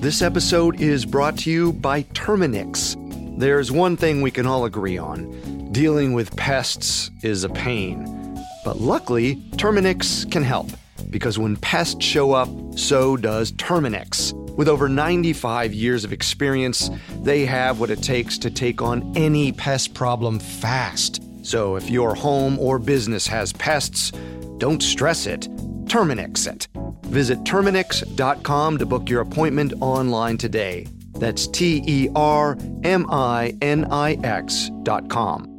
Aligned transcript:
This 0.00 0.22
episode 0.22 0.80
is 0.80 1.04
brought 1.04 1.36
to 1.38 1.50
you 1.50 1.72
by 1.72 2.04
Terminix. 2.04 2.94
There's 3.36 3.72
one 3.72 3.96
thing 3.96 4.22
we 4.22 4.30
can 4.30 4.46
all 4.46 4.64
agree 4.64 4.96
on 4.96 5.72
dealing 5.72 6.12
with 6.12 6.36
pests 6.36 7.10
is 7.22 7.42
a 7.42 7.48
pain. 7.48 8.04
But 8.64 8.80
luckily, 8.80 9.36
Terminix 9.56 10.30
can 10.30 10.44
help 10.44 10.68
because 11.10 11.36
when 11.36 11.56
pests 11.56 12.04
show 12.04 12.30
up, 12.32 12.48
so 12.78 13.16
does 13.16 13.50
Terminix. 13.50 14.32
With 14.56 14.68
over 14.68 14.88
95 14.88 15.74
years 15.74 16.04
of 16.04 16.12
experience, 16.12 16.90
they 17.22 17.44
have 17.44 17.80
what 17.80 17.90
it 17.90 18.00
takes 18.00 18.38
to 18.38 18.50
take 18.52 18.80
on 18.80 19.12
any 19.16 19.50
pest 19.50 19.94
problem 19.94 20.38
fast. 20.38 21.20
So 21.44 21.74
if 21.74 21.90
your 21.90 22.14
home 22.14 22.56
or 22.60 22.78
business 22.78 23.26
has 23.26 23.52
pests, 23.52 24.12
don't 24.58 24.80
stress 24.80 25.26
it, 25.26 25.48
Terminix 25.86 26.46
it. 26.46 26.68
Visit 27.08 27.38
Terminix.com 27.44 28.78
to 28.78 28.86
book 28.86 29.08
your 29.08 29.22
appointment 29.22 29.72
online 29.80 30.36
today. 30.36 30.86
That's 31.14 31.46
T 31.46 31.82
E 31.86 32.08
R 32.14 32.56
M 32.84 33.06
I 33.10 33.56
N 33.60 33.86
I 33.90 34.12
X.com. 34.22 35.54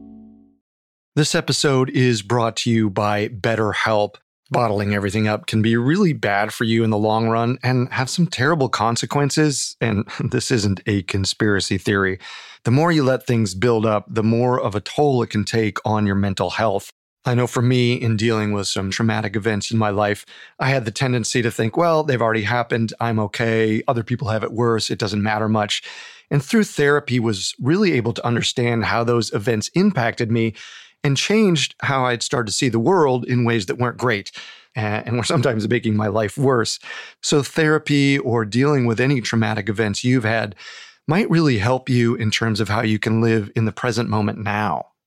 This 1.16 1.36
episode 1.36 1.90
is 1.90 2.22
brought 2.22 2.56
to 2.58 2.72
you 2.72 2.90
by 2.90 3.28
BetterHelp. 3.28 4.16
Bottling 4.52 4.96
everything 4.96 5.28
up 5.28 5.48
can 5.48 5.62
be 5.62 5.76
really 5.76 6.14
bad 6.14 6.54
for 6.54 6.64
you 6.64 6.84
in 6.84 6.90
the 6.90 6.98
long 6.98 7.28
run 7.28 7.60
and 7.62 7.92
have 7.92 8.10
some 8.10 8.26
terrible 8.26 8.70
consequences. 8.70 9.76
And 9.82 10.08
this 10.32 10.50
isn't 10.50 10.82
a 10.86 11.04
conspiracy 11.04 11.78
theory. 11.78 12.20
The 12.64 12.72
more 12.72 12.92
you 12.92 13.04
let 13.04 13.26
things 13.26 13.54
build 13.54 13.86
up, 13.86 14.06
the 14.08 14.24
more 14.24 14.60
of 14.60 14.76
a 14.76 14.82
toll 14.82 15.22
it 15.24 15.30
can 15.30 15.46
take 15.46 15.78
on 15.86 16.06
your 16.06 16.16
mental 16.16 16.52
health. 16.52 16.92
I 17.30 17.36
know 17.36 17.46
for 17.46 17.62
me, 17.62 17.94
in 17.94 18.18
dealing 18.18 18.54
with 18.54 18.68
some 18.68 18.90
traumatic 18.90 19.36
events 19.36 19.70
in 19.70 19.78
my 19.78 19.92
life, 19.92 20.26
I 20.58 20.70
had 20.70 20.86
the 20.86 20.92
tendency 20.92 21.44
to 21.44 21.52
think, 21.52 21.78
well, 21.78 22.04
they've 22.04 22.20
already 22.20 22.42
happened. 22.42 22.92
I'm 23.00 23.20
okay. 23.20 23.84
Other 23.88 24.04
people 24.04 24.30
have 24.30 24.44
it 24.44 24.52
worse. 24.52 24.90
It 24.90 24.98
doesn't 24.98 25.22
matter 25.22 25.48
much. 25.48 25.84
And 26.32 26.44
through 26.44 26.64
therapy 26.64 27.20
was 27.20 27.54
really 27.62 27.92
able 27.92 28.14
to 28.14 28.26
understand 28.26 28.86
how 28.86 29.04
those 29.04 29.32
events 29.32 29.68
impacted 29.76 30.32
me 30.32 30.56
and 31.04 31.16
changed 31.16 31.76
how 31.82 32.06
I'd 32.06 32.24
started 32.24 32.48
to 32.48 32.58
see 32.58 32.68
the 32.68 32.80
world 32.80 33.26
in 33.26 33.46
ways 33.46 33.68
that 33.68 33.78
weren't 33.78 34.00
great 34.00 34.32
and 34.74 35.16
were 35.16 35.24
sometimes 35.24 35.70
making 35.70 35.96
my 35.96 36.08
life 36.08 36.36
worse. 36.36 36.80
So 37.22 37.44
therapy 37.44 38.18
or 38.18 38.44
dealing 38.44 38.88
with 38.88 39.00
any 39.00 39.22
traumatic 39.22 39.70
events 39.70 40.04
you've 40.04 40.24
had 40.24 40.56
might 41.08 41.30
really 41.30 41.60
help 41.60 41.90
you 41.90 42.16
in 42.16 42.32
terms 42.32 42.60
of 42.60 42.70
how 42.70 42.82
you 42.82 42.98
can 42.98 43.22
live 43.22 43.52
in 43.56 43.66
the 43.66 43.72
present 43.72 44.10
moment 44.10 44.40
now. 44.40 44.88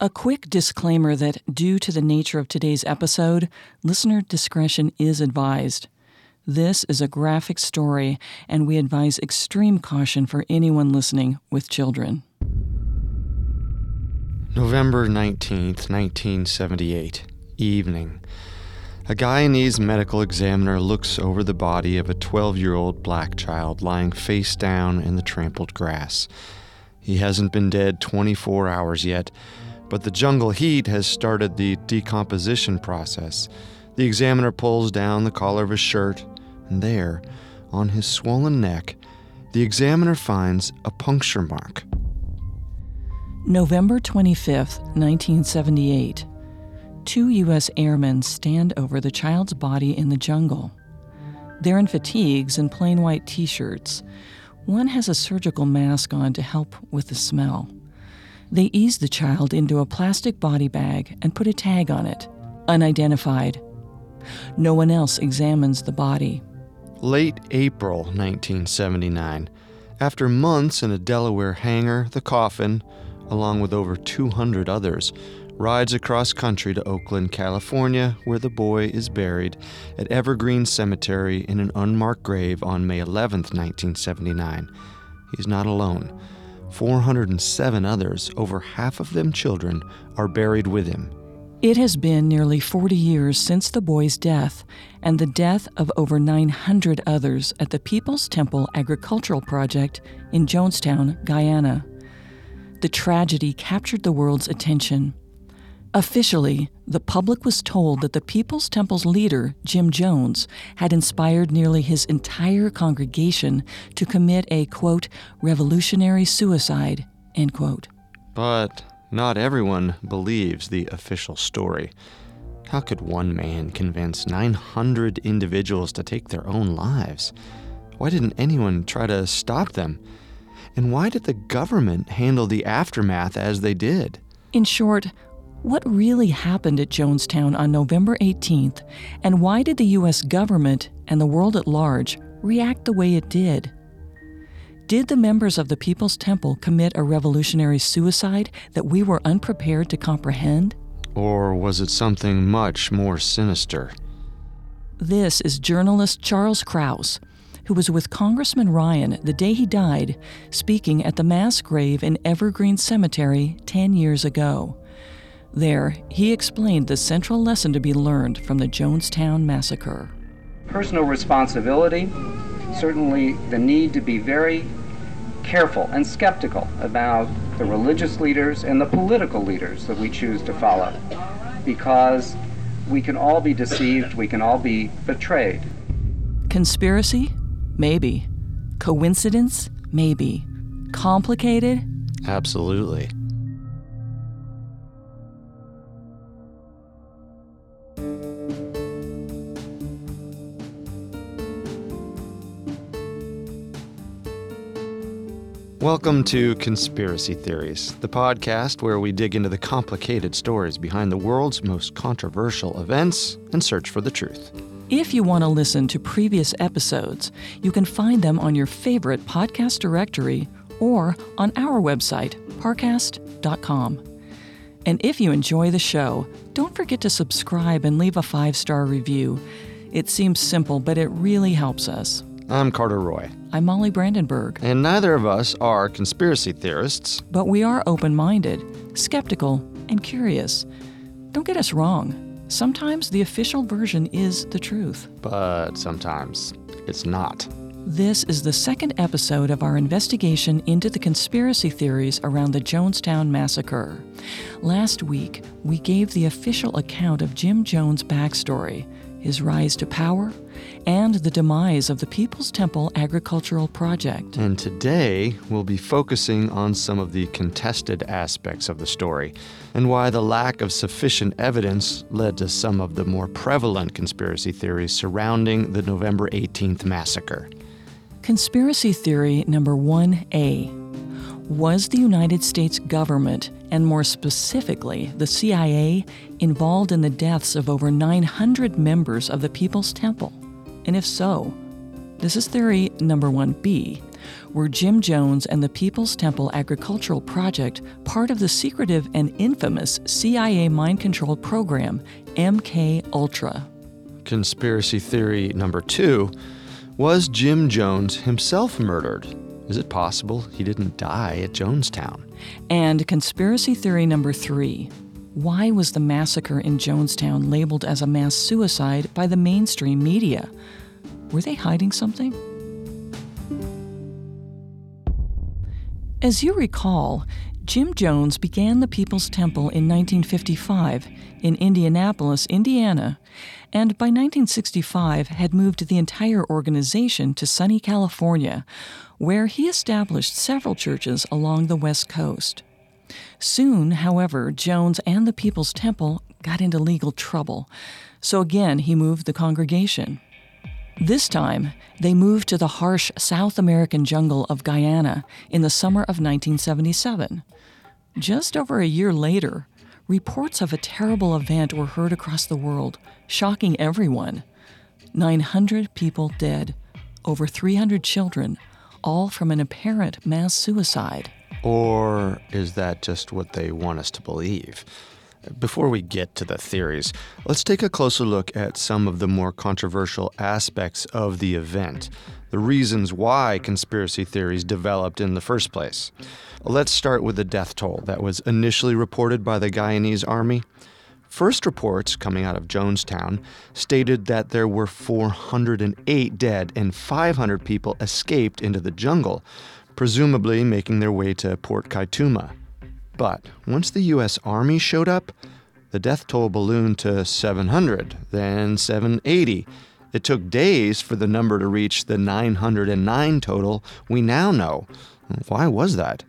A 0.00 0.08
quick 0.08 0.48
disclaimer 0.48 1.16
that, 1.16 1.42
due 1.52 1.80
to 1.80 1.90
the 1.90 2.00
nature 2.00 2.38
of 2.38 2.46
today's 2.46 2.84
episode, 2.84 3.48
listener 3.82 4.20
discretion 4.20 4.92
is 4.96 5.20
advised. 5.20 5.88
This 6.46 6.84
is 6.84 7.00
a 7.00 7.08
graphic 7.08 7.58
story, 7.58 8.16
and 8.48 8.64
we 8.64 8.76
advise 8.76 9.18
extreme 9.18 9.80
caution 9.80 10.26
for 10.26 10.44
anyone 10.48 10.92
listening 10.92 11.40
with 11.50 11.68
children. 11.68 12.22
November 14.54 15.08
19th, 15.08 15.90
1978, 15.90 17.24
evening. 17.56 18.20
A 19.08 19.16
Guyanese 19.16 19.80
medical 19.80 20.22
examiner 20.22 20.78
looks 20.78 21.18
over 21.18 21.42
the 21.42 21.54
body 21.54 21.98
of 21.98 22.08
a 22.08 22.14
12 22.14 22.56
year 22.56 22.74
old 22.74 23.02
black 23.02 23.34
child 23.34 23.82
lying 23.82 24.12
face 24.12 24.54
down 24.54 25.02
in 25.02 25.16
the 25.16 25.22
trampled 25.22 25.74
grass. 25.74 26.28
He 27.00 27.16
hasn't 27.16 27.52
been 27.52 27.68
dead 27.68 28.00
24 28.00 28.68
hours 28.68 29.04
yet 29.04 29.32
but 29.88 30.02
the 30.02 30.10
jungle 30.10 30.50
heat 30.50 30.86
has 30.86 31.06
started 31.06 31.56
the 31.56 31.76
decomposition 31.86 32.78
process. 32.78 33.48
The 33.96 34.06
examiner 34.06 34.52
pulls 34.52 34.90
down 34.90 35.24
the 35.24 35.30
collar 35.30 35.64
of 35.64 35.70
his 35.70 35.80
shirt, 35.80 36.24
and 36.68 36.82
there, 36.82 37.22
on 37.72 37.88
his 37.88 38.06
swollen 38.06 38.60
neck, 38.60 38.96
the 39.52 39.62
examiner 39.62 40.14
finds 40.14 40.72
a 40.84 40.90
puncture 40.90 41.42
mark. 41.42 41.82
November 43.46 43.98
25th, 43.98 44.78
1978. 44.94 46.26
Two 47.06 47.28
U.S. 47.30 47.70
airmen 47.78 48.20
stand 48.20 48.74
over 48.76 49.00
the 49.00 49.10
child's 49.10 49.54
body 49.54 49.96
in 49.96 50.10
the 50.10 50.16
jungle. 50.18 50.70
They're 51.60 51.78
in 51.78 51.86
fatigues 51.86 52.58
and 52.58 52.70
plain 52.70 53.00
white 53.00 53.26
t 53.26 53.46
shirts. 53.46 54.02
One 54.66 54.86
has 54.88 55.08
a 55.08 55.14
surgical 55.14 55.64
mask 55.64 56.12
on 56.12 56.34
to 56.34 56.42
help 56.42 56.76
with 56.90 57.08
the 57.08 57.14
smell. 57.14 57.70
They 58.50 58.70
ease 58.72 58.98
the 58.98 59.08
child 59.08 59.52
into 59.52 59.78
a 59.78 59.86
plastic 59.86 60.40
body 60.40 60.68
bag 60.68 61.18
and 61.22 61.34
put 61.34 61.46
a 61.46 61.52
tag 61.52 61.90
on 61.90 62.06
it 62.06 62.28
unidentified. 62.66 63.60
No 64.56 64.74
one 64.74 64.90
else 64.90 65.18
examines 65.18 65.82
the 65.82 65.92
body. 65.92 66.42
Late 67.00 67.38
April 67.50 68.04
1979. 68.04 69.48
After 70.00 70.28
months 70.28 70.82
in 70.82 70.90
a 70.90 70.98
Delaware 70.98 71.54
hangar, 71.54 72.08
the 72.12 72.20
coffin, 72.20 72.82
along 73.28 73.60
with 73.60 73.72
over 73.72 73.96
200 73.96 74.68
others, 74.68 75.12
rides 75.54 75.92
across 75.92 76.32
country 76.32 76.72
to 76.74 76.86
Oakland, 76.86 77.32
California, 77.32 78.16
where 78.24 78.38
the 78.38 78.50
boy 78.50 78.84
is 78.84 79.08
buried 79.08 79.56
at 79.98 80.10
Evergreen 80.10 80.66
Cemetery 80.66 81.40
in 81.48 81.58
an 81.58 81.72
unmarked 81.74 82.22
grave 82.22 82.62
on 82.62 82.86
May 82.86 83.00
11, 83.00 83.40
1979. 83.40 84.70
He's 85.36 85.46
not 85.46 85.66
alone. 85.66 86.20
407 86.70 87.84
others, 87.84 88.30
over 88.36 88.60
half 88.60 89.00
of 89.00 89.12
them 89.12 89.32
children, 89.32 89.82
are 90.16 90.28
buried 90.28 90.66
with 90.66 90.86
him. 90.86 91.10
It 91.60 91.76
has 91.76 91.96
been 91.96 92.28
nearly 92.28 92.60
40 92.60 92.94
years 92.94 93.36
since 93.36 93.68
the 93.68 93.80
boy's 93.80 94.16
death 94.16 94.64
and 95.02 95.18
the 95.18 95.26
death 95.26 95.66
of 95.76 95.90
over 95.96 96.20
900 96.20 97.00
others 97.04 97.52
at 97.58 97.70
the 97.70 97.80
People's 97.80 98.28
Temple 98.28 98.68
Agricultural 98.74 99.40
Project 99.40 100.00
in 100.30 100.46
Jonestown, 100.46 101.24
Guyana. 101.24 101.84
The 102.80 102.88
tragedy 102.88 103.52
captured 103.52 104.04
the 104.04 104.12
world's 104.12 104.46
attention. 104.46 105.14
Officially, 105.98 106.70
the 106.86 107.00
public 107.00 107.44
was 107.44 107.60
told 107.60 108.02
that 108.02 108.12
the 108.12 108.20
People's 108.20 108.68
Temple's 108.68 109.04
leader, 109.04 109.56
Jim 109.64 109.90
Jones, 109.90 110.46
had 110.76 110.92
inspired 110.92 111.50
nearly 111.50 111.82
his 111.82 112.04
entire 112.04 112.70
congregation 112.70 113.64
to 113.96 114.06
commit 114.06 114.46
a, 114.48 114.66
quote, 114.66 115.08
revolutionary 115.42 116.24
suicide, 116.24 117.04
end 117.34 117.52
quote. 117.52 117.88
But 118.32 118.84
not 119.10 119.36
everyone 119.36 119.96
believes 120.06 120.68
the 120.68 120.88
official 120.92 121.34
story. 121.34 121.90
How 122.68 122.78
could 122.78 123.00
one 123.00 123.34
man 123.34 123.72
convince 123.72 124.28
900 124.28 125.18
individuals 125.24 125.90
to 125.94 126.04
take 126.04 126.28
their 126.28 126.46
own 126.46 126.76
lives? 126.76 127.32
Why 127.96 128.10
didn't 128.10 128.38
anyone 128.38 128.84
try 128.84 129.08
to 129.08 129.26
stop 129.26 129.72
them? 129.72 129.98
And 130.76 130.92
why 130.92 131.08
did 131.08 131.24
the 131.24 131.34
government 131.34 132.10
handle 132.10 132.46
the 132.46 132.64
aftermath 132.64 133.36
as 133.36 133.62
they 133.62 133.74
did? 133.74 134.20
In 134.52 134.64
short, 134.64 135.08
what 135.62 135.82
really 135.86 136.28
happened 136.28 136.80
at 136.80 136.88
Jonestown 136.88 137.58
on 137.58 137.72
November 137.72 138.16
18th, 138.20 138.82
and 139.22 139.40
why 139.40 139.62
did 139.62 139.76
the 139.76 139.86
U.S. 139.86 140.22
government 140.22 140.90
and 141.08 141.20
the 141.20 141.26
world 141.26 141.56
at 141.56 141.66
large 141.66 142.18
react 142.42 142.84
the 142.84 142.92
way 142.92 143.16
it 143.16 143.28
did? 143.28 143.72
Did 144.86 145.08
the 145.08 145.16
members 145.16 145.58
of 145.58 145.68
the 145.68 145.76
People's 145.76 146.16
Temple 146.16 146.56
commit 146.56 146.92
a 146.96 147.02
revolutionary 147.02 147.78
suicide 147.78 148.50
that 148.72 148.86
we 148.86 149.02
were 149.02 149.20
unprepared 149.24 149.90
to 149.90 149.96
comprehend? 149.96 150.74
Or 151.14 151.54
was 151.54 151.80
it 151.80 151.90
something 151.90 152.46
much 152.46 152.90
more 152.90 153.18
sinister? 153.18 153.90
This 154.98 155.40
is 155.42 155.58
journalist 155.58 156.22
Charles 156.22 156.62
Krause, 156.62 157.20
who 157.66 157.74
was 157.74 157.90
with 157.90 158.08
Congressman 158.08 158.70
Ryan 158.70 159.18
the 159.22 159.34
day 159.34 159.52
he 159.52 159.66
died, 159.66 160.16
speaking 160.50 161.04
at 161.04 161.16
the 161.16 161.24
mass 161.24 161.60
grave 161.60 162.02
in 162.02 162.16
Evergreen 162.24 162.78
Cemetery 162.78 163.58
10 163.66 163.92
years 163.92 164.24
ago. 164.24 164.76
There, 165.54 165.96
he 166.10 166.32
explained 166.32 166.86
the 166.86 166.96
central 166.96 167.42
lesson 167.42 167.72
to 167.72 167.80
be 167.80 167.94
learned 167.94 168.38
from 168.44 168.58
the 168.58 168.68
Jonestown 168.68 169.44
Massacre. 169.44 170.10
Personal 170.66 171.04
responsibility, 171.04 172.10
certainly 172.78 173.32
the 173.50 173.58
need 173.58 173.92
to 173.94 174.00
be 174.00 174.18
very 174.18 174.64
careful 175.42 175.88
and 175.92 176.06
skeptical 176.06 176.68
about 176.80 177.26
the 177.56 177.64
religious 177.64 178.20
leaders 178.20 178.64
and 178.64 178.80
the 178.80 178.86
political 178.86 179.42
leaders 179.42 179.86
that 179.86 179.96
we 179.96 180.10
choose 180.10 180.42
to 180.42 180.52
follow 180.54 180.92
because 181.64 182.36
we 182.88 183.00
can 183.00 183.16
all 183.16 183.40
be 183.40 183.54
deceived, 183.54 184.14
we 184.14 184.26
can 184.26 184.42
all 184.42 184.58
be 184.58 184.88
betrayed. 185.06 185.62
Conspiracy? 186.50 187.32
Maybe. 187.76 188.26
Coincidence? 188.78 189.70
Maybe. 189.92 190.46
Complicated? 190.92 191.82
Absolutely. 192.26 193.10
Welcome 205.88 206.22
to 206.24 206.54
Conspiracy 206.56 207.32
Theories, 207.32 207.94
the 208.00 208.10
podcast 208.10 208.82
where 208.82 209.00
we 209.00 209.10
dig 209.10 209.34
into 209.34 209.48
the 209.48 209.56
complicated 209.56 210.34
stories 210.34 210.76
behind 210.76 211.10
the 211.10 211.16
world's 211.16 211.64
most 211.64 211.94
controversial 211.94 212.78
events 212.78 213.38
and 213.54 213.64
search 213.64 213.88
for 213.88 214.02
the 214.02 214.10
truth. 214.10 214.50
If 214.90 215.14
you 215.14 215.22
want 215.22 215.44
to 215.44 215.48
listen 215.48 215.88
to 215.88 215.98
previous 215.98 216.52
episodes, 216.60 217.32
you 217.62 217.72
can 217.72 217.86
find 217.86 218.20
them 218.20 218.38
on 218.38 218.54
your 218.54 218.66
favorite 218.66 219.24
podcast 219.24 219.78
directory 219.78 220.46
or 220.78 221.16
on 221.38 221.52
our 221.56 221.80
website, 221.80 222.34
parcast.com. 222.60 224.20
And 224.84 225.00
if 225.02 225.22
you 225.22 225.32
enjoy 225.32 225.70
the 225.70 225.78
show, 225.78 226.26
don't 226.52 226.76
forget 226.76 227.00
to 227.00 227.08
subscribe 227.08 227.86
and 227.86 227.96
leave 227.96 228.18
a 228.18 228.22
five 228.22 228.58
star 228.58 228.84
review. 228.84 229.40
It 229.90 230.10
seems 230.10 230.38
simple, 230.38 230.80
but 230.80 230.98
it 230.98 231.08
really 231.08 231.54
helps 231.54 231.88
us. 231.88 232.24
I'm 232.50 232.70
Carter 232.72 233.00
Roy. 233.00 233.30
I'm 233.50 233.64
Molly 233.64 233.88
Brandenburg. 233.88 234.58
And 234.60 234.82
neither 234.82 235.14
of 235.14 235.24
us 235.24 235.54
are 235.60 235.88
conspiracy 235.88 236.52
theorists. 236.52 237.22
But 237.22 237.46
we 237.46 237.62
are 237.62 237.82
open 237.86 238.14
minded, 238.14 238.62
skeptical, 238.98 239.66
and 239.88 240.02
curious. 240.02 240.66
Don't 241.32 241.46
get 241.46 241.56
us 241.56 241.72
wrong. 241.72 242.42
Sometimes 242.48 243.08
the 243.08 243.22
official 243.22 243.62
version 243.62 244.06
is 244.08 244.44
the 244.46 244.58
truth. 244.58 245.08
But 245.22 245.78
sometimes 245.78 246.52
it's 246.86 247.06
not. 247.06 247.48
This 247.86 248.24
is 248.24 248.42
the 248.42 248.52
second 248.52 248.92
episode 249.00 249.50
of 249.50 249.62
our 249.62 249.78
investigation 249.78 250.62
into 250.66 250.90
the 250.90 250.98
conspiracy 250.98 251.70
theories 251.70 252.20
around 252.24 252.50
the 252.50 252.60
Jonestown 252.60 253.28
Massacre. 253.30 253.98
Last 254.60 255.02
week, 255.02 255.42
we 255.64 255.78
gave 255.78 256.12
the 256.12 256.26
official 256.26 256.76
account 256.76 257.22
of 257.22 257.34
Jim 257.34 257.64
Jones' 257.64 258.02
backstory 258.04 258.86
his 259.20 259.42
rise 259.42 259.76
to 259.76 259.86
power, 259.86 260.32
and 260.86 261.14
the 261.16 261.30
demise 261.30 261.90
of 261.90 262.00
the 262.00 262.06
People's 262.06 262.50
Temple 262.50 262.90
Agricultural 262.94 263.68
Project. 263.68 264.36
And 264.36 264.58
today, 264.58 265.36
we'll 265.50 265.64
be 265.64 265.76
focusing 265.76 266.50
on 266.50 266.74
some 266.74 266.98
of 266.98 267.12
the 267.12 267.26
contested 267.28 268.02
aspects 268.04 268.68
of 268.68 268.78
the 268.78 268.86
story 268.86 269.34
and 269.74 269.88
why 269.88 270.10
the 270.10 270.22
lack 270.22 270.60
of 270.60 270.72
sufficient 270.72 271.34
evidence 271.38 272.04
led 272.10 272.36
to 272.38 272.48
some 272.48 272.80
of 272.80 272.94
the 272.94 273.04
more 273.04 273.28
prevalent 273.28 273.94
conspiracy 273.94 274.52
theories 274.52 274.92
surrounding 274.92 275.72
the 275.72 275.82
November 275.82 276.28
18th 276.30 276.84
massacre. 276.84 277.48
Conspiracy 278.22 278.92
theory 278.92 279.44
number 279.46 279.74
1A 279.74 280.87
was 281.48 281.88
the 281.88 281.98
United 281.98 282.44
States 282.44 282.78
government, 282.78 283.50
and 283.70 283.86
more 283.86 284.04
specifically, 284.04 285.12
the 285.16 285.26
CIA, 285.26 286.04
involved 286.40 286.92
in 286.92 287.00
the 287.00 287.10
deaths 287.10 287.56
of 287.56 287.70
over 287.70 287.90
900 287.90 288.78
members 288.78 289.30
of 289.30 289.40
the 289.40 289.48
People's 289.48 289.92
Temple? 289.92 290.32
And 290.84 290.94
if 290.94 291.06
so, 291.06 291.52
this 292.18 292.36
is 292.36 292.48
theory 292.48 292.90
number 293.00 293.28
1B. 293.28 294.02
Were 294.52 294.68
Jim 294.68 295.00
Jones 295.00 295.46
and 295.46 295.62
the 295.62 295.68
People's 295.68 296.16
Temple 296.16 296.50
Agricultural 296.52 297.20
Project 297.20 297.80
part 298.04 298.30
of 298.30 298.38
the 298.38 298.48
secretive 298.48 299.08
and 299.14 299.34
infamous 299.38 300.00
CIA 300.04 300.68
mind 300.68 301.00
control 301.00 301.36
program, 301.36 302.02
MK 302.34 303.06
Ultra? 303.14 303.66
Conspiracy 304.24 304.98
theory 304.98 305.48
number 305.54 305.80
2 305.80 306.30
was 306.98 307.28
Jim 307.28 307.70
Jones 307.70 308.16
himself 308.16 308.78
murdered 308.78 309.47
is 309.68 309.76
it 309.76 309.88
possible 309.88 310.40
he 310.40 310.64
didn't 310.64 310.96
die 310.96 311.40
at 311.42 311.52
Jonestown? 311.52 312.22
And 312.70 313.06
conspiracy 313.06 313.74
theory 313.74 314.06
number 314.06 314.32
three 314.32 314.90
why 315.34 315.70
was 315.70 315.92
the 315.92 316.00
massacre 316.00 316.58
in 316.58 316.78
Jonestown 316.78 317.48
labeled 317.48 317.84
as 317.84 318.02
a 318.02 318.08
mass 318.08 318.34
suicide 318.34 319.12
by 319.14 319.28
the 319.28 319.36
mainstream 319.36 320.02
media? 320.02 320.48
Were 321.30 321.42
they 321.42 321.54
hiding 321.54 321.92
something? 321.92 322.34
As 326.20 326.42
you 326.42 326.54
recall, 326.54 327.24
Jim 327.64 327.94
Jones 327.94 328.38
began 328.38 328.80
the 328.80 328.88
People's 328.88 329.30
Temple 329.30 329.68
in 329.68 329.86
1955 329.86 331.06
in 331.42 331.54
Indianapolis, 331.56 332.46
Indiana, 332.46 333.20
and 333.72 333.96
by 333.98 334.06
1965 334.06 335.28
had 335.28 335.54
moved 335.54 335.86
the 335.86 335.98
entire 335.98 336.44
organization 336.50 337.34
to 337.34 337.46
sunny 337.46 337.78
California, 337.78 338.64
where 339.18 339.46
he 339.46 339.68
established 339.68 340.34
several 340.34 340.74
churches 340.74 341.26
along 341.30 341.66
the 341.66 341.76
West 341.76 342.08
Coast. 342.08 342.62
Soon, 343.38 343.90
however, 343.92 344.50
Jones 344.52 345.00
and 345.00 345.26
the 345.26 345.32
People's 345.32 345.72
Temple 345.72 346.22
got 346.42 346.60
into 346.60 346.78
legal 346.78 347.12
trouble, 347.12 347.68
so 348.20 348.40
again 348.40 348.80
he 348.80 348.94
moved 348.94 349.26
the 349.26 349.32
congregation. 349.32 350.20
This 351.00 351.28
time, 351.28 351.72
they 352.00 352.12
moved 352.12 352.48
to 352.48 352.58
the 352.58 352.66
harsh 352.66 353.12
South 353.16 353.58
American 353.58 354.04
jungle 354.04 354.46
of 354.48 354.64
Guyana 354.64 355.24
in 355.48 355.62
the 355.62 355.70
summer 355.70 356.02
of 356.02 356.18
1977. 356.18 357.42
Just 358.18 358.56
over 358.56 358.80
a 358.80 358.86
year 358.86 359.12
later, 359.12 359.68
reports 360.08 360.60
of 360.60 360.72
a 360.72 360.76
terrible 360.76 361.36
event 361.36 361.72
were 361.72 361.86
heard 361.86 362.12
across 362.12 362.46
the 362.46 362.56
world, 362.56 362.98
shocking 363.28 363.78
everyone. 363.80 364.42
900 365.14 365.94
people 365.94 366.32
dead, 366.36 366.74
over 367.24 367.46
300 367.46 368.02
children, 368.02 368.58
all 369.08 369.30
from 369.30 369.50
an 369.50 369.58
apparent 369.58 370.24
mass 370.26 370.52
suicide. 370.52 371.30
Or 371.62 372.42
is 372.52 372.74
that 372.74 373.00
just 373.00 373.32
what 373.32 373.54
they 373.54 373.72
want 373.72 373.98
us 373.98 374.10
to 374.10 374.20
believe? 374.20 374.84
Before 375.58 375.88
we 375.88 376.02
get 376.02 376.34
to 376.34 376.44
the 376.44 376.58
theories, 376.58 377.14
let's 377.46 377.64
take 377.64 377.82
a 377.82 377.88
closer 377.88 378.26
look 378.26 378.54
at 378.54 378.76
some 378.76 379.08
of 379.08 379.18
the 379.18 379.26
more 379.26 379.50
controversial 379.50 380.30
aspects 380.38 381.06
of 381.06 381.38
the 381.38 381.54
event, 381.54 382.10
the 382.50 382.58
reasons 382.58 383.10
why 383.10 383.58
conspiracy 383.62 384.26
theories 384.26 384.62
developed 384.62 385.22
in 385.22 385.32
the 385.32 385.40
first 385.40 385.72
place. 385.72 386.12
Let's 386.62 386.92
start 386.92 387.22
with 387.22 387.36
the 387.36 387.44
death 387.44 387.74
toll 387.76 388.02
that 388.04 388.22
was 388.22 388.40
initially 388.40 388.94
reported 388.94 389.42
by 389.42 389.58
the 389.58 389.70
Guyanese 389.70 390.28
army. 390.28 390.62
First 391.38 391.66
reports 391.66 392.16
coming 392.16 392.44
out 392.44 392.56
of 392.56 392.66
Jonestown 392.66 393.38
stated 393.72 394.26
that 394.26 394.48
there 394.48 394.66
were 394.66 394.88
408 394.88 396.36
dead 396.36 396.72
and 396.74 396.92
500 396.92 397.64
people 397.64 397.96
escaped 398.00 398.60
into 398.60 398.80
the 398.80 398.90
jungle, 398.90 399.44
presumably 399.94 400.64
making 400.64 400.98
their 400.98 401.12
way 401.12 401.34
to 401.34 401.56
Port 401.56 401.90
Kaituma. 401.90 402.56
But 403.16 403.44
once 403.68 403.88
the 403.88 404.00
U.S. 404.14 404.40
Army 404.42 404.80
showed 404.80 405.08
up, 405.08 405.30
the 405.92 406.00
death 406.00 406.26
toll 406.26 406.48
ballooned 406.48 406.98
to 406.98 407.24
700, 407.24 408.16
then 408.32 408.76
780. 408.76 409.64
It 410.12 410.24
took 410.24 410.50
days 410.50 411.00
for 411.00 411.14
the 411.14 411.28
number 411.28 411.60
to 411.60 411.68
reach 411.68 412.06
the 412.06 412.18
909 412.18 413.40
total 413.40 413.84
we 414.08 414.22
now 414.22 414.50
know. 414.50 414.88
Why 415.46 415.68
was 415.68 415.94
that? 415.94 416.24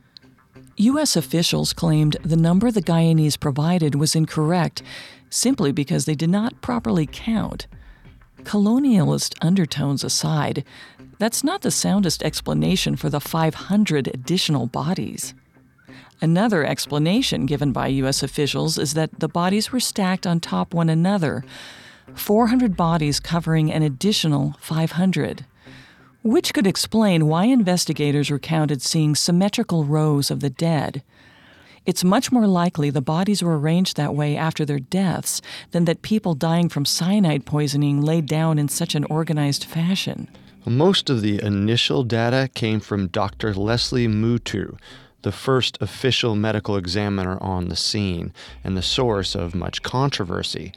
U.S. 0.79 1.17
officials 1.17 1.73
claimed 1.73 2.15
the 2.23 2.37
number 2.37 2.71
the 2.71 2.81
Guyanese 2.81 3.37
provided 3.37 3.95
was 3.95 4.15
incorrect 4.15 4.81
simply 5.29 5.73
because 5.73 6.05
they 6.05 6.15
did 6.15 6.29
not 6.29 6.61
properly 6.61 7.05
count. 7.05 7.67
Colonialist 8.43 9.35
undertones 9.41 10.05
aside, 10.05 10.63
that's 11.17 11.43
not 11.43 11.63
the 11.63 11.69
soundest 11.69 12.23
explanation 12.23 12.95
for 12.95 13.09
the 13.09 13.19
500 13.19 14.07
additional 14.07 14.67
bodies. 14.67 15.33
Another 16.21 16.65
explanation 16.65 17.45
given 17.45 17.73
by 17.73 17.87
U.S. 17.87 18.23
officials 18.23 18.77
is 18.77 18.93
that 18.93 19.19
the 19.19 19.27
bodies 19.27 19.73
were 19.73 19.81
stacked 19.81 20.25
on 20.25 20.39
top 20.39 20.73
one 20.73 20.87
another, 20.87 21.43
400 22.15 22.77
bodies 22.77 23.19
covering 23.19 23.69
an 23.69 23.83
additional 23.83 24.55
500 24.61 25.45
which 26.21 26.53
could 26.53 26.67
explain 26.67 27.27
why 27.27 27.45
investigators 27.45 28.29
recounted 28.29 28.81
seeing 28.81 29.15
symmetrical 29.15 29.85
rows 29.85 30.29
of 30.29 30.41
the 30.41 30.49
dead. 30.49 31.01
It's 31.85 32.03
much 32.03 32.31
more 32.31 32.45
likely 32.45 32.89
the 32.89 33.01
bodies 33.01 33.41
were 33.41 33.57
arranged 33.57 33.97
that 33.97 34.13
way 34.13 34.35
after 34.35 34.65
their 34.65 34.79
deaths 34.79 35.41
than 35.71 35.85
that 35.85 36.01
people 36.01 36.35
dying 36.35 36.69
from 36.69 36.85
cyanide 36.85 37.45
poisoning 37.45 38.01
laid 38.01 38.25
down 38.25 38.59
in 38.59 38.67
such 38.67 38.95
an 38.95 39.05
organized 39.05 39.63
fashion. 39.63 40.29
Most 40.65 41.09
of 41.09 41.21
the 41.21 41.41
initial 41.41 42.03
data 42.03 42.49
came 42.53 42.79
from 42.79 43.07
Dr. 43.07 43.53
Leslie 43.53 44.07
Mootoo, 44.07 44.77
the 45.21 45.31
first 45.31 45.77
official 45.81 46.35
medical 46.35 46.75
examiner 46.75 47.41
on 47.41 47.69
the 47.69 47.75
scene 47.75 48.33
and 48.63 48.77
the 48.77 48.81
source 48.81 49.35
of 49.35 49.55
much 49.55 49.81
controversy. 49.81 50.73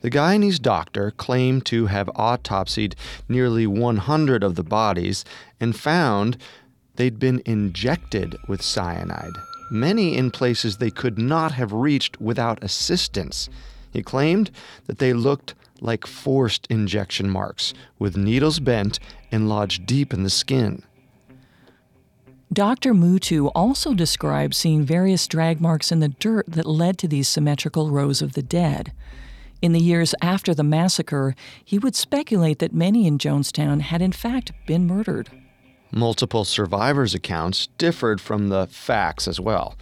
The 0.00 0.10
Guyanese 0.10 0.60
doctor 0.60 1.10
claimed 1.10 1.64
to 1.66 1.86
have 1.86 2.08
autopsied 2.08 2.94
nearly 3.28 3.66
100 3.66 4.44
of 4.44 4.54
the 4.54 4.62
bodies 4.62 5.24
and 5.58 5.74
found 5.74 6.36
they'd 6.96 7.18
been 7.18 7.42
injected 7.44 8.36
with 8.48 8.62
cyanide, 8.62 9.34
many 9.70 10.16
in 10.16 10.30
places 10.30 10.76
they 10.76 10.90
could 10.90 11.18
not 11.18 11.52
have 11.52 11.72
reached 11.72 12.20
without 12.20 12.62
assistance. 12.62 13.48
He 13.90 14.02
claimed 14.02 14.50
that 14.86 14.98
they 14.98 15.12
looked 15.12 15.54
like 15.80 16.06
forced 16.06 16.66
injection 16.68 17.28
marks, 17.30 17.74
with 17.98 18.16
needles 18.16 18.60
bent 18.60 18.98
and 19.30 19.48
lodged 19.48 19.86
deep 19.86 20.12
in 20.12 20.22
the 20.22 20.30
skin. 20.30 20.82
Dr. 22.52 22.94
Mootoo 22.94 23.50
also 23.54 23.92
described 23.92 24.54
seeing 24.54 24.84
various 24.84 25.26
drag 25.26 25.60
marks 25.60 25.90
in 25.90 26.00
the 26.00 26.08
dirt 26.08 26.46
that 26.46 26.64
led 26.64 26.96
to 26.98 27.08
these 27.08 27.28
symmetrical 27.28 27.90
rows 27.90 28.22
of 28.22 28.34
the 28.34 28.42
dead. 28.42 28.92
In 29.62 29.72
the 29.72 29.80
years 29.80 30.14
after 30.20 30.54
the 30.54 30.62
massacre, 30.62 31.34
he 31.64 31.78
would 31.78 31.96
speculate 31.96 32.58
that 32.58 32.74
many 32.74 33.06
in 33.06 33.18
Jonestown 33.18 33.80
had 33.80 34.02
in 34.02 34.12
fact 34.12 34.52
been 34.66 34.86
murdered. 34.86 35.30
Multiple 35.90 36.44
survivors' 36.44 37.14
accounts 37.14 37.68
differed 37.78 38.20
from 38.20 38.48
the 38.48 38.66
facts 38.66 39.26
as 39.26 39.40
well. 39.40 39.76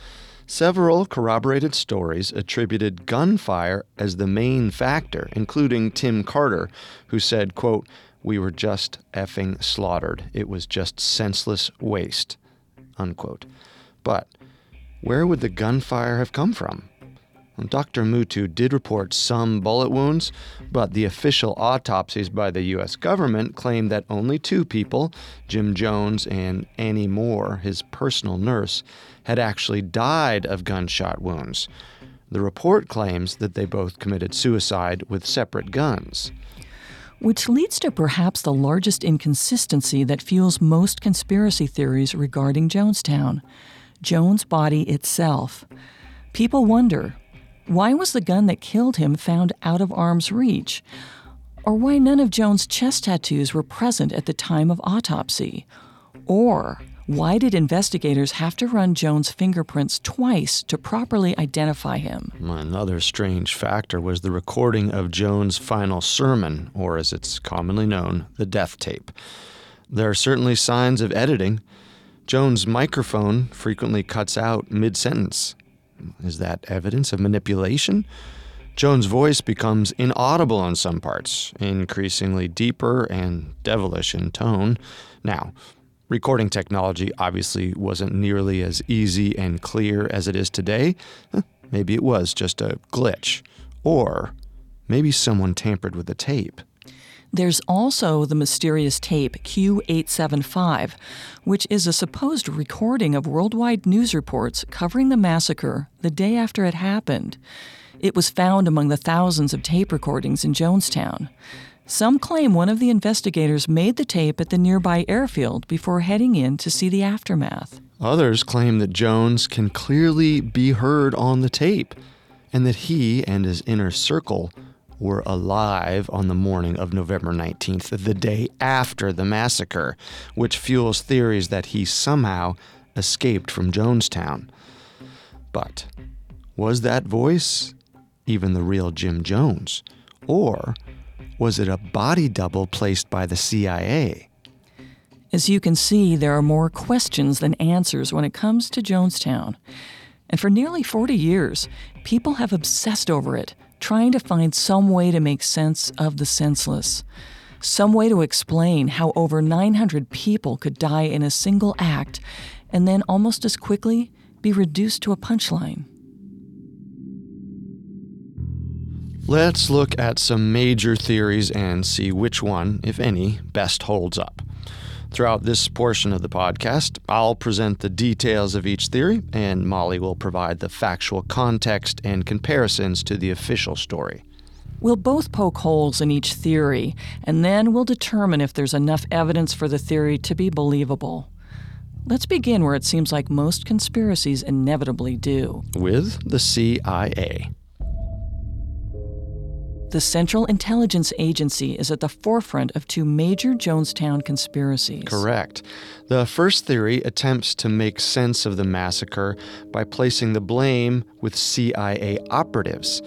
Several 0.47 1.07
corroborated 1.07 1.75
stories 1.75 2.31
attributed 2.31 3.07
gunfire 3.07 3.85
as 3.99 4.17
the 4.17 4.27
main 4.27 4.71
factor, 4.71 5.29
including 5.33 5.91
Tim 5.91 6.23
Carter, 6.23 6.69
who 7.09 7.19
said, 7.19 7.55
quote, 7.55 7.89
"We 8.23 8.39
were 8.39 8.51
just 8.51 8.99
effing 9.15 9.63
slaughtered. 9.65 10.25
It 10.35 10.49
was 10.49 10.67
just 10.67 11.01
senseless 11.01 11.71
waste." 11.81 12.37
Unquote. 12.99 13.47
But 14.05 14.29
where 15.01 15.27
would 15.27 15.41
the 15.41 15.49
gunfire 15.49 16.19
have 16.19 16.33
come 16.33 16.53
from? 16.53 16.91
Dr. 17.69 18.03
Mootoo 18.03 18.53
did 18.53 18.73
report 18.73 19.15
some 19.15 19.61
bullet 19.61 19.91
wounds, 19.91 20.33
but 20.73 20.93
the 20.93 21.05
official 21.05 21.55
autopsies 21.57 22.29
by 22.29 22.51
the 22.51 22.63
U.S. 22.63 22.97
government 22.97 23.55
claim 23.55 23.89
that 23.89 24.05
only 24.11 24.39
two 24.41 24.65
people, 24.65 25.13
Jim 25.47 25.73
Jones 25.75 26.27
and 26.27 26.67
Annie 26.79 27.07
Moore, 27.07 27.59
his 27.63 27.83
personal 27.83 28.39
nurse, 28.39 28.83
had 29.25 29.39
actually 29.39 29.83
died 29.83 30.47
of 30.47 30.65
gunshot 30.65 31.23
wounds. 31.23 31.69
The 32.31 32.41
report 32.41 32.89
claims 32.89 33.37
that 33.37 33.55
they 33.55 33.67
both 33.67 34.01
committed 34.01 34.35
suicide 34.35 35.05
with 35.09 35.25
separate 35.25 35.71
guns. 35.71 36.33
Which 37.21 37.49
leads 37.49 37.79
to 37.81 37.93
perhaps 37.93 38.43
the 38.43 38.53
largest 38.53 39.05
inconsistency 39.05 40.03
that 40.05 40.21
fuels 40.21 40.61
most 40.61 41.01
conspiracy 41.01 41.69
theories 41.69 42.15
regarding 42.15 42.69
Jonestown 42.69 43.41
Jones' 44.03 44.45
body 44.45 44.83
itself. 44.83 45.65
People 46.33 46.67
wonder 46.67 47.15
why 47.67 47.95
was 47.95 48.13
the 48.13 48.21
gun 48.21 48.47
that 48.47 48.61
killed 48.61 48.97
him 48.97 49.15
found 49.15 49.53
out 49.63 49.81
of 49.81 49.93
arm's 49.93 50.31
reach? 50.31 50.83
Or 51.65 51.75
why 51.75 51.99
none 51.99 52.21
of 52.21 52.31
Jones' 52.31 52.67
chest 52.67 53.05
tattoos 53.05 53.55
were 53.55 53.63
present 53.63 54.13
at 54.13 54.27
the 54.27 54.35
time 54.35 54.71
of 54.71 54.81
autopsy? 54.85 55.67
Or 56.27 56.79
why 57.07 57.39
did 57.39 57.55
investigators 57.55 58.33
have 58.33 58.57
to 58.57 58.67
run 58.67 58.95
Jones' 58.95 59.31
fingerprints 59.31 59.99
twice 59.99 60.63
to 60.65 60.79
properly 60.79 61.37
identify 61.39 61.99
him? 61.99 62.33
Another 62.39 63.01
strange 63.01 63.55
factor 63.55 64.01
was 64.01 64.21
the 64.23 64.31
recording 64.31 64.91
of 64.91 65.11
Jones' 65.11 65.59
final 65.59 66.01
sermon, 66.01 66.71
or 66.75 66.97
as 66.97 67.13
it's 67.13 67.39
commonly 67.39 67.87
known, 67.87 68.27
the 68.37 68.47
death 68.47 68.79
tape. 68.79 69.11
There 69.89 70.09
are 70.09 70.15
certainly 70.15 70.55
signs 70.55 71.01
of 71.01 71.13
editing. 71.13 71.61
Jones' 72.27 72.67
microphone 72.67 73.49
frequently 73.49 74.03
cuts 74.03 74.39
out 74.39 74.71
mid 74.71 74.97
sentence. 74.97 75.55
Is 76.23 76.39
that 76.39 76.65
evidence 76.69 77.13
of 77.13 77.21
manipulation? 77.21 78.07
Jones' 78.77 79.07
voice 79.07 79.41
becomes 79.41 79.93
inaudible 79.93 80.59
on 80.59 80.75
some 80.75 81.01
parts, 81.01 81.53
increasingly 81.61 82.49
deeper 82.49 83.05
and 83.05 83.55
devilish 83.63 84.15
in 84.15 84.33
tone. 84.33 84.79
Now, 85.23 85.53
recording 86.09 86.51
technology 86.51 87.11
obviously 87.19 87.73
wasn't 87.75 88.15
nearly 88.15 88.63
as 88.63 88.83
easy 88.89 89.39
and 89.39 89.63
clear 89.63 90.09
as 90.11 90.27
it 90.27 90.35
is 90.35 90.51
today. 90.51 90.97
Maybe 91.71 91.95
it 91.95 92.03
was 92.03 92.35
just 92.35 92.61
a 92.61 92.79
glitch. 92.93 93.43
Or 93.85 94.35
maybe 94.89 95.13
someone 95.13 95.55
tampered 95.55 95.95
with 95.95 96.07
the 96.07 96.15
tape. 96.15 96.61
There's 97.35 97.61
also 97.67 98.25
the 98.25 98.37
mysterious 98.37 99.01
tape 99.01 99.43
Q875, 99.43 100.93
which 101.43 101.67
is 101.69 101.89
a 101.89 101.93
supposed 101.93 102.49
recording 102.49 103.17
of 103.17 103.27
worldwide 103.27 103.87
news 103.87 104.15
reports 104.15 104.65
covering 104.71 105.09
the 105.09 105.17
massacre 105.17 105.89
the 106.01 106.13
day 106.13 106.37
after 106.37 106.65
it 106.65 106.75
happened. 106.75 107.37
It 107.99 108.15
was 108.15 108.31
found 108.31 108.69
among 108.69 108.87
the 108.87 108.97
thousands 108.97 109.53
of 109.53 109.65
tape 109.65 109.91
recordings 109.91 110.45
in 110.45 110.53
Jonestown. 110.53 111.29
Some 111.87 112.21
claim 112.21 112.55
one 112.55 112.69
of 112.69 112.79
the 112.79 112.89
investigators 112.89 113.67
made 113.67 113.97
the 113.97 114.05
tape 114.05 114.41
at 114.41 114.51
the 114.51 114.57
nearby 114.57 115.05
airfield 115.09 115.67
before 115.67 116.01
heading 116.01 116.37
in 116.37 116.57
to 116.59 116.71
see 116.71 116.89
the 116.89 117.03
aftermath. 117.03 117.81
Others 118.01 118.45
claim 118.45 118.79
that 118.79 118.93
Jones 118.93 119.49
can 119.49 119.71
clearly 119.71 120.41
be 120.41 120.71
heard 120.71 121.17
on 121.17 121.41
the 121.41 121.51
tape 121.51 121.97
and 122.53 122.65
that 122.65 122.77
he 122.77 123.27
and 123.27 123.45
his 123.45 123.61
inner 123.67 123.91
circle 123.91 124.53
were 124.99 125.23
alive 125.27 126.09
on 126.13 126.29
the 126.29 126.35
morning 126.35 126.77
of 126.77 126.93
November 126.93 127.33
19th, 127.33 128.05
the 128.05 128.15
day 128.15 128.49
after 128.61 129.13
the 129.13 129.25
massacre, 129.25 129.97
which 130.35 130.59
fuels 130.59 131.01
theories 131.01 131.49
that 131.49 131.67
he 131.67 131.85
somehow 131.85 132.55
escaped 132.97 133.51
from 133.51 133.73
Jonestown. 133.73 134.49
But 135.53 135.87
was 136.57 136.83
that 136.83 137.05
voice 137.05 137.75
even 138.27 138.55
the 138.55 138.63
real 138.63 138.91
Jim 138.91 139.23
Jones? 139.23 139.83
Or 140.27 140.75
was 141.39 141.59
it 141.59 141.69
a 141.69 141.77
body 141.77 142.29
double 142.29 142.67
placed 142.67 143.11
by 143.11 143.27
the 143.27 143.37
CIA? 143.37 144.29
As 145.33 145.49
you 145.49 145.59
can 145.59 145.75
see, 145.75 146.15
there 146.15 146.37
are 146.37 146.43
more 146.43 146.71
questions 146.71 147.41
than 147.41 147.55
answers 147.55 148.13
when 148.13 148.25
it 148.25 148.33
comes 148.33 148.71
to 148.71 148.81
Jonestown. 148.81 149.57
And 150.31 150.41
for 150.41 150.49
nearly 150.49 150.83
40 150.83 151.15
years, 151.15 151.69
people 152.05 152.35
have 152.35 152.53
obsessed 152.53 153.11
over 153.11 153.37
it 153.37 153.55
trying 153.81 154.13
to 154.13 154.21
find 154.21 154.55
some 154.55 154.89
way 154.91 155.11
to 155.11 155.21
make 155.21 155.43
sense 155.43 155.91
of 155.99 156.17
the 156.17 156.27
senseless, 156.27 157.05
some 157.61 157.93
way 157.93 158.09
to 158.09 158.23
explain 158.23 158.89
how 158.89 159.13
over 159.17 159.41
900 159.41 160.11
people 160.11 160.57
could 160.57 160.79
die 160.79 161.03
in 161.03 161.23
a 161.23 161.31
single 161.31 161.75
act 161.79 162.21
and 162.71 162.89
then 162.89 163.03
almost 163.09 163.45
as 163.45 163.57
quickly 163.57 164.11
be 164.43 164.53
reduced 164.53 165.03
to 165.03 165.13
a 165.13 165.17
punchline. 165.17 165.85
Let's 169.27 169.71
look 169.71 169.99
at 169.99 170.19
some 170.19 170.53
major 170.53 170.97
theories 170.97 171.51
and 171.51 171.87
see 171.87 172.13
which 172.13 172.43
one, 172.43 172.81
if 172.85 173.01
any, 173.01 173.41
best 173.43 173.85
holds 173.85 174.19
up. 174.19 174.43
Throughout 175.15 175.45
this 175.45 175.69
portion 175.69 176.13
of 176.13 176.23
the 176.23 176.29
podcast, 176.29 176.99
I'll 177.09 177.37
present 177.37 177.79
the 177.79 177.89
details 177.89 178.57
of 178.57 178.67
each 178.67 178.89
theory, 178.89 179.23
and 179.33 179.65
Molly 179.65 180.01
will 180.01 180.17
provide 180.17 180.59
the 180.59 180.69
factual 180.69 181.23
context 181.23 182.01
and 182.03 182.27
comparisons 182.27 183.05
to 183.05 183.17
the 183.17 183.31
official 183.31 183.77
story. 183.77 184.25
We'll 184.81 184.97
both 184.97 185.31
poke 185.31 185.59
holes 185.59 186.01
in 186.01 186.11
each 186.11 186.35
theory, 186.35 186.97
and 187.23 187.45
then 187.45 187.73
we'll 187.73 187.85
determine 187.85 188.41
if 188.41 188.53
there's 188.53 188.75
enough 188.75 189.07
evidence 189.13 189.55
for 189.55 189.69
the 189.69 189.79
theory 189.79 190.19
to 190.19 190.35
be 190.35 190.51
believable. 190.51 191.31
Let's 192.07 192.27
begin 192.27 192.65
where 192.65 192.75
it 192.75 192.85
seems 192.85 193.13
like 193.13 193.31
most 193.31 193.65
conspiracies 193.65 194.43
inevitably 194.43 195.17
do 195.17 195.63
with 195.77 196.29
the 196.29 196.41
CIA. 196.41 197.53
The 199.95 200.01
Central 200.01 200.45
Intelligence 200.47 201.13
Agency 201.21 201.75
is 201.75 201.89
at 201.93 202.01
the 202.01 202.09
forefront 202.09 202.73
of 202.75 202.89
two 202.89 203.05
major 203.05 203.55
Jonestown 203.55 204.25
conspiracies. 204.25 205.05
Correct. 205.05 205.63
The 206.09 206.27
first 206.27 206.67
theory 206.67 207.01
attempts 207.03 207.55
to 207.55 207.69
make 207.69 208.01
sense 208.01 208.45
of 208.45 208.57
the 208.57 208.65
massacre 208.65 209.37
by 209.71 209.85
placing 209.85 210.33
the 210.33 210.41
blame 210.41 211.05
with 211.21 211.37
CIA 211.37 212.19
operatives. 212.29 213.03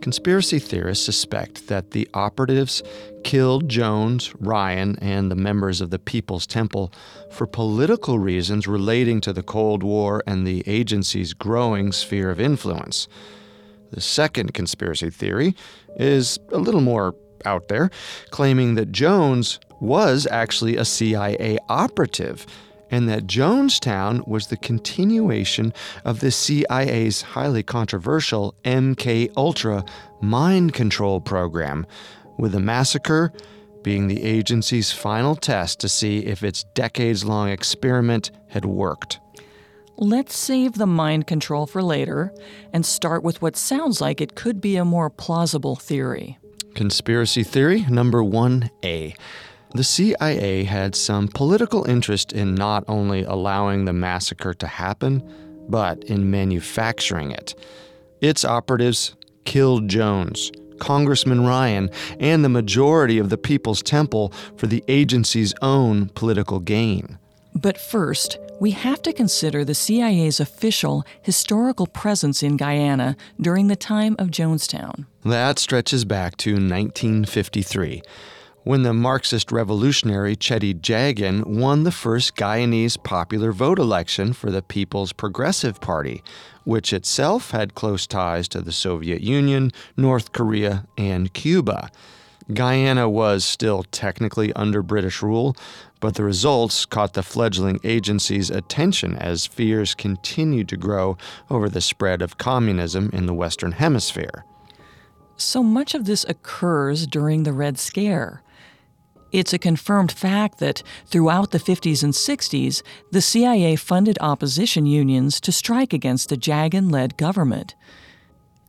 Conspiracy 0.00 0.58
theorists 0.58 1.04
suspect 1.04 1.68
that 1.68 1.92
the 1.92 2.08
operatives 2.14 2.82
killed 3.22 3.68
Jones, 3.68 4.34
Ryan, 4.40 4.98
and 5.00 5.30
the 5.30 5.36
members 5.36 5.80
of 5.80 5.90
the 5.90 6.00
People's 6.00 6.48
Temple 6.48 6.92
for 7.30 7.46
political 7.46 8.18
reasons 8.18 8.66
relating 8.66 9.20
to 9.20 9.32
the 9.32 9.44
Cold 9.44 9.84
War 9.84 10.20
and 10.26 10.44
the 10.44 10.64
agency's 10.66 11.32
growing 11.32 11.92
sphere 11.92 12.28
of 12.28 12.40
influence. 12.40 13.06
The 13.94 14.00
second 14.00 14.54
conspiracy 14.54 15.08
theory 15.08 15.54
is 15.96 16.36
a 16.50 16.58
little 16.58 16.80
more 16.80 17.14
out 17.44 17.68
there, 17.68 17.90
claiming 18.30 18.74
that 18.74 18.90
Jones 18.90 19.60
was 19.80 20.26
actually 20.30 20.76
a 20.76 20.84
CIA 20.84 21.58
operative 21.68 22.44
and 22.90 23.08
that 23.08 23.26
Jonestown 23.26 24.26
was 24.26 24.48
the 24.48 24.56
continuation 24.56 25.72
of 26.04 26.18
the 26.18 26.32
CIA's 26.32 27.22
highly 27.22 27.62
controversial 27.62 28.54
MK 28.64 29.32
Ultra 29.36 29.84
mind 30.20 30.74
control 30.74 31.20
program 31.20 31.86
with 32.36 32.52
the 32.52 32.60
massacre 32.60 33.32
being 33.84 34.08
the 34.08 34.24
agency's 34.24 34.90
final 34.90 35.36
test 35.36 35.78
to 35.80 35.88
see 35.88 36.20
if 36.20 36.42
its 36.42 36.64
decades 36.74 37.24
long 37.24 37.48
experiment 37.48 38.32
had 38.48 38.64
worked. 38.64 39.20
Let's 39.96 40.36
save 40.36 40.74
the 40.74 40.86
mind 40.86 41.26
control 41.28 41.66
for 41.66 41.82
later 41.82 42.32
and 42.72 42.84
start 42.84 43.22
with 43.22 43.40
what 43.40 43.56
sounds 43.56 44.00
like 44.00 44.20
it 44.20 44.34
could 44.34 44.60
be 44.60 44.76
a 44.76 44.84
more 44.84 45.08
plausible 45.08 45.76
theory. 45.76 46.38
Conspiracy 46.74 47.44
theory 47.44 47.86
number 47.88 48.20
1A. 48.20 49.16
The 49.74 49.84
CIA 49.84 50.64
had 50.64 50.96
some 50.96 51.28
political 51.28 51.84
interest 51.88 52.32
in 52.32 52.54
not 52.56 52.84
only 52.88 53.22
allowing 53.22 53.84
the 53.84 53.92
massacre 53.92 54.54
to 54.54 54.66
happen, 54.66 55.22
but 55.68 56.02
in 56.04 56.30
manufacturing 56.30 57.30
it. 57.30 57.54
Its 58.20 58.44
operatives 58.44 59.14
killed 59.44 59.88
Jones, 59.88 60.50
Congressman 60.80 61.44
Ryan, 61.44 61.88
and 62.18 62.44
the 62.44 62.48
majority 62.48 63.18
of 63.18 63.30
the 63.30 63.38
People's 63.38 63.82
Temple 63.82 64.32
for 64.56 64.66
the 64.66 64.82
agency's 64.88 65.54
own 65.62 66.08
political 66.10 66.58
gain. 66.58 67.18
But 67.54 67.78
first, 67.78 68.38
we 68.60 68.70
have 68.70 69.02
to 69.02 69.12
consider 69.12 69.64
the 69.64 69.74
CIA's 69.74 70.40
official 70.40 71.04
historical 71.22 71.86
presence 71.86 72.42
in 72.42 72.56
Guyana 72.56 73.16
during 73.40 73.68
the 73.68 73.76
time 73.76 74.16
of 74.18 74.28
Jonestown. 74.28 75.06
That 75.24 75.58
stretches 75.58 76.04
back 76.04 76.36
to 76.38 76.52
1953, 76.52 78.02
when 78.62 78.82
the 78.82 78.94
Marxist 78.94 79.52
revolutionary 79.52 80.36
Cheddi 80.36 80.80
Jagan 80.80 81.44
won 81.46 81.82
the 81.82 81.92
first 81.92 82.36
Guyanese 82.36 83.02
popular 83.02 83.52
vote 83.52 83.78
election 83.78 84.32
for 84.32 84.50
the 84.50 84.62
People's 84.62 85.12
Progressive 85.12 85.80
Party, 85.80 86.22
which 86.64 86.92
itself 86.92 87.50
had 87.50 87.74
close 87.74 88.06
ties 88.06 88.48
to 88.48 88.60
the 88.60 88.72
Soviet 88.72 89.20
Union, 89.20 89.70
North 89.96 90.32
Korea, 90.32 90.86
and 90.96 91.32
Cuba. 91.34 91.90
Guyana 92.52 93.08
was 93.08 93.44
still 93.44 93.84
technically 93.84 94.52
under 94.52 94.82
British 94.82 95.22
rule, 95.22 95.56
but 96.00 96.16
the 96.16 96.24
results 96.24 96.84
caught 96.84 97.14
the 97.14 97.22
fledgling 97.22 97.80
agency's 97.84 98.50
attention 98.50 99.16
as 99.16 99.46
fears 99.46 99.94
continued 99.94 100.68
to 100.68 100.76
grow 100.76 101.16
over 101.48 101.70
the 101.70 101.80
spread 101.80 102.20
of 102.20 102.36
communism 102.36 103.08
in 103.14 103.24
the 103.24 103.32
Western 103.32 103.72
Hemisphere. 103.72 104.44
So 105.36 105.62
much 105.62 105.94
of 105.94 106.04
this 106.04 106.24
occurs 106.28 107.06
during 107.06 107.42
the 107.42 107.52
Red 107.52 107.78
Scare. 107.78 108.42
It's 109.32 109.52
a 109.52 109.58
confirmed 109.58 110.12
fact 110.12 110.58
that 110.58 110.82
throughout 111.06 111.50
the 111.50 111.58
50s 111.58 112.04
and 112.04 112.12
60s, 112.12 112.82
the 113.10 113.22
CIA 113.22 113.74
funded 113.74 114.18
opposition 114.20 114.86
unions 114.86 115.40
to 115.40 115.50
strike 115.50 115.92
against 115.92 116.28
the 116.28 116.36
Jagan 116.36 116.92
led 116.92 117.16
government. 117.16 117.74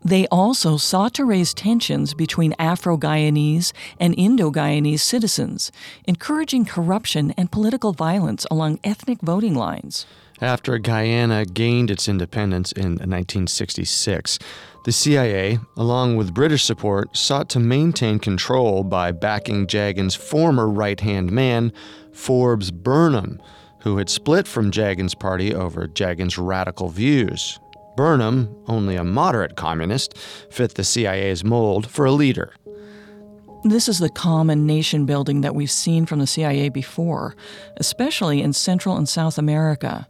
They 0.05 0.27
also 0.27 0.77
sought 0.77 1.15
to 1.15 1.25
raise 1.25 1.51
tensions 1.51 2.13
between 2.13 2.53
Afro 2.59 2.95
Guyanese 2.95 3.73
and 3.99 4.13
Indo 4.15 4.51
Guyanese 4.51 4.99
citizens, 4.99 5.71
encouraging 6.05 6.65
corruption 6.65 7.33
and 7.35 7.51
political 7.51 7.91
violence 7.91 8.45
along 8.51 8.79
ethnic 8.83 9.19
voting 9.21 9.55
lines. 9.55 10.05
After 10.39 10.77
Guyana 10.77 11.43
gained 11.45 11.89
its 11.89 12.07
independence 12.07 12.71
in 12.71 12.97
1966, 12.97 14.37
the 14.83 14.91
CIA, 14.91 15.57
along 15.75 16.17
with 16.17 16.35
British 16.35 16.63
support, 16.63 17.17
sought 17.17 17.49
to 17.49 17.59
maintain 17.59 18.19
control 18.19 18.83
by 18.83 19.11
backing 19.11 19.65
Jagan's 19.67 20.13
former 20.13 20.69
right 20.69 20.99
hand 20.99 21.31
man, 21.31 21.73
Forbes 22.13 22.69
Burnham, 22.69 23.41
who 23.79 23.97
had 23.97 24.09
split 24.09 24.47
from 24.47 24.71
Jagan's 24.71 25.15
party 25.15 25.55
over 25.55 25.89
Jagan's 25.97 26.37
radical 26.37 26.89
views. 26.89 27.59
Burnham, 27.95 28.55
only 28.67 28.95
a 28.95 29.03
moderate 29.03 29.55
communist, 29.55 30.17
fit 30.49 30.75
the 30.75 30.83
CIA's 30.83 31.43
mold 31.43 31.89
for 31.89 32.05
a 32.05 32.11
leader. 32.11 32.53
This 33.63 33.89
is 33.89 33.99
the 33.99 34.09
common 34.09 34.67
nation 34.67 35.05
building 35.05 35.41
that 35.41 35.55
we've 35.55 35.71
seen 35.71 36.05
from 36.05 36.19
the 36.19 36.27
CIA 36.27 36.69
before, 36.69 37.35
especially 37.77 38.41
in 38.41 38.53
Central 38.53 38.95
and 38.95 39.09
South 39.09 39.37
America. 39.39 40.07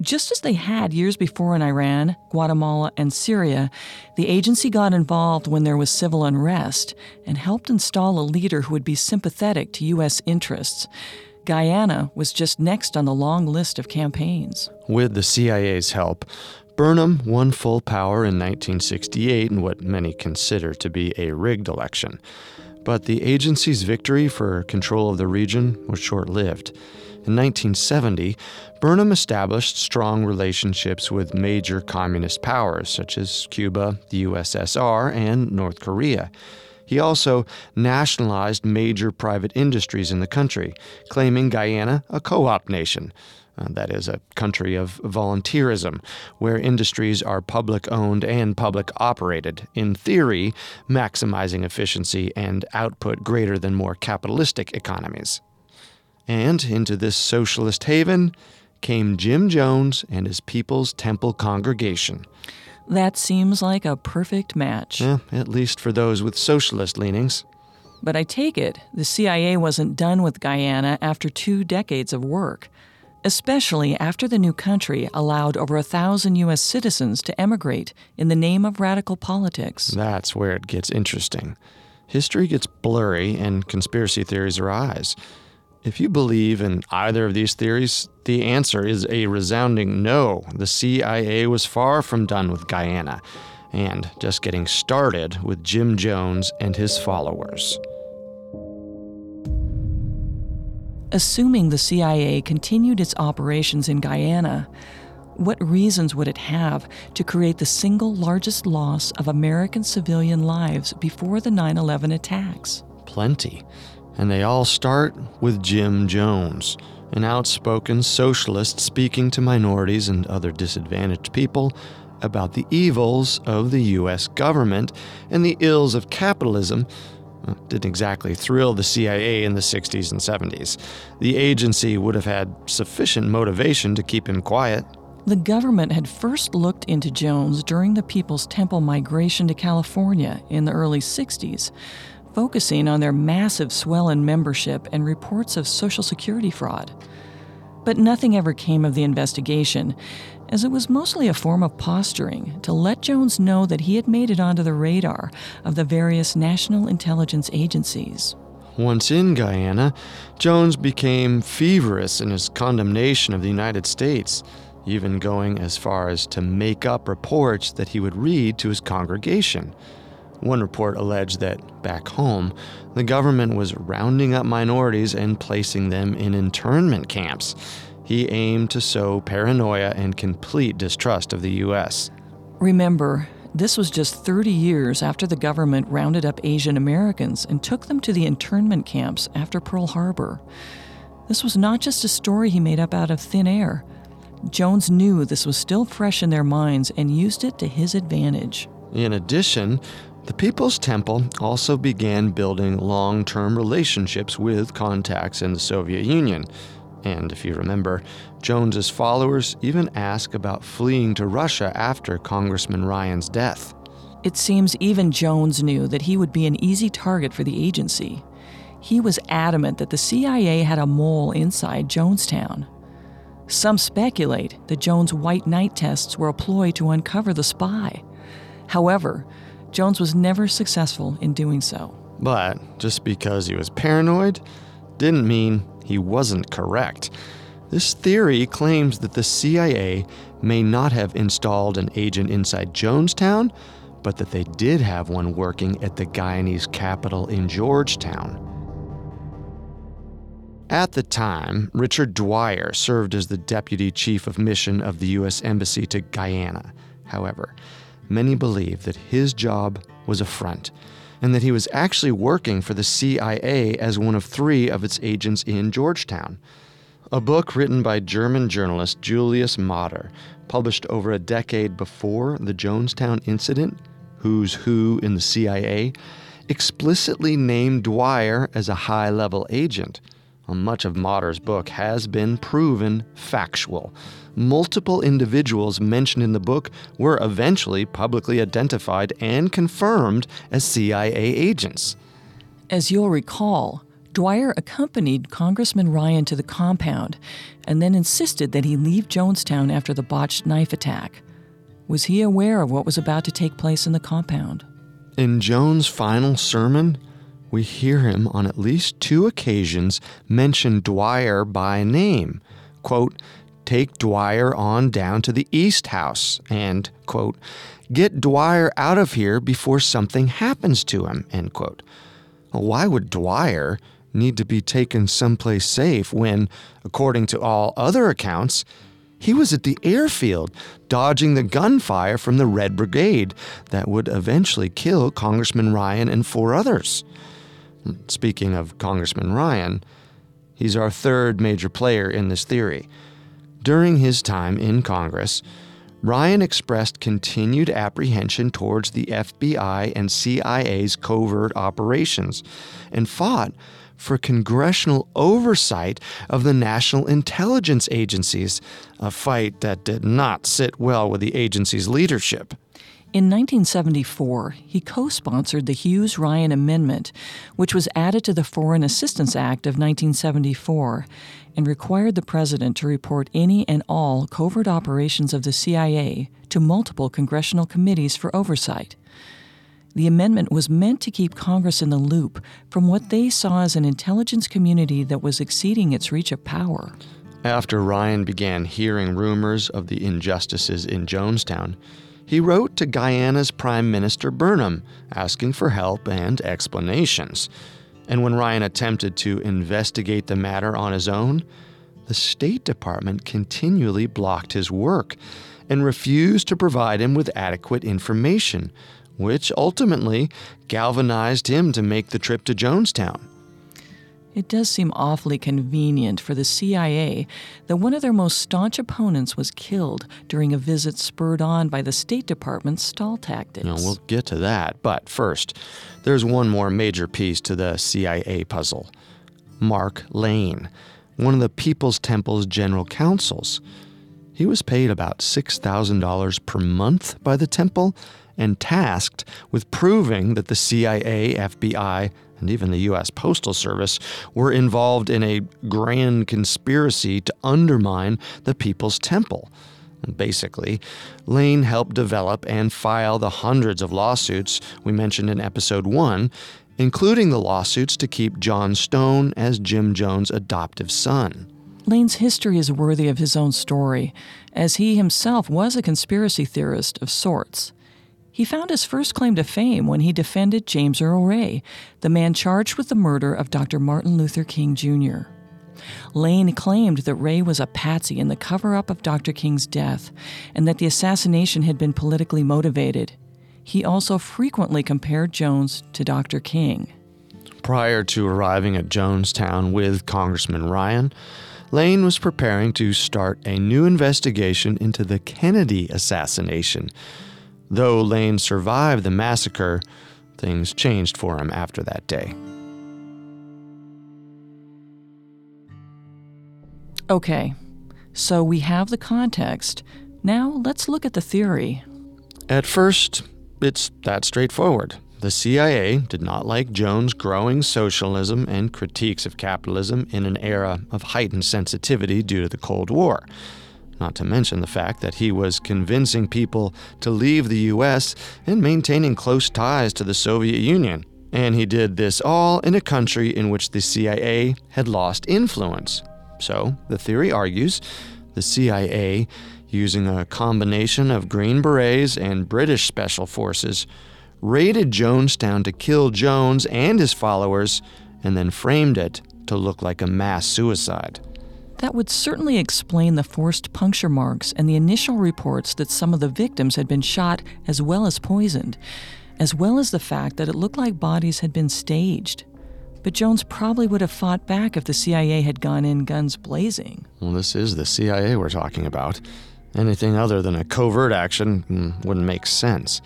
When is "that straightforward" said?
514.04-514.96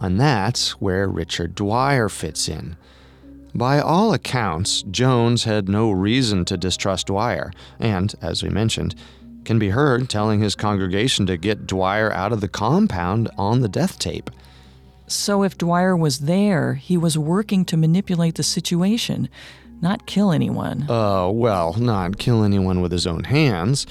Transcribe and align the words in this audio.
And 0.00 0.18
that's 0.18 0.80
where 0.80 1.08
Richard 1.08 1.54
Dwyer 1.54 2.08
fits 2.08 2.48
in. 2.48 2.78
By 3.54 3.80
all 3.80 4.12
accounts, 4.12 4.82
Jones 4.82 5.44
had 5.44 5.68
no 5.68 5.90
reason 5.90 6.44
to 6.46 6.56
distrust 6.56 7.06
Dwyer, 7.06 7.50
and, 7.80 8.14
as 8.20 8.42
we 8.42 8.50
mentioned, 8.50 8.94
can 9.44 9.58
be 9.58 9.70
heard 9.70 10.10
telling 10.10 10.40
his 10.40 10.54
congregation 10.54 11.26
to 11.26 11.36
get 11.36 11.66
Dwyer 11.66 12.12
out 12.12 12.32
of 12.32 12.40
the 12.40 12.48
compound 12.48 13.30
on 13.38 13.60
the 13.60 13.68
death 13.68 13.98
tape. 13.98 14.30
So 15.06 15.42
if 15.42 15.56
Dwyer 15.56 15.96
was 15.96 16.20
there, 16.20 16.74
he 16.74 16.98
was 16.98 17.16
working 17.16 17.64
to 17.66 17.76
manipulate 17.78 18.34
the 18.34 18.42
situation, 18.42 19.30
not 19.80 20.06
kill 20.06 20.32
anyone. 20.32 20.88
Uh, 20.88 21.28
well, 21.28 21.72
not 21.74 22.18
kill 22.18 22.44
anyone 22.44 22.82
with 22.82 22.92
his 22.92 23.06
own 23.06 23.24
hands. 23.24 23.86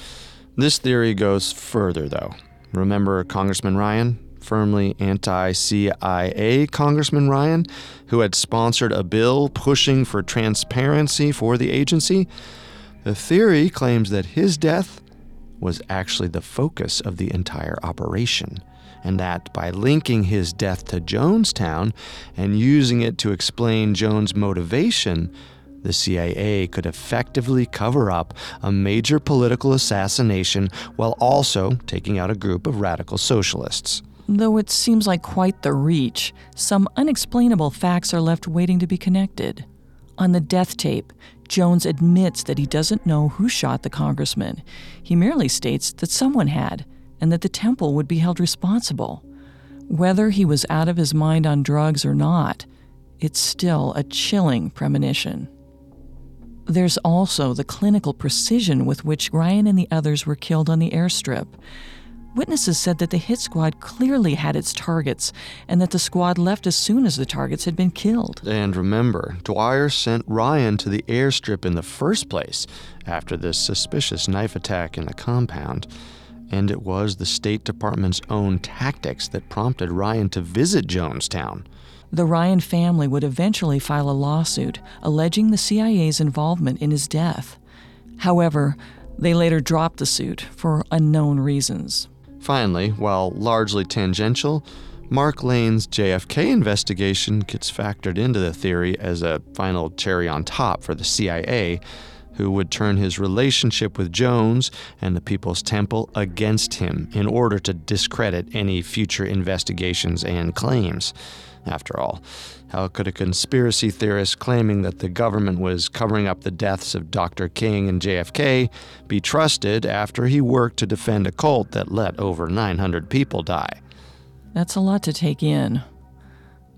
This 0.56 0.78
theory 0.78 1.14
goes 1.14 1.52
further, 1.52 2.08
though. 2.08 2.34
Remember 2.72 3.24
Congressman 3.24 3.76
Ryan? 3.76 4.18
Firmly 4.48 4.96
anti 4.98 5.52
CIA 5.52 6.66
Congressman 6.68 7.28
Ryan, 7.28 7.66
who 8.06 8.20
had 8.20 8.34
sponsored 8.34 8.92
a 8.92 9.04
bill 9.04 9.50
pushing 9.50 10.06
for 10.06 10.22
transparency 10.22 11.32
for 11.32 11.58
the 11.58 11.70
agency? 11.70 12.26
The 13.04 13.14
theory 13.14 13.68
claims 13.68 14.08
that 14.08 14.24
his 14.24 14.56
death 14.56 15.02
was 15.60 15.82
actually 15.90 16.28
the 16.28 16.40
focus 16.40 17.02
of 17.02 17.18
the 17.18 17.30
entire 17.34 17.76
operation 17.82 18.62
and 19.04 19.20
that 19.20 19.52
by 19.52 19.68
linking 19.68 20.24
his 20.24 20.54
death 20.54 20.86
to 20.86 20.98
Jonestown 20.98 21.92
and 22.34 22.58
using 22.58 23.02
it 23.02 23.18
to 23.18 23.32
explain 23.32 23.92
Jones' 23.92 24.34
motivation, 24.34 25.30
the 25.82 25.92
CIA 25.92 26.68
could 26.68 26.86
effectively 26.86 27.66
cover 27.66 28.10
up 28.10 28.32
a 28.62 28.72
major 28.72 29.20
political 29.20 29.74
assassination 29.74 30.70
while 30.96 31.18
also 31.20 31.72
taking 31.86 32.18
out 32.18 32.30
a 32.30 32.34
group 32.34 32.66
of 32.66 32.80
radical 32.80 33.18
socialists. 33.18 34.00
Though 34.28 34.58
it 34.58 34.68
seems 34.68 35.06
like 35.06 35.22
quite 35.22 35.62
the 35.62 35.72
reach, 35.72 36.34
some 36.54 36.86
unexplainable 36.96 37.70
facts 37.70 38.12
are 38.12 38.20
left 38.20 38.46
waiting 38.46 38.78
to 38.78 38.86
be 38.86 38.98
connected. 38.98 39.64
On 40.18 40.32
the 40.32 40.40
death 40.40 40.76
tape, 40.76 41.14
Jones 41.48 41.86
admits 41.86 42.42
that 42.42 42.58
he 42.58 42.66
doesn't 42.66 43.06
know 43.06 43.30
who 43.30 43.48
shot 43.48 43.82
the 43.82 43.90
congressman. 43.90 44.62
He 45.02 45.16
merely 45.16 45.48
states 45.48 45.92
that 45.94 46.10
someone 46.10 46.48
had, 46.48 46.84
and 47.22 47.32
that 47.32 47.40
the 47.40 47.48
temple 47.48 47.94
would 47.94 48.06
be 48.06 48.18
held 48.18 48.38
responsible. 48.38 49.24
Whether 49.86 50.28
he 50.28 50.44
was 50.44 50.66
out 50.68 50.88
of 50.88 50.98
his 50.98 51.14
mind 51.14 51.46
on 51.46 51.62
drugs 51.62 52.04
or 52.04 52.14
not, 52.14 52.66
it's 53.20 53.40
still 53.40 53.94
a 53.94 54.02
chilling 54.02 54.68
premonition. 54.68 55.48
There's 56.66 56.98
also 56.98 57.54
the 57.54 57.64
clinical 57.64 58.12
precision 58.12 58.84
with 58.84 59.06
which 59.06 59.32
Ryan 59.32 59.66
and 59.66 59.78
the 59.78 59.88
others 59.90 60.26
were 60.26 60.36
killed 60.36 60.68
on 60.68 60.80
the 60.80 60.90
airstrip. 60.90 61.46
Witnesses 62.34 62.78
said 62.78 62.98
that 62.98 63.10
the 63.10 63.18
hit 63.18 63.38
squad 63.38 63.80
clearly 63.80 64.34
had 64.34 64.54
its 64.54 64.72
targets 64.72 65.32
and 65.66 65.80
that 65.80 65.90
the 65.90 65.98
squad 65.98 66.38
left 66.38 66.66
as 66.66 66.76
soon 66.76 67.04
as 67.04 67.16
the 67.16 67.26
targets 67.26 67.64
had 67.64 67.74
been 67.74 67.90
killed. 67.90 68.42
And 68.46 68.76
remember, 68.76 69.36
Dwyer 69.42 69.88
sent 69.88 70.24
Ryan 70.26 70.76
to 70.78 70.88
the 70.88 71.02
airstrip 71.08 71.64
in 71.64 71.74
the 71.74 71.82
first 71.82 72.28
place 72.28 72.66
after 73.06 73.36
this 73.36 73.58
suspicious 73.58 74.28
knife 74.28 74.54
attack 74.54 74.96
in 74.96 75.06
the 75.06 75.14
compound 75.14 75.86
and 76.50 76.70
it 76.70 76.82
was 76.82 77.16
the 77.16 77.26
State 77.26 77.64
Department's 77.64 78.20
own 78.28 78.58
tactics 78.58 79.28
that 79.28 79.48
prompted 79.48 79.90
Ryan 79.90 80.28
to 80.30 80.40
visit 80.40 80.86
Jonestown. 80.86 81.64
The 82.10 82.24
Ryan 82.24 82.60
family 82.60 83.06
would 83.06 83.24
eventually 83.24 83.78
file 83.78 84.08
a 84.08 84.12
lawsuit 84.12 84.80
alleging 85.02 85.50
the 85.50 85.58
CIA's 85.58 86.20
involvement 86.20 86.80
in 86.80 86.90
his 86.90 87.06
death. 87.06 87.58
However, 88.18 88.76
they 89.18 89.34
later 89.34 89.60
dropped 89.60 89.98
the 89.98 90.06
suit 90.06 90.40
for 90.40 90.84
unknown 90.90 91.40
reasons. 91.40 92.08
Finally, 92.40 92.90
while 92.90 93.30
largely 93.30 93.84
tangential, 93.84 94.64
Mark 95.10 95.42
Lane's 95.42 95.86
JFK 95.86 96.50
investigation 96.50 97.40
gets 97.40 97.70
factored 97.70 98.18
into 98.18 98.38
the 98.38 98.52
theory 98.52 98.98
as 98.98 99.22
a 99.22 99.40
final 99.54 99.90
cherry 99.90 100.28
on 100.28 100.44
top 100.44 100.82
for 100.82 100.94
the 100.94 101.04
CIA 101.04 101.80
who 102.34 102.50
would 102.50 102.70
turn 102.70 102.96
his 102.98 103.18
relationship 103.18 103.98
with 103.98 104.12
Jones 104.12 104.70
and 105.00 105.16
the 105.16 105.20
People's 105.20 105.62
Temple 105.62 106.08
against 106.14 106.74
him 106.74 107.08
in 107.12 107.26
order 107.26 107.58
to 107.58 107.74
discredit 107.74 108.48
any 108.52 108.80
future 108.80 109.24
investigations 109.24 110.22
and 110.22 110.54
claims. 110.54 111.12
After 111.66 111.98
all, 111.98 112.22
how 112.68 112.88
could 112.88 113.08
a 113.08 113.12
conspiracy 113.12 113.90
theorist 113.90 114.38
claiming 114.38 114.82
that 114.82 114.98
the 114.98 115.08
government 115.08 115.58
was 115.58 115.88
covering 115.88 116.26
up 116.26 116.42
the 116.42 116.50
deaths 116.50 116.94
of 116.94 117.10
Dr. 117.10 117.48
King 117.48 117.88
and 117.88 118.00
JFK 118.00 118.68
be 119.06 119.20
trusted 119.20 119.86
after 119.86 120.26
he 120.26 120.40
worked 120.40 120.76
to 120.78 120.86
defend 120.86 121.26
a 121.26 121.32
cult 121.32 121.72
that 121.72 121.90
let 121.90 122.18
over 122.20 122.48
900 122.48 123.08
people 123.08 123.42
die? 123.42 123.80
That's 124.52 124.74
a 124.74 124.80
lot 124.80 125.02
to 125.04 125.12
take 125.12 125.42
in. 125.42 125.82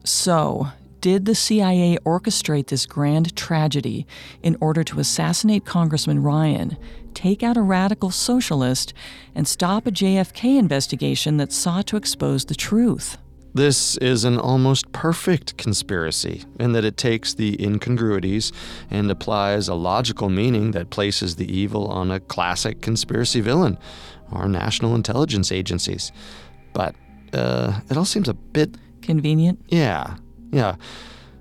So, 0.04 0.68
did 1.00 1.24
the 1.24 1.34
CIA 1.34 1.96
orchestrate 2.04 2.66
this 2.66 2.86
grand 2.86 3.34
tragedy 3.34 4.06
in 4.42 4.56
order 4.60 4.84
to 4.84 5.00
assassinate 5.00 5.64
Congressman 5.64 6.22
Ryan, 6.22 6.76
take 7.14 7.42
out 7.42 7.56
a 7.56 7.62
radical 7.62 8.10
socialist, 8.10 8.92
and 9.34 9.48
stop 9.48 9.86
a 9.86 9.90
JFK 9.90 10.58
investigation 10.58 11.38
that 11.38 11.52
sought 11.52 11.86
to 11.88 11.96
expose 11.96 12.44
the 12.44 12.54
truth? 12.54 13.16
This 13.52 13.96
is 13.96 14.24
an 14.24 14.38
almost 14.38 14.92
perfect 14.92 15.56
conspiracy 15.56 16.44
in 16.60 16.72
that 16.72 16.84
it 16.84 16.96
takes 16.96 17.34
the 17.34 17.60
incongruities 17.60 18.52
and 18.90 19.10
applies 19.10 19.66
a 19.66 19.74
logical 19.74 20.28
meaning 20.28 20.70
that 20.70 20.90
places 20.90 21.36
the 21.36 21.52
evil 21.52 21.88
on 21.88 22.12
a 22.12 22.20
classic 22.20 22.80
conspiracy 22.80 23.40
villain, 23.40 23.76
our 24.30 24.48
national 24.48 24.94
intelligence 24.94 25.50
agencies. 25.50 26.12
But 26.72 26.94
uh, 27.32 27.80
it 27.90 27.96
all 27.96 28.04
seems 28.04 28.28
a 28.28 28.34
bit 28.34 28.76
convenient. 29.02 29.60
Yeah, 29.68 30.16
yeah. 30.52 30.76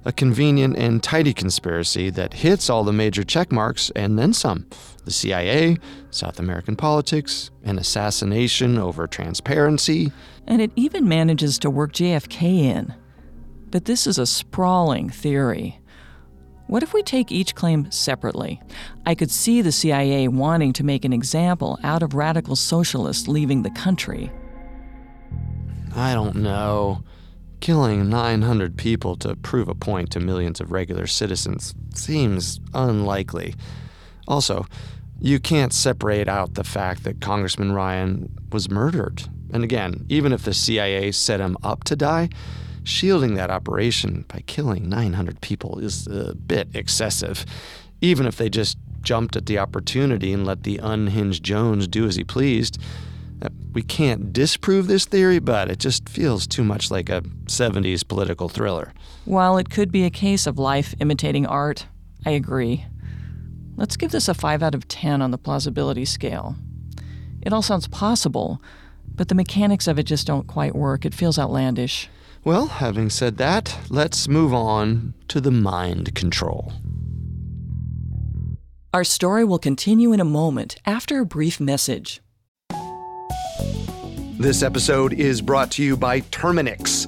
a 0.06 0.12
convenient 0.12 0.78
and 0.78 1.04
tidy 1.04 1.34
conspiracy 1.34 2.10
that 2.10 2.34
hits 2.34 2.70
all 2.70 2.84
the 2.84 2.94
major 2.94 3.24
checkmarks 3.24 3.92
and 3.96 4.18
then 4.18 4.34
some 4.34 4.66
the 5.00 5.12
CIA, 5.12 5.78
South 6.12 6.40
American 6.40 6.76
politics, 6.76 7.52
an 7.64 7.78
assassination 7.80 8.78
over 8.78 9.08
transparency. 9.08 10.12
And 10.48 10.62
it 10.62 10.72
even 10.76 11.08
manages 11.08 11.60
to 11.60 11.70
work 11.70 11.94
JFK 11.94 12.42
in. 12.42 12.94
But 13.72 13.86
this 13.86 14.08
is 14.08 14.18
a 14.18 14.26
sprawling 14.26 15.10
theory. 15.10 15.80
What 16.68 16.84
if 16.84 16.94
we 16.94 17.02
take 17.02 17.32
each 17.32 17.56
claim 17.56 17.90
separately? 17.90 18.62
I 19.06 19.16
could 19.16 19.32
see 19.32 19.62
the 19.62 19.72
CIA 19.72 20.28
wanting 20.28 20.72
to 20.74 20.84
make 20.84 21.04
an 21.04 21.14
example 21.14 21.80
out 21.84 22.04
of 22.04 22.14
radical 22.14 22.56
socialists 22.56 23.28
leaving 23.28 23.64
the 23.64 23.72
country. 23.72 24.32
I 25.96 26.14
don't 26.14 26.36
know. 26.36 27.04
Killing 27.60 28.10
900 28.10 28.78
people 28.78 29.16
to 29.18 29.36
prove 29.36 29.68
a 29.68 29.76
point 29.76 30.12
to 30.12 30.20
millions 30.20 30.62
of 30.62 30.72
regular 30.72 31.08
citizens 31.08 31.74
seems 31.96 32.60
unlikely. 32.74 33.56
Also, 34.30 34.66
you 35.20 35.40
can't 35.40 35.74
separate 35.74 36.30
out 36.30 36.54
the 36.54 36.64
fact 36.64 37.04
that 37.04 37.20
Congressman 37.20 37.74
Ryan 37.74 38.38
was 38.52 38.70
murdered. 38.70 39.24
And 39.52 39.64
again, 39.64 40.06
even 40.08 40.32
if 40.32 40.44
the 40.44 40.54
CIA 40.54 41.12
set 41.12 41.42
him 41.42 41.58
up 41.64 41.84
to 41.86 41.96
die, 41.96 42.30
shielding 42.84 43.34
that 43.34 43.52
operation 43.52 44.24
by 44.28 44.44
killing 44.48 44.88
900 44.88 45.42
people 45.42 45.80
is 45.80 46.08
a 46.08 46.36
bit 46.36 46.70
excessive. 46.74 47.46
Even 48.02 48.26
if 48.26 48.38
they 48.38 48.50
just 48.50 48.78
jumped 49.02 49.36
at 49.36 49.46
the 49.46 49.58
opportunity 49.58 50.32
and 50.32 50.46
let 50.46 50.64
the 50.64 50.78
unhinged 50.78 51.44
Jones 51.44 51.88
do 51.88 52.06
as 52.06 52.16
he 52.16 52.24
pleased, 52.24 52.82
uh, 53.42 53.50
we 53.74 53.82
can't 53.82 54.32
disprove 54.32 54.88
this 54.88 55.06
theory, 55.06 55.40
but 55.40 55.70
it 55.70 55.80
just 55.80 56.08
feels 56.08 56.46
too 56.46 56.64
much 56.64 56.92
like 56.92 57.10
a 57.10 57.22
70s 57.46 58.08
political 58.08 58.50
thriller. 58.50 58.94
While 59.26 59.58
it 59.58 59.70
could 59.70 59.92
be 59.92 60.06
a 60.06 60.10
case 60.10 60.48
of 60.48 60.58
life 60.58 60.94
imitating 61.00 61.46
art, 61.46 61.88
I 62.26 62.32
agree. 62.32 62.86
Let's 63.80 63.96
give 63.96 64.12
this 64.12 64.28
a 64.28 64.34
5 64.34 64.62
out 64.62 64.76
of 64.76 64.90
10 64.90 65.22
on 65.22 65.32
the 65.32 65.38
plausibility 65.38 66.04
scale. 66.04 66.58
It 67.42 67.54
all 67.54 67.62
sounds 67.62 67.88
possible, 67.88 68.62
but 69.16 69.30
the 69.30 69.36
mechanics 69.36 69.88
of 69.88 69.98
it 69.98 70.04
just 70.04 70.28
don't 70.28 70.48
quite 70.48 70.76
work. 70.76 71.06
It 71.06 71.14
feels 71.14 71.40
outlandish. 71.40 72.10
Well, 72.44 72.66
having 72.68 73.10
said 73.10 73.38
that, 73.38 73.80
let's 73.90 74.28
move 74.28 74.54
on 74.54 75.14
to 75.30 75.40
the 75.40 75.50
mind 75.50 76.14
control. 76.14 76.74
Our 78.94 79.06
story 79.06 79.46
will 79.46 79.60
continue 79.60 80.12
in 80.12 80.20
a 80.20 80.26
moment 80.26 80.76
after 80.86 81.22
a 81.22 81.26
brief 81.26 81.62
message. 81.62 82.20
This 84.38 84.62
episode 84.62 85.14
is 85.14 85.40
brought 85.40 85.72
to 85.72 85.84
you 85.84 85.96
by 85.96 86.20
Terminix. 86.20 87.08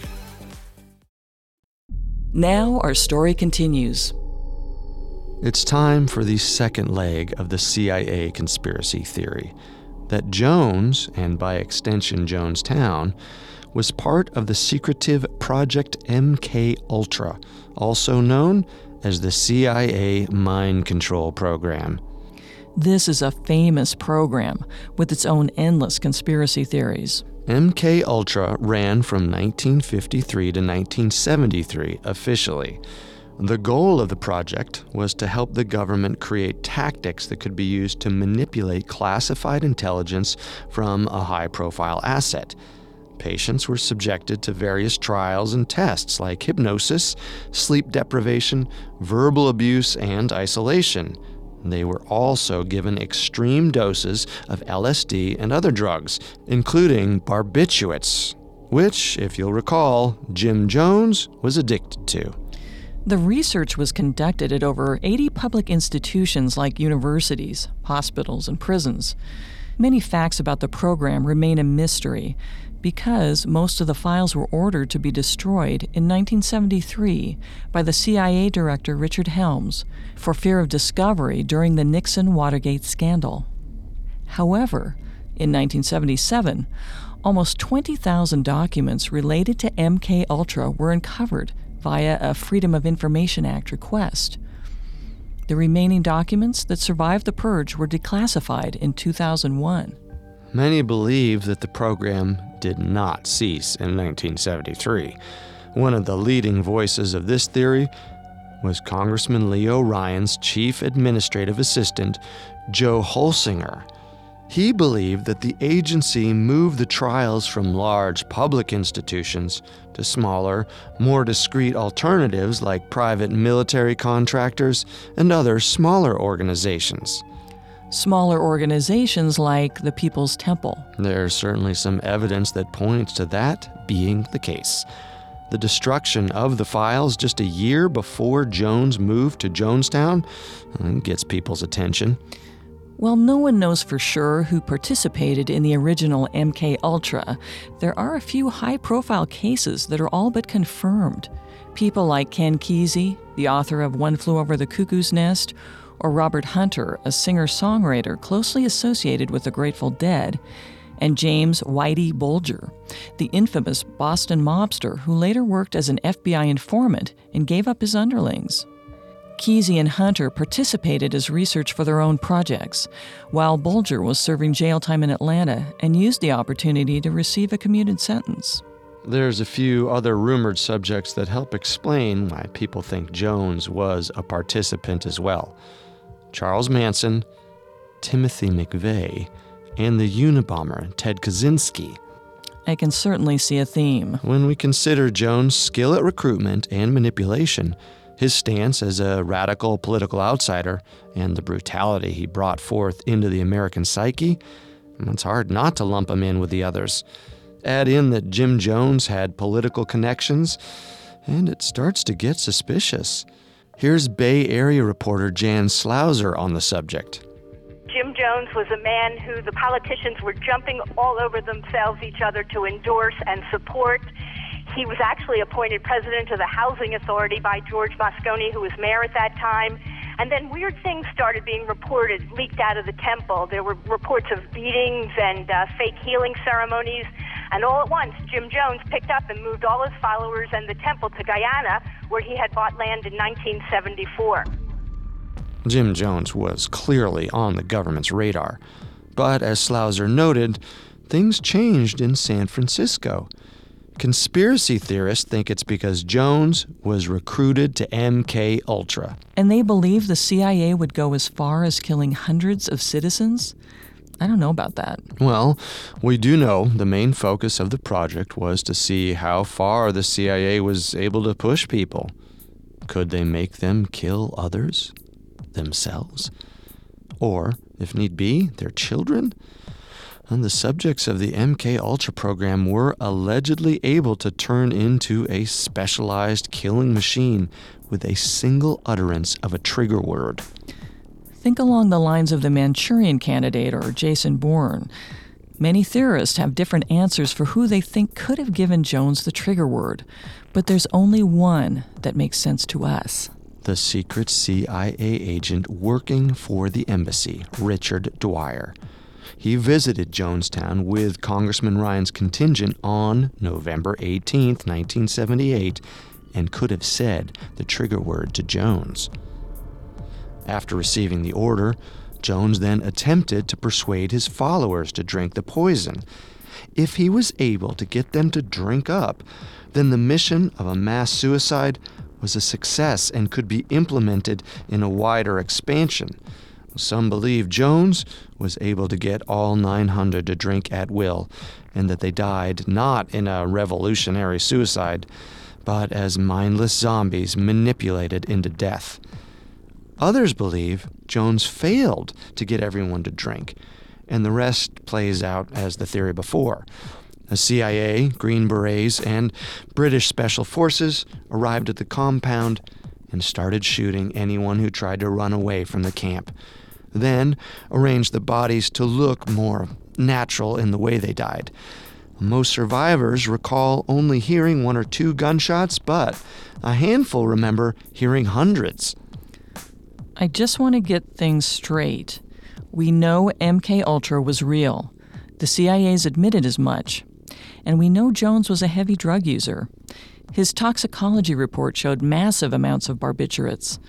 Now 2.33 2.79
our 2.79 2.93
story 2.93 3.33
continues. 3.33 4.13
It's 5.43 5.65
time 5.65 6.07
for 6.07 6.23
the 6.23 6.37
second 6.37 6.89
leg 6.89 7.33
of 7.37 7.49
the 7.49 7.57
CIA 7.57 8.31
conspiracy 8.31 9.03
theory 9.03 9.53
that 10.07 10.31
Jones, 10.31 11.09
and 11.15 11.37
by 11.37 11.55
extension 11.55 12.25
Jonestown, 12.25 13.13
was 13.73 13.91
part 13.91 14.29
of 14.29 14.47
the 14.47 14.55
secretive 14.55 15.25
Project 15.39 16.05
MK 16.05 16.77
Ultra, 16.89 17.37
also 17.75 18.21
known 18.21 18.65
as 19.03 19.19
the 19.19 19.31
CIA 19.31 20.25
Mind 20.27 20.85
Control 20.85 21.33
Program. 21.33 21.99
This 22.77 23.09
is 23.09 23.21
a 23.21 23.31
famous 23.31 23.93
program 23.93 24.63
with 24.97 25.11
its 25.11 25.25
own 25.25 25.49
endless 25.57 25.99
conspiracy 25.99 26.63
theories. 26.63 27.25
MK 27.47 28.03
Ultra 28.03 28.55
ran 28.59 29.01
from 29.01 29.23
1953 29.23 30.51
to 30.51 30.59
1973 30.59 31.99
officially. 32.03 32.79
The 33.39 33.57
goal 33.57 33.99
of 33.99 34.09
the 34.09 34.15
project 34.15 34.85
was 34.93 35.15
to 35.15 35.25
help 35.25 35.53
the 35.53 35.63
government 35.63 36.19
create 36.19 36.61
tactics 36.61 37.25
that 37.27 37.39
could 37.39 37.55
be 37.55 37.63
used 37.63 37.99
to 38.01 38.11
manipulate 38.11 38.87
classified 38.87 39.63
intelligence 39.63 40.37
from 40.69 41.07
a 41.07 41.23
high 41.23 41.47
profile 41.47 41.99
asset. 42.03 42.53
Patients 43.17 43.67
were 43.67 43.77
subjected 43.77 44.43
to 44.43 44.53
various 44.53 44.95
trials 44.95 45.55
and 45.55 45.67
tests 45.67 46.19
like 46.19 46.43
hypnosis, 46.43 47.15
sleep 47.51 47.89
deprivation, 47.89 48.69
verbal 48.99 49.49
abuse, 49.49 49.95
and 49.95 50.31
isolation. 50.31 51.15
They 51.63 51.83
were 51.83 52.01
also 52.03 52.63
given 52.63 52.97
extreme 52.97 53.71
doses 53.71 54.25
of 54.49 54.61
LSD 54.61 55.37
and 55.39 55.51
other 55.51 55.71
drugs, 55.71 56.19
including 56.47 57.21
barbiturates, 57.21 58.35
which, 58.71 59.17
if 59.17 59.37
you'll 59.37 59.53
recall, 59.53 60.17
Jim 60.33 60.67
Jones 60.67 61.29
was 61.41 61.57
addicted 61.57 62.07
to. 62.07 62.33
The 63.05 63.17
research 63.17 63.77
was 63.77 63.91
conducted 63.91 64.51
at 64.51 64.63
over 64.63 64.99
80 65.01 65.29
public 65.29 65.69
institutions 65.69 66.55
like 66.55 66.79
universities, 66.79 67.67
hospitals, 67.83 68.47
and 68.47 68.59
prisons. 68.59 69.15
Many 69.77 69.99
facts 69.99 70.39
about 70.39 70.59
the 70.59 70.67
program 70.67 71.25
remain 71.25 71.57
a 71.57 71.63
mystery 71.63 72.37
because 72.81 73.45
most 73.45 73.79
of 73.79 73.87
the 73.87 73.93
files 73.93 74.35
were 74.35 74.47
ordered 74.51 74.89
to 74.89 74.99
be 74.99 75.11
destroyed 75.11 75.83
in 75.93 76.07
1973 76.07 77.37
by 77.71 77.81
the 77.81 77.93
CIA 77.93 78.49
Director 78.49 78.95
Richard 78.95 79.27
Helms 79.27 79.85
for 80.15 80.33
fear 80.33 80.59
of 80.59 80.69
discovery 80.69 81.43
during 81.43 81.75
the 81.75 81.83
Nixon 81.83 82.33
Watergate 82.33 82.83
scandal. 82.83 83.45
However, 84.27 84.95
in 85.35 85.51
1977, 85.51 86.67
almost 87.23 87.59
20,000 87.59 88.43
documents 88.43 89.11
related 89.11 89.59
to 89.59 89.71
MK 89.71 90.25
Ultra 90.29 90.71
were 90.71 90.91
uncovered 90.91 91.51
via 91.79 92.17
a 92.21 92.33
Freedom 92.33 92.73
of 92.73 92.85
Information 92.85 93.45
Act 93.45 93.71
request. 93.71 94.37
The 95.47 95.55
remaining 95.55 96.01
documents 96.01 96.63
that 96.65 96.79
survived 96.79 97.25
the 97.25 97.33
purge 97.33 97.75
were 97.75 97.87
declassified 97.87 98.75
in 98.77 98.93
2001. 98.93 99.97
Many 100.53 100.81
believe 100.81 101.45
that 101.45 101.61
the 101.61 101.67
program 101.67 102.41
did 102.61 102.79
not 102.79 103.27
cease 103.27 103.75
in 103.75 103.97
1973. 103.97 105.17
One 105.73 105.93
of 105.93 106.05
the 106.05 106.17
leading 106.17 106.63
voices 106.63 107.13
of 107.13 107.27
this 107.27 107.47
theory 107.47 107.89
was 108.63 108.79
Congressman 108.79 109.49
Leo 109.49 109.81
Ryan's 109.81 110.37
chief 110.37 110.81
administrative 110.81 111.59
assistant, 111.59 112.19
Joe 112.69 113.01
Holsinger. 113.01 113.83
He 114.47 114.73
believed 114.73 115.25
that 115.25 115.39
the 115.39 115.55
agency 115.61 116.33
moved 116.33 116.77
the 116.77 116.85
trials 116.85 117.47
from 117.47 117.73
large 117.73 118.27
public 118.27 118.73
institutions 118.73 119.61
to 119.93 120.03
smaller, 120.03 120.67
more 120.99 121.23
discreet 121.23 121.75
alternatives 121.75 122.61
like 122.61 122.89
private 122.89 123.31
military 123.31 123.95
contractors 123.95 124.85
and 125.15 125.31
other 125.31 125.59
smaller 125.59 126.19
organizations. 126.19 127.23
Smaller 127.91 128.41
organizations 128.41 129.37
like 129.37 129.81
the 129.81 129.91
People's 129.91 130.37
Temple. 130.37 130.81
There's 130.97 131.35
certainly 131.35 131.73
some 131.73 131.99
evidence 132.03 132.51
that 132.51 132.71
points 132.71 133.11
to 133.13 133.25
that 133.27 133.85
being 133.85 134.25
the 134.31 134.39
case. 134.39 134.85
The 135.51 135.57
destruction 135.57 136.31
of 136.31 136.57
the 136.57 136.63
files 136.63 137.17
just 137.17 137.41
a 137.41 137.45
year 137.45 137.89
before 137.89 138.45
Jones 138.45 138.97
moved 138.97 139.41
to 139.41 139.49
Jonestown 139.49 140.25
uh, 140.79 140.99
gets 141.01 141.25
people's 141.25 141.63
attention. 141.63 142.17
While 142.95 143.17
no 143.17 143.35
one 143.35 143.59
knows 143.59 143.83
for 143.83 143.99
sure 143.99 144.43
who 144.43 144.61
participated 144.61 145.49
in 145.49 145.61
the 145.61 145.75
original 145.75 146.29
MK 146.33 146.77
Ultra, 146.83 147.37
there 147.79 147.97
are 147.99 148.15
a 148.15 148.21
few 148.21 148.49
high-profile 148.49 149.25
cases 149.25 149.87
that 149.87 149.99
are 149.99 150.07
all 150.09 150.31
but 150.31 150.47
confirmed. 150.47 151.27
People 151.73 152.05
like 152.05 152.31
Ken 152.31 152.57
Kesey, 152.57 153.17
the 153.35 153.49
author 153.49 153.81
of 153.81 153.97
One 153.97 154.15
Flew 154.15 154.37
Over 154.37 154.55
the 154.55 154.67
Cuckoo's 154.67 155.11
Nest, 155.11 155.53
or 156.01 156.11
Robert 156.11 156.45
Hunter, 156.45 156.99
a 157.05 157.11
singer-songwriter 157.11 158.19
closely 158.19 158.65
associated 158.65 159.31
with 159.31 159.43
the 159.43 159.51
Grateful 159.51 159.89
Dead, 159.89 160.39
and 160.99 161.17
James 161.17 161.61
Whitey 161.61 162.13
Bulger, 162.13 162.71
the 163.17 163.29
infamous 163.33 163.83
Boston 163.83 164.41
mobster 164.41 164.99
who 164.99 165.13
later 165.13 165.43
worked 165.43 165.75
as 165.75 165.89
an 165.89 165.99
FBI 166.03 166.47
informant 166.47 167.13
and 167.33 167.47
gave 167.47 167.67
up 167.67 167.81
his 167.81 167.95
underlings. 167.95 168.65
Kesey 169.37 169.79
and 169.79 169.89
Hunter 169.89 170.29
participated 170.29 171.15
as 171.15 171.31
research 171.31 171.73
for 171.73 171.83
their 171.83 171.99
own 171.99 172.19
projects, 172.19 172.87
while 173.31 173.57
Bulger 173.57 174.03
was 174.03 174.19
serving 174.19 174.53
jail 174.53 174.79
time 174.79 175.01
in 175.01 175.09
Atlanta 175.09 175.65
and 175.79 175.95
used 175.95 176.21
the 176.21 176.31
opportunity 176.31 177.01
to 177.01 177.09
receive 177.09 177.51
a 177.51 177.57
commuted 177.57 177.99
sentence. 177.99 178.61
There's 179.03 179.39
a 179.39 179.45
few 179.45 179.89
other 179.89 180.15
rumored 180.15 180.59
subjects 180.59 181.13
that 181.13 181.27
help 181.27 181.55
explain 181.55 182.29
why 182.29 182.45
people 182.53 182.83
think 182.83 183.11
Jones 183.11 183.67
was 183.67 184.11
a 184.13 184.21
participant 184.21 185.07
as 185.07 185.19
well 185.19 185.57
Charles 186.31 186.69
Manson, 186.69 187.23
Timothy 188.01 188.49
McVeigh, 188.49 189.29
and 189.77 189.99
the 189.99 190.09
Unabomber, 190.09 190.93
Ted 190.97 191.21
Kaczynski. 191.21 191.97
I 192.67 192.75
can 192.75 192.91
certainly 192.91 193.37
see 193.37 193.57
a 193.57 193.65
theme. 193.65 194.19
When 194.21 194.45
we 194.45 194.55
consider 194.55 195.09
Jones' 195.09 195.55
skill 195.55 195.95
at 195.95 196.03
recruitment 196.03 196.67
and 196.71 196.93
manipulation, 196.93 197.75
his 198.17 198.33
stance 198.33 198.83
as 198.83 198.99
a 198.99 199.23
radical 199.23 199.79
political 199.79 200.21
outsider 200.21 200.81
and 201.15 201.35
the 201.35 201.41
brutality 201.41 202.11
he 202.11 202.27
brought 202.27 202.59
forth 202.59 203.01
into 203.07 203.29
the 203.29 203.41
American 203.41 203.83
psyche, 203.83 204.37
it's 204.99 205.23
hard 205.23 205.49
not 205.49 205.75
to 205.77 205.83
lump 205.83 206.09
him 206.09 206.21
in 206.21 206.39
with 206.39 206.51
the 206.51 206.63
others. 206.63 207.03
Add 207.65 207.87
in 207.87 208.11
that 208.11 208.29
Jim 208.29 208.59
Jones 208.59 209.07
had 209.07 209.37
political 209.37 209.85
connections, 209.85 210.59
and 211.25 211.49
it 211.49 211.61
starts 211.61 212.03
to 212.05 212.13
get 212.13 212.37
suspicious. 212.37 213.25
Here's 213.81 214.07
Bay 214.07 214.47
Area 214.47 214.83
reporter 214.83 215.31
Jan 215.31 215.65
Slouser 215.65 216.37
on 216.37 216.53
the 216.53 216.61
subject. 216.61 217.25
Jim 217.89 218.13
Jones 218.13 218.49
was 218.53 218.67
a 218.71 218.77
man 218.77 219.17
who 219.17 219.41
the 219.41 219.51
politicians 219.53 220.21
were 220.21 220.33
jumping 220.33 220.79
all 220.99 221.19
over 221.19 221.41
themselves, 221.41 221.99
each 222.03 222.21
other, 222.23 222.43
to 222.43 222.65
endorse 222.65 223.15
and 223.25 223.41
support. 223.49 224.01
He 224.75 224.85
was 224.85 224.97
actually 225.01 225.39
appointed 225.39 225.81
president 225.81 226.29
of 226.29 226.37
the 226.37 226.45
Housing 226.45 226.93
Authority 226.93 227.39
by 227.39 227.59
George 227.71 227.93
Moscone, 227.93 228.53
who 228.53 228.61
was 228.61 228.71
mayor 228.77 229.03
at 229.03 229.15
that 229.15 229.35
time. 229.37 229.79
And 230.19 230.31
then 230.31 230.51
weird 230.51 230.75
things 230.83 231.07
started 231.11 231.43
being 231.43 231.65
reported, 231.65 232.31
leaked 232.33 232.59
out 232.59 232.77
of 232.77 232.85
the 232.85 232.93
temple. 232.93 233.47
There 233.49 233.63
were 233.63 233.77
reports 233.89 234.27
of 234.29 234.43
beatings 234.51 235.11
and 235.19 235.49
uh, 235.49 235.65
fake 235.79 235.97
healing 236.05 236.35
ceremonies. 236.45 237.05
And 237.51 237.65
all 237.65 237.81
at 237.81 237.89
once, 237.89 238.13
Jim 238.31 238.49
Jones 238.49 238.81
picked 238.89 239.09
up 239.09 239.29
and 239.29 239.43
moved 239.43 239.65
all 239.65 239.83
his 239.83 239.93
followers 240.01 240.49
and 240.53 240.67
the 240.69 240.75
temple 240.75 241.09
to 241.09 241.23
Guyana, 241.23 241.83
where 242.09 242.21
he 242.21 242.35
had 242.37 242.51
bought 242.53 242.77
land 242.77 243.05
in 243.05 243.13
1974. 243.13 244.45
Jim 245.67 245.93
Jones 245.93 246.33
was 246.33 246.67
clearly 246.67 247.29
on 247.31 247.55
the 247.55 247.63
government's 247.63 248.11
radar. 248.11 248.59
But 249.15 249.43
as 249.43 249.59
Slouser 249.59 250.09
noted, 250.09 250.59
things 251.07 251.39
changed 251.39 252.01
in 252.01 252.15
San 252.15 252.47
Francisco. 252.47 253.27
Conspiracy 253.99 254.79
theorists 254.79 255.25
think 255.25 255.51
it's 255.51 255.63
because 255.63 256.03
Jones 256.03 256.65
was 256.81 257.07
recruited 257.07 257.75
to 257.75 257.87
MK 257.87 258.61
Ultra. 258.67 259.17
And 259.35 259.51
they 259.51 259.61
believe 259.61 260.07
the 260.07 260.15
CIA 260.15 260.73
would 260.73 260.93
go 260.93 261.13
as 261.13 261.27
far 261.27 261.63
as 261.63 261.79
killing 261.79 262.13
hundreds 262.13 262.67
of 262.67 262.81
citizens? 262.81 263.53
I 264.21 264.27
don't 264.27 264.39
know 264.39 264.51
about 264.51 264.75
that. 264.75 264.99
Well, 265.19 265.57
we 266.01 266.17
do 266.17 266.37
know 266.37 266.65
the 266.65 266.85
main 266.85 267.11
focus 267.11 267.59
of 267.59 267.71
the 267.71 267.79
project 267.79 268.37
was 268.37 268.61
to 268.63 268.75
see 268.75 269.13
how 269.13 269.43
far 269.43 269.91
the 269.91 270.03
CIA 270.03 270.61
was 270.61 270.93
able 270.93 271.23
to 271.23 271.33
push 271.33 271.67
people. 271.67 272.11
Could 272.87 273.09
they 273.09 273.23
make 273.23 273.57
them 273.57 273.87
kill 273.87 274.33
others? 274.37 274.93
Themselves? 275.53 276.29
Or, 277.19 277.53
if 277.79 277.95
need 277.95 278.15
be, 278.15 278.47
their 278.57 278.69
children? 278.69 279.33
and 280.31 280.45
the 280.45 280.49
subjects 280.49 281.09
of 281.09 281.19
the 281.19 281.33
MK 281.33 281.77
Ultra 281.77 282.13
program 282.13 282.65
were 282.65 282.95
allegedly 283.01 283.81
able 283.83 284.15
to 284.15 284.31
turn 284.31 284.71
into 284.71 285.27
a 285.29 285.43
specialized 285.43 286.51
killing 286.51 286.93
machine 286.93 287.49
with 287.89 288.05
a 288.05 288.15
single 288.15 288.81
utterance 288.85 289.35
of 289.43 289.53
a 289.53 289.59
trigger 289.59 289.99
word. 289.99 290.41
Think 291.41 291.57
along 291.57 291.89
the 291.89 291.99
lines 291.99 292.31
of 292.31 292.43
the 292.43 292.51
Manchurian 292.51 293.17
candidate 293.17 293.73
or 293.73 293.91
Jason 293.91 294.37
Bourne. 294.37 294.91
Many 295.57 295.83
theorists 295.83 296.37
have 296.37 296.53
different 296.53 296.89
answers 296.91 297.33
for 297.33 297.45
who 297.45 297.65
they 297.65 297.81
think 297.81 298.13
could 298.13 298.37
have 298.37 298.53
given 298.53 298.83
Jones 298.83 299.23
the 299.23 299.31
trigger 299.31 299.67
word, 299.67 300.05
but 300.53 300.67
there's 300.67 300.85
only 300.93 301.23
one 301.23 301.83
that 302.03 302.15
makes 302.15 302.37
sense 302.37 302.63
to 302.67 302.85
us. 302.85 303.31
The 303.63 303.75
secret 303.75 304.29
CIA 304.29 304.95
agent 304.99 305.67
working 305.67 306.35
for 306.35 306.69
the 306.69 306.87
embassy, 306.87 307.43
Richard 307.57 308.19
Dwyer. 308.19 308.75
He 309.35 309.55
visited 309.55 310.11
Jonestown 310.11 310.83
with 310.83 311.21
Congressman 311.21 311.79
Ryan's 311.79 312.11
contingent 312.11 312.77
on 312.83 313.31
November 313.39 313.95
18, 313.97 314.49
1978, 314.49 315.81
and 316.35 316.51
could 316.51 316.69
have 316.69 316.83
said 316.83 317.35
the 317.55 317.63
trigger 317.63 317.99
word 317.99 318.35
to 318.35 318.43
Jones. 318.43 319.09
After 320.51 320.75
receiving 320.75 321.21
the 321.21 321.31
order, 321.31 321.75
Jones 322.21 322.59
then 322.59 322.81
attempted 322.81 323.47
to 323.47 323.55
persuade 323.55 324.11
his 324.11 324.27
followers 324.27 324.91
to 324.91 325.01
drink 325.01 325.33
the 325.33 325.41
poison. 325.41 326.03
If 326.75 326.97
he 326.97 327.09
was 327.09 327.31
able 327.39 327.73
to 327.75 327.85
get 327.85 328.11
them 328.11 328.29
to 328.31 328.41
drink 328.41 328.89
up, 328.89 329.23
then 329.71 329.91
the 329.91 329.97
mission 329.97 330.51
of 330.57 330.67
a 330.67 330.75
mass 330.75 331.09
suicide 331.09 331.79
was 332.19 332.35
a 332.35 332.41
success 332.41 333.09
and 333.09 333.31
could 333.31 333.47
be 333.47 333.65
implemented 333.69 334.43
in 334.67 334.83
a 334.83 334.89
wider 334.89 335.39
expansion. 335.39 336.19
Some 336.75 337.09
believe 337.09 337.47
Jones 337.47 338.03
was 338.37 338.57
able 338.59 338.89
to 338.89 338.97
get 338.97 339.21
all 339.29 339.55
900 339.55 340.27
to 340.27 340.35
drink 340.35 340.69
at 340.69 340.91
will, 340.91 341.29
and 341.73 341.89
that 341.89 342.01
they 342.01 342.11
died 342.11 342.67
not 342.67 343.09
in 343.15 343.25
a 343.25 343.47
revolutionary 343.47 344.41
suicide, 344.41 345.05
but 345.63 345.93
as 345.93 346.19
mindless 346.19 346.73
zombies 346.73 347.37
manipulated 347.37 348.25
into 348.25 348.49
death. 348.49 348.99
Others 350.01 350.33
believe 350.33 350.87
Jones 351.07 351.45
failed 351.45 352.13
to 352.35 352.43
get 352.43 352.61
everyone 352.61 353.03
to 353.03 353.11
drink, 353.11 353.55
and 354.07 354.25
the 354.25 354.31
rest 354.31 354.85
plays 354.85 355.23
out 355.23 355.47
as 355.53 355.77
the 355.77 355.85
theory 355.85 356.11
before. 356.11 356.65
The 357.27 357.37
CIA, 357.37 358.09
Green 358.09 358.47
Berets, 358.49 358.99
and 358.99 359.31
British 359.73 360.07
Special 360.07 360.43
Forces 360.43 361.05
arrived 361.29 361.69
at 361.69 361.77
the 361.77 361.85
compound 361.85 362.59
and 363.11 363.23
started 363.23 363.63
shooting 363.63 364.11
anyone 364.17 364.59
who 364.59 364.69
tried 364.69 364.99
to 364.99 365.09
run 365.09 365.31
away 365.31 365.63
from 365.63 365.83
the 365.83 365.91
camp 365.93 366.31
then 366.93 367.37
arranged 367.71 368.13
the 368.13 368.19
bodies 368.19 368.69
to 368.71 368.85
look 368.85 369.29
more 369.29 369.69
natural 369.97 370.57
in 370.57 370.71
the 370.71 370.77
way 370.77 370.97
they 370.97 371.13
died. 371.13 371.51
Most 372.19 372.51
survivors 372.51 373.27
recall 373.27 373.85
only 373.87 374.19
hearing 374.19 374.63
one 374.63 374.77
or 374.77 374.83
two 374.83 375.13
gunshots, 375.13 375.79
but 375.79 376.21
a 376.61 376.73
handful 376.73 377.27
remember 377.27 377.75
hearing 377.91 378.25
hundreds. 378.25 378.95
I 380.21 380.27
just 380.27 380.59
want 380.59 380.75
to 380.75 380.81
get 380.81 381.17
things 381.17 381.47
straight. 381.47 382.19
We 382.71 382.91
know 382.91 383.31
MK 383.41 383.81
Ultra 383.87 384.21
was 384.21 384.43
real. 384.43 384.93
The 385.39 385.47
CIA's 385.47 386.05
admitted 386.05 386.45
as 386.45 386.59
much. 386.59 387.03
And 387.65 387.79
we 387.79 387.89
know 387.89 388.11
Jones 388.11 388.47
was 388.47 388.61
a 388.61 388.67
heavy 388.67 388.95
drug 388.95 389.25
user. 389.25 389.67
His 390.31 390.53
toxicology 390.53 391.33
report 391.33 391.75
showed 391.75 392.03
massive 392.03 392.53
amounts 392.53 392.87
of 392.87 392.99
barbiturates. 392.99 393.79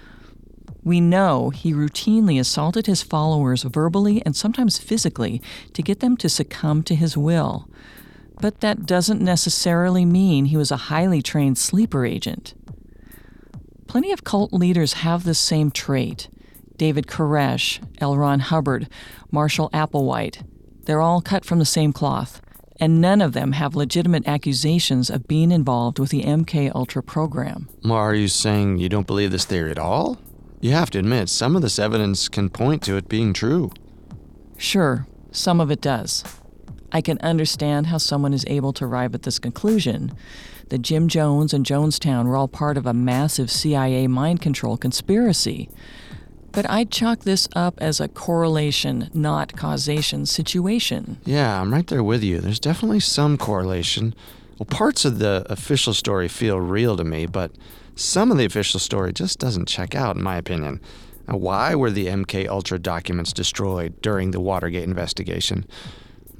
We 0.82 1.02
know 1.02 1.50
he 1.50 1.74
routinely 1.74 2.40
assaulted 2.40 2.86
his 2.86 3.02
followers 3.02 3.64
verbally 3.64 4.24
and 4.24 4.34
sometimes 4.34 4.78
physically 4.78 5.42
to 5.74 5.82
get 5.82 6.00
them 6.00 6.16
to 6.16 6.30
succumb 6.30 6.82
to 6.84 6.94
his 6.94 7.14
will. 7.14 7.68
But 8.40 8.62
that 8.62 8.86
doesn't 8.86 9.20
necessarily 9.20 10.06
mean 10.06 10.46
he 10.46 10.56
was 10.56 10.70
a 10.70 10.88
highly 10.88 11.20
trained 11.20 11.58
sleeper 11.58 12.06
agent. 12.06 12.54
Plenty 13.92 14.10
of 14.10 14.24
cult 14.24 14.54
leaders 14.54 14.94
have 14.94 15.24
this 15.24 15.38
same 15.38 15.70
trait. 15.70 16.30
David 16.78 17.06
Koresh, 17.06 17.78
L. 17.98 18.16
Ron 18.16 18.40
Hubbard, 18.40 18.88
Marshall 19.30 19.68
Applewhite. 19.74 20.46
They're 20.86 21.02
all 21.02 21.20
cut 21.20 21.44
from 21.44 21.58
the 21.58 21.66
same 21.66 21.92
cloth, 21.92 22.40
and 22.80 23.02
none 23.02 23.20
of 23.20 23.34
them 23.34 23.52
have 23.52 23.76
legitimate 23.76 24.26
accusations 24.26 25.10
of 25.10 25.28
being 25.28 25.52
involved 25.52 25.98
with 25.98 26.08
the 26.08 26.22
MK 26.22 26.74
Ultra 26.74 27.02
program. 27.02 27.68
Are 27.84 28.14
you 28.14 28.28
saying 28.28 28.78
you 28.78 28.88
don't 28.88 29.06
believe 29.06 29.30
this 29.30 29.44
theory 29.44 29.70
at 29.70 29.78
all? 29.78 30.16
You 30.62 30.70
have 30.70 30.88
to 30.92 30.98
admit, 30.98 31.28
some 31.28 31.54
of 31.54 31.60
this 31.60 31.78
evidence 31.78 32.30
can 32.30 32.48
point 32.48 32.82
to 32.84 32.96
it 32.96 33.10
being 33.10 33.34
true. 33.34 33.72
Sure, 34.56 35.06
some 35.32 35.60
of 35.60 35.70
it 35.70 35.82
does. 35.82 36.24
I 36.92 37.02
can 37.02 37.18
understand 37.18 37.88
how 37.88 37.98
someone 37.98 38.32
is 38.32 38.46
able 38.46 38.72
to 38.72 38.86
arrive 38.86 39.14
at 39.14 39.24
this 39.24 39.38
conclusion 39.38 40.12
that 40.72 40.80
Jim 40.80 41.06
Jones 41.06 41.52
and 41.52 41.66
Jonestown 41.66 42.24
were 42.24 42.34
all 42.34 42.48
part 42.48 42.78
of 42.78 42.86
a 42.86 42.94
massive 42.94 43.50
CIA 43.50 44.06
mind 44.06 44.40
control 44.40 44.78
conspiracy. 44.78 45.68
But 46.50 46.68
I'd 46.70 46.90
chalk 46.90 47.20
this 47.20 47.46
up 47.54 47.74
as 47.76 48.00
a 48.00 48.08
correlation, 48.08 49.10
not 49.12 49.54
causation 49.54 50.24
situation. 50.24 51.18
Yeah, 51.26 51.60
I'm 51.60 51.74
right 51.74 51.86
there 51.86 52.02
with 52.02 52.24
you. 52.24 52.40
There's 52.40 52.58
definitely 52.58 53.00
some 53.00 53.36
correlation. 53.36 54.14
Well, 54.58 54.64
parts 54.64 55.04
of 55.04 55.18
the 55.18 55.44
official 55.50 55.92
story 55.92 56.26
feel 56.26 56.58
real 56.58 56.96
to 56.96 57.04
me, 57.04 57.26
but 57.26 57.52
some 57.94 58.30
of 58.30 58.38
the 58.38 58.46
official 58.46 58.80
story 58.80 59.12
just 59.12 59.38
doesn't 59.38 59.68
check 59.68 59.94
out, 59.94 60.16
in 60.16 60.22
my 60.22 60.38
opinion. 60.38 60.80
Now, 61.28 61.36
why 61.36 61.74
were 61.74 61.90
the 61.90 62.06
MK 62.06 62.48
Ultra 62.48 62.78
documents 62.78 63.34
destroyed 63.34 64.00
during 64.00 64.30
the 64.30 64.40
Watergate 64.40 64.84
investigation? 64.84 65.66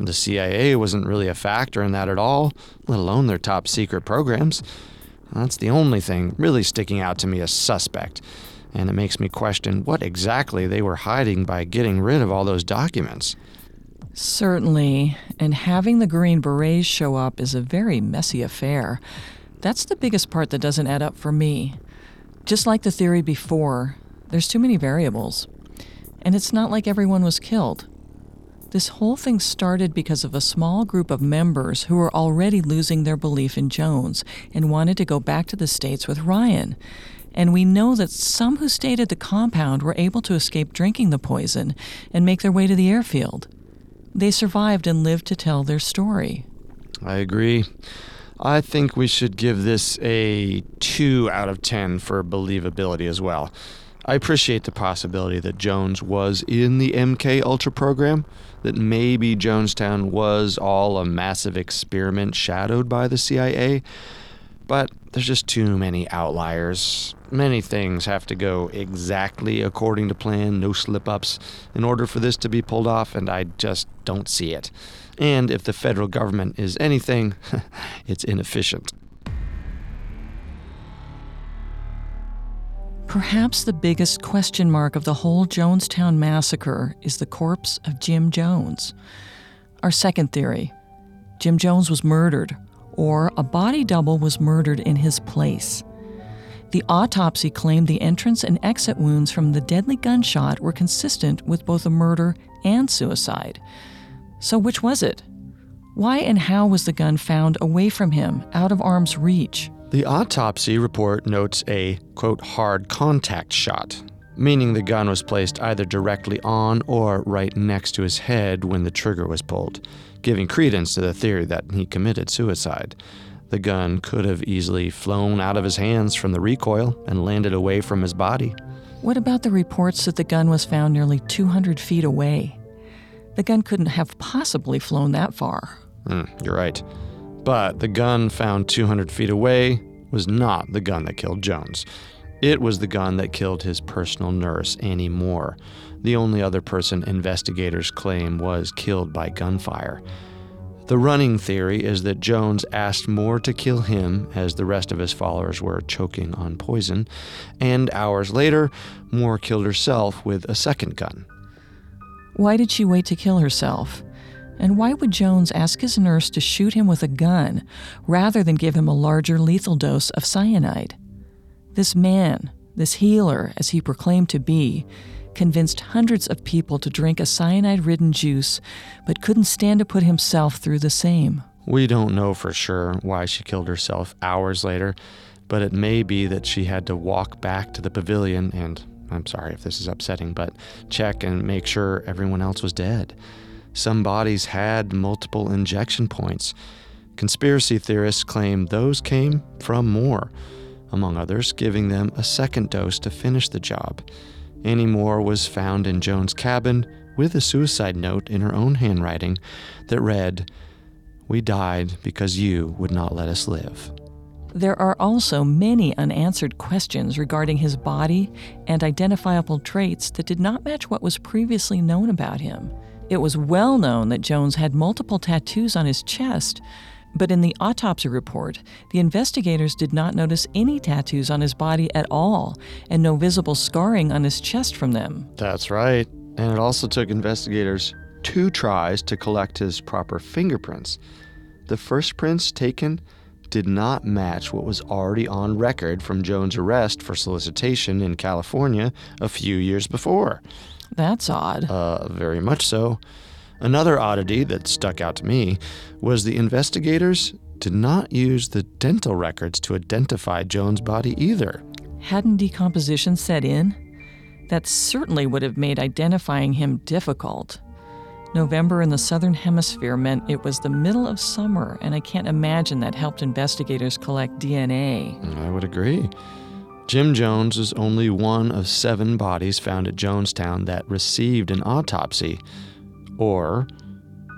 The 0.05 0.13
CIA 0.13 0.75
wasn't 0.75 1.07
really 1.07 1.29
a 1.29 1.35
factor 1.35 1.81
in 1.81 1.93
that 1.93 2.09
at 2.09 2.19
all, 2.19 2.53
let 2.89 2.99
alone 2.99 3.29
their 3.29 3.39
top 3.39 3.69
secret 3.69 4.05
programs. 4.05 4.61
That's 5.33 5.57
the 5.57 5.71
only 5.71 6.01
thing 6.01 6.35
really 6.39 6.65
sticking 6.65 7.01
out 7.01 7.19
to 7.19 7.29
me 7.29 7.41
as 7.41 7.53
suspect, 7.53 8.21
and 8.75 8.91
it 8.91 8.95
makes 8.95 9.21
me 9.21 9.29
question 9.29 9.85
what 9.85 10.03
exactly 10.03 10.67
they 10.67 10.83
were 10.83 10.97
hiding 10.97 11.45
by 11.45 11.65
getting 11.65 12.01
rid 12.01 12.21
of 12.21 12.33
all 12.33 12.45
those 12.45 12.65
documents. 12.65 13.37
Certainly, 14.13 15.17
and 15.39 15.55
having 15.55 16.01
the 16.01 16.07
Green 16.09 16.41
Berets 16.41 16.85
show 16.85 17.15
up 17.15 17.41
is 17.41 17.55
a 17.55 17.61
very 17.61 18.01
messy 18.01 18.43
affair. 18.43 19.01
That's 19.61 19.85
the 19.85 19.97
biggest 19.97 20.31
part 20.31 20.51
that 20.51 20.59
doesn't 20.59 20.89
add 20.89 21.01
up 21.01 21.17
for 21.17 21.31
me. 21.31 21.77
Just 22.45 22.67
like 22.67 22.83
the 22.83 22.91
theory 22.91 23.23
before, 23.23 23.97
there's 24.31 24.49
too 24.49 24.59
many 24.59 24.77
variables. 24.77 25.47
And 26.23 26.35
it's 26.35 26.53
not 26.53 26.71
like 26.71 26.89
everyone 26.89 27.23
was 27.23 27.39
killed. 27.39 27.87
This 28.73 28.89
whole 28.89 29.19
thing 29.19 29.39
started 29.39 29.93
because 29.93 30.25
of 30.25 30.35
a 30.35 30.41
small 30.41 30.87
group 30.87 31.11
of 31.11 31.21
members 31.21 31.85
who 31.85 31.97
were 31.97 32.15
already 32.15 32.63
losing 32.63 33.05
their 33.05 33.19
belief 33.19 33.59
in 33.59 33.69
Jones 33.69 34.25
and 34.55 34.71
wanted 34.71 34.97
to 34.97 35.05
go 35.05 35.21
back 35.21 35.45
to 35.49 35.57
the 35.57 35.67
States 35.67 36.09
with 36.09 36.21
Ryan. 36.21 36.77
And 37.35 37.53
we 37.53 37.67
know 37.67 37.95
that 37.95 38.09
some 38.09 38.57
who 38.57 38.71
stayed 38.71 38.99
at 38.99 39.11
the 39.11 39.15
compound 39.15 39.83
were 39.83 39.95
able 39.99 40.23
to 40.23 40.33
escape 40.33 40.73
drinking 40.73 41.11
the 41.11 41.19
poison 41.19 41.77
and 42.15 42.25
make 42.25 42.41
their 42.41 42.51
way 42.51 42.67
to 42.67 42.75
the 42.75 42.89
airfield. 42.89 43.47
They 44.15 44.31
survived 44.31 44.87
and 44.87 45.05
lived 45.05 45.27
to 45.27 45.37
tell 45.37 45.65
their 45.65 45.79
story. 45.79 46.47
I 47.05 47.17
agree. 47.17 47.67
I 48.41 48.63
think 48.63 48.97
we 48.97 49.07
should 49.07 49.37
give 49.37 49.65
this 49.65 49.99
a 50.01 50.63
2 50.81 51.29
out 51.31 51.51
of 51.51 51.61
10 51.61 51.99
for 51.99 52.25
believability 52.25 53.07
as 53.07 53.21
well. 53.21 53.53
I 54.05 54.15
appreciate 54.15 54.65
the 54.65 54.73
possibility 54.73 55.39
that 55.41 55.59
Jones 55.59 56.03
was 56.03 56.43
in 56.49 56.79
the 56.79 56.91
MK 56.91 57.43
Ultra 57.43 57.71
program, 57.71 58.25
that 58.63 58.75
maybe 58.75 59.37
Jonestown 59.37 60.11
was 60.11 60.59
all 60.59 60.99
a 60.99 61.05
massive 61.05 61.57
experiment 61.57 62.35
shadowed 62.35 62.89
by 62.89 63.07
the 63.07 63.17
CIA, 63.17 63.83
but 64.67 64.91
there's 65.13 65.27
just 65.27 65.47
too 65.47 65.79
many 65.79 66.09
outliers. 66.11 67.15
Many 67.31 67.61
things 67.61 68.07
have 68.07 68.27
to 68.27 68.35
go 68.35 68.71
exactly 68.73 69.63
according 69.63 70.09
to 70.09 70.15
plan, 70.15 70.59
no 70.59 70.73
slip 70.73 71.09
ups, 71.09 71.39
in 71.75 71.85
order 71.85 72.07
for 72.07 72.19
this 72.19 72.37
to 72.39 72.49
be 72.49 72.61
pulled 72.61 72.89
off, 72.89 73.15
and 73.15 73.31
I 73.31 73.45
just 73.57 73.87
don't 74.05 74.29
see 74.29 74.53
it. 74.53 74.71
And 75.19 75.51
if 75.51 75.63
the 75.63 75.73
federal 75.73 76.09
government 76.09 76.59
is 76.59 76.77
anything, 76.81 77.35
it's 78.07 78.25
inefficient. 78.25 78.93
Perhaps 83.13 83.65
the 83.65 83.75
biggest 83.75 84.23
question 84.23 84.71
mark 84.71 84.97
of 84.97 85.05
the 85.05 85.13
whole 85.13 85.45
Jonestown 85.45 86.17
massacre 86.17 86.97
is 87.03 87.19
the 87.19 87.27
corpse 87.27 87.79
of 87.85 88.01
Jim 88.01 88.31
Jones. 88.31 88.95
Our 89.83 89.91
second 89.91 90.33
theory 90.33 90.73
Jim 91.39 91.59
Jones 91.59 91.91
was 91.91 92.03
murdered, 92.03 92.57
or 92.93 93.31
a 93.37 93.43
body 93.43 93.85
double 93.85 94.17
was 94.17 94.41
murdered 94.41 94.81
in 94.81 94.97
his 94.97 95.21
place. 95.21 95.85
The 96.71 96.83
autopsy 96.89 97.51
claimed 97.51 97.87
the 97.87 98.01
entrance 98.01 98.45
and 98.45 98.59
exit 98.63 98.97
wounds 98.97 99.31
from 99.31 99.53
the 99.53 99.61
deadly 99.61 99.97
gunshot 99.97 100.61
were 100.61 100.73
consistent 100.73 101.43
with 101.43 101.67
both 101.67 101.85
a 101.85 101.91
murder 101.91 102.35
and 102.65 102.89
suicide. 102.89 103.61
So, 104.41 104.57
which 104.57 104.83
was 104.83 105.03
it? 105.03 105.23
Why 105.97 106.21
and 106.21 106.39
how 106.39 106.67
was 106.67 106.87
the 106.87 106.95
gun 106.95 107.19
found 107.19 107.59
away 107.61 107.91
from 107.91 108.13
him, 108.13 108.43
out 108.55 108.73
of 108.73 108.81
arm's 108.81 109.19
reach? 109.19 109.71
The 109.93 110.07
autopsy 110.07 110.79
report 110.79 111.27
notes 111.27 111.63
a, 111.69 111.99
quote, 112.15 112.41
hard 112.41 112.89
contact 112.89 113.53
shot, 113.53 114.03
meaning 114.39 114.73
the 114.73 114.81
gun 114.81 115.07
was 115.07 115.23
placed 115.23 115.61
either 115.61 115.85
directly 115.85 116.41
on 116.41 116.81
or 116.87 117.23
right 117.27 117.55
next 117.55 117.93
to 117.97 118.03
his 118.03 118.17
head 118.17 118.65
when 118.65 118.85
the 118.85 118.91
trigger 118.91 119.29
was 119.29 119.43
pulled, 119.43 119.87
giving 120.23 120.49
credence 120.49 120.95
to 120.95 121.03
the 121.03 121.13
theory 121.13 121.45
that 121.45 121.67
he 121.75 121.85
committed 121.85 122.31
suicide. 122.31 122.97
The 123.51 123.59
gun 123.59 124.01
could 124.01 124.25
have 124.25 124.43
easily 124.45 124.89
flown 124.89 125.43
out 125.43 125.59
of 125.59 125.65
his 125.65 125.77
hands 125.77 126.15
from 126.15 126.33
the 126.33 126.41
recoil 126.41 126.97
and 127.07 127.23
landed 127.23 127.53
away 127.53 127.83
from 127.83 128.01
his 128.01 128.15
body. 128.15 128.55
What 129.03 129.19
about 129.19 129.43
the 129.43 129.51
reports 129.51 130.07
that 130.07 130.17
the 130.17 130.25
gun 130.25 130.49
was 130.49 130.65
found 130.65 130.95
nearly 130.95 131.21
200 131.21 131.79
feet 131.79 132.05
away? 132.05 132.59
The 133.35 133.43
gun 133.43 133.61
couldn't 133.61 133.87
have 133.87 134.17
possibly 134.17 134.79
flown 134.79 135.13
that 135.13 135.35
far. 135.35 135.77
Mm, 136.07 136.43
you're 136.43 136.57
right. 136.57 136.83
But 137.45 137.81
the 137.81 137.89
gun 137.89 138.29
found 138.29 138.69
200 138.69 139.11
feet 139.11 139.31
away 139.31 139.81
was 140.11 140.29
not 140.29 140.73
the 140.73 140.81
gun 140.81 141.05
that 141.07 141.17
killed 141.17 141.43
Jones. 141.43 141.85
It 142.41 142.61
was 142.61 142.79
the 142.79 142.87
gun 142.87 143.17
that 143.17 143.33
killed 143.33 143.63
his 143.63 143.81
personal 143.81 144.33
nurse, 144.33 144.77
Annie 144.81 145.09
Moore, 145.09 145.57
the 146.01 146.17
only 146.17 146.43
other 146.43 146.61
person 146.61 147.05
investigators 147.05 147.91
claim 147.91 148.39
was 148.39 148.73
killed 148.73 149.13
by 149.13 149.29
gunfire. 149.29 150.03
The 150.87 150.99
running 150.99 151.39
theory 151.39 151.85
is 151.85 152.03
that 152.03 152.19
Jones 152.19 152.65
asked 152.73 153.07
Moore 153.07 153.39
to 153.41 153.53
kill 153.53 153.83
him 153.83 154.29
as 154.35 154.55
the 154.55 154.65
rest 154.65 154.91
of 154.91 154.99
his 154.99 155.13
followers 155.13 155.63
were 155.63 155.81
choking 155.83 156.35
on 156.35 156.57
poison, 156.57 157.07
and 157.61 157.89
hours 157.93 158.33
later, 158.33 158.71
Moore 159.13 159.39
killed 159.39 159.65
herself 159.65 160.25
with 160.27 160.45
a 160.49 160.57
second 160.57 160.97
gun. 160.97 161.25
Why 162.35 162.57
did 162.57 162.71
she 162.71 162.85
wait 162.85 163.07
to 163.07 163.17
kill 163.17 163.39
herself? 163.39 164.03
And 164.59 164.77
why 164.77 164.95
would 164.95 165.11
Jones 165.11 165.51
ask 165.53 165.81
his 165.81 165.99
nurse 165.99 166.31
to 166.31 166.41
shoot 166.41 166.75
him 166.75 166.87
with 166.87 167.03
a 167.03 167.09
gun 167.09 167.67
rather 168.07 168.43
than 168.43 168.55
give 168.55 168.75
him 168.75 168.89
a 168.89 168.95
larger 168.95 169.39
lethal 169.39 169.77
dose 169.77 170.11
of 170.11 170.25
cyanide? 170.25 170.97
This 171.73 171.95
man, 171.95 172.51
this 172.77 172.95
healer, 172.95 173.53
as 173.57 173.71
he 173.71 173.81
proclaimed 173.81 174.29
to 174.31 174.39
be, 174.39 174.87
convinced 175.35 175.81
hundreds 175.81 176.27
of 176.27 176.45
people 176.45 176.79
to 176.79 176.91
drink 176.91 177.19
a 177.19 177.27
cyanide 177.27 177.87
ridden 177.87 178.13
juice, 178.13 178.61
but 179.07 179.23
couldn't 179.23 179.45
stand 179.45 179.79
to 179.79 179.85
put 179.85 180.03
himself 180.03 180.57
through 180.57 180.79
the 180.79 180.91
same. 180.91 181.43
We 181.67 181.87
don't 181.87 182.15
know 182.15 182.35
for 182.35 182.53
sure 182.53 182.95
why 183.03 183.25
she 183.25 183.45
killed 183.45 183.69
herself 183.69 184.15
hours 184.21 184.65
later, 184.65 184.95
but 185.49 185.63
it 185.63 185.73
may 185.73 186.03
be 186.03 186.27
that 186.27 186.47
she 186.47 186.65
had 186.65 186.87
to 186.87 186.97
walk 186.97 187.41
back 187.41 187.73
to 187.75 187.81
the 187.81 187.91
pavilion 187.91 188.51
and, 188.53 188.85
I'm 189.11 189.27
sorry 189.27 189.53
if 189.55 189.63
this 189.63 189.81
is 189.81 189.89
upsetting, 189.89 190.33
but 190.33 190.55
check 190.91 191.23
and 191.23 191.43
make 191.45 191.67
sure 191.67 192.03
everyone 192.07 192.43
else 192.43 192.63
was 192.63 192.73
dead. 192.73 193.15
Some 193.73 194.03
bodies 194.03 194.47
had 194.47 194.93
multiple 194.93 195.51
injection 195.53 196.09
points. 196.09 196.55
Conspiracy 197.17 197.79
theorists 197.79 198.25
claim 198.25 198.67
those 198.67 199.01
came 199.01 199.43
from 199.61 199.91
Moore, 199.91 200.31
among 200.91 201.17
others, 201.17 201.53
giving 201.53 201.89
them 201.89 202.11
a 202.17 202.23
second 202.23 202.71
dose 202.71 202.99
to 203.01 203.11
finish 203.11 203.49
the 203.49 203.61
job. 203.61 204.03
Annie 204.65 204.87
Moore 204.87 205.21
was 205.23 205.47
found 205.47 205.87
in 205.87 206.01
Jones' 206.01 206.35
cabin 206.35 206.87
with 207.17 207.35
a 207.35 207.41
suicide 207.41 207.97
note 207.97 208.31
in 208.31 208.41
her 208.41 208.55
own 208.55 208.77
handwriting 208.77 209.39
that 209.89 210.01
read, 210.01 210.51
We 211.29 211.41
died 211.41 211.95
because 212.03 212.39
you 212.39 212.75
would 212.79 212.91
not 212.91 213.15
let 213.15 213.29
us 213.29 213.49
live. 213.49 213.93
There 214.55 214.79
are 214.79 214.97
also 215.01 215.45
many 215.45 215.97
unanswered 215.97 216.59
questions 216.59 217.19
regarding 217.19 217.57
his 217.57 217.77
body 217.77 218.31
and 218.67 218.85
identifiable 218.85 219.59
traits 219.59 220.11
that 220.11 220.27
did 220.27 220.41
not 220.41 220.65
match 220.65 220.91
what 220.91 221.03
was 221.03 221.17
previously 221.17 221.81
known 221.81 222.11
about 222.11 222.41
him. 222.41 222.71
It 223.13 223.21
was 223.21 223.37
well 223.37 223.77
known 223.77 224.09
that 224.09 224.23
Jones 224.23 224.55
had 224.55 224.75
multiple 224.75 225.19
tattoos 225.19 225.77
on 225.77 225.85
his 225.85 226.03
chest, 226.03 226.63
but 227.15 227.31
in 227.31 227.43
the 227.43 227.55
autopsy 227.61 228.09
report, 228.09 228.63
the 228.91 229.01
investigators 229.01 229.75
did 229.75 229.93
not 229.93 230.15
notice 230.15 230.47
any 230.55 230.81
tattoos 230.81 231.29
on 231.29 231.43
his 231.43 231.53
body 231.53 231.95
at 231.95 232.07
all 232.11 232.57
and 232.89 233.03
no 233.03 233.17
visible 233.17 233.55
scarring 233.55 234.13
on 234.13 234.25
his 234.25 234.41
chest 234.41 234.77
from 234.77 234.93
them. 234.93 235.29
That's 235.37 235.71
right. 235.71 236.09
And 236.39 236.53
it 236.53 236.59
also 236.59 236.89
took 236.89 237.11
investigators 237.11 237.95
two 238.23 238.49
tries 238.49 239.03
to 239.03 239.17
collect 239.19 239.59
his 239.59 239.79
proper 239.79 240.19
fingerprints. 240.19 240.99
The 241.67 241.77
first 241.77 242.17
prints 242.17 242.51
taken 242.51 242.99
did 243.51 243.69
not 243.69 244.07
match 244.07 244.55
what 244.55 244.65
was 244.65 244.81
already 244.81 245.29
on 245.29 245.59
record 245.59 246.03
from 246.03 246.23
Jones' 246.23 246.57
arrest 246.57 247.03
for 247.03 247.15
solicitation 247.15 248.01
in 248.01 248.17
California 248.17 248.91
a 249.21 249.29
few 249.29 249.57
years 249.57 249.87
before. 249.87 250.41
That's 250.97 251.31
odd. 251.31 251.71
Uh, 251.71 252.09
very 252.09 252.41
much 252.41 252.67
so. 252.67 252.99
Another 253.61 253.99
oddity 253.99 254.45
that 254.45 254.67
stuck 254.67 255.01
out 255.01 255.17
to 255.17 255.25
me 255.25 255.59
was 256.01 256.25
the 256.25 256.37
investigators 256.37 257.33
did 257.59 257.73
not 257.73 258.13
use 258.13 258.49
the 258.49 258.65
dental 258.65 259.15
records 259.15 259.61
to 259.61 259.77
identify 259.77 260.43
Jones' 260.43 260.81
body 260.81 261.15
either. 261.17 261.63
Hadn't 262.01 262.39
decomposition 262.39 263.15
set 263.15 263.45
in? 263.45 263.77
That 264.49 264.67
certainly 264.67 265.27
would 265.27 265.43
have 265.43 265.57
made 265.57 265.79
identifying 265.79 266.55
him 266.55 266.79
difficult. 266.79 267.61
November 268.35 268.83
in 268.83 268.89
the 268.89 268.99
southern 268.99 269.35
hemisphere 269.35 269.97
meant 269.97 270.29
it 270.29 270.43
was 270.43 270.59
the 270.59 270.69
middle 270.71 271.07
of 271.07 271.21
summer, 271.21 271.79
and 271.83 271.95
I 271.95 272.01
can't 272.01 272.27
imagine 272.27 272.81
that 272.81 272.95
helped 272.95 273.23
investigators 273.23 273.97
collect 273.97 274.41
DNA. 274.41 275.23
I 275.39 275.51
would 275.51 275.65
agree. 275.65 276.11
Jim 276.93 277.15
Jones 277.15 277.57
is 277.57 277.73
only 277.73 278.11
one 278.11 278.53
of 278.53 278.69
seven 278.69 279.17
bodies 279.17 279.59
found 279.59 279.89
at 279.89 279.97
Jonestown 279.97 280.67
that 280.67 280.87
received 280.91 281.51
an 281.51 281.63
autopsy. 281.63 282.39
Or 283.17 283.67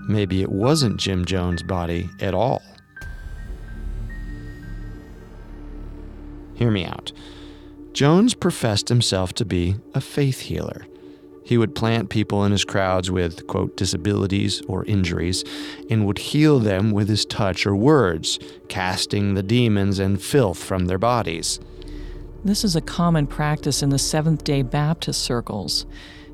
maybe 0.07 0.41
it 0.41 0.53
wasn't 0.53 1.01
Jim 1.01 1.25
Jones' 1.25 1.65
body 1.65 2.09
at 2.21 2.33
all. 2.33 2.63
Hear 6.55 6.71
me 6.71 6.85
out. 6.85 7.11
Jones 7.93 8.35
professed 8.35 8.89
himself 8.89 9.33
to 9.33 9.45
be 9.45 9.75
a 9.93 10.01
faith 10.01 10.39
healer. 10.39 10.87
He 11.45 11.59
would 11.59 11.75
plant 11.75 12.09
people 12.09 12.45
in 12.45 12.53
his 12.53 12.65
crowds 12.65 13.11
with, 13.11 13.49
quote, 13.49 13.77
disabilities 13.77 14.63
or 14.69 14.85
injuries 14.85 15.43
and 15.91 16.07
would 16.07 16.19
heal 16.19 16.61
them 16.61 16.93
with 16.93 17.09
his 17.09 17.25
touch 17.25 17.67
or 17.67 17.75
words, 17.75 18.39
casting 18.69 19.35
the 19.35 19.43
demons 19.43 19.99
and 19.99 20.23
filth 20.23 20.63
from 20.63 20.87
their 20.87 20.99
bodies. 20.99 21.59
This 22.47 22.63
is 22.63 22.77
a 22.77 22.83
common 22.83 23.27
practice 23.27 23.83
in 23.83 23.89
the 23.89 23.99
Seventh 23.99 24.45
day 24.45 24.61
Baptist 24.61 25.23
circles. 25.23 25.87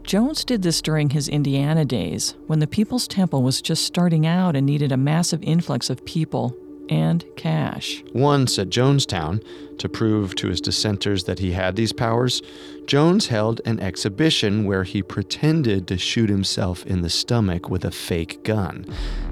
Jones 0.03 0.45
did 0.45 0.63
this 0.63 0.83
during 0.83 1.11
his 1.11 1.29
Indiana 1.29 1.85
days, 1.85 2.35
when 2.49 2.59
the 2.59 2.67
People's 2.67 3.07
Temple 3.07 3.45
was 3.45 3.63
just 3.63 3.85
starting 3.85 4.27
out 4.27 4.57
and 4.57 4.67
needed 4.67 4.91
a 4.91 4.97
massive 4.97 5.41
influx 5.45 5.89
of 5.89 6.05
people 6.05 6.57
and 6.91 7.25
cash. 7.37 8.03
Once 8.13 8.59
at 8.59 8.69
Jonestown, 8.69 9.43
to 9.79 9.89
prove 9.89 10.35
to 10.35 10.49
his 10.49 10.61
dissenters 10.61 11.25
that 11.25 11.39
he 11.39 11.53
had 11.53 11.75
these 11.75 11.93
powers, 11.93 12.43
Jones 12.87 13.29
held 13.29 13.63
an 13.65 13.81
exhibition 13.81 14.67
where 14.67 14.85
he 14.85 15.03
pretended 15.03 15.87
to 15.87 15.97
shoot 15.97 16.29
himself 16.29 16.85
in 16.85 17.01
the 17.01 17.09
stomach 17.09 17.71
with 17.71 17.85
a 17.85 17.91
fake 17.91 18.43
gun. 18.43 18.85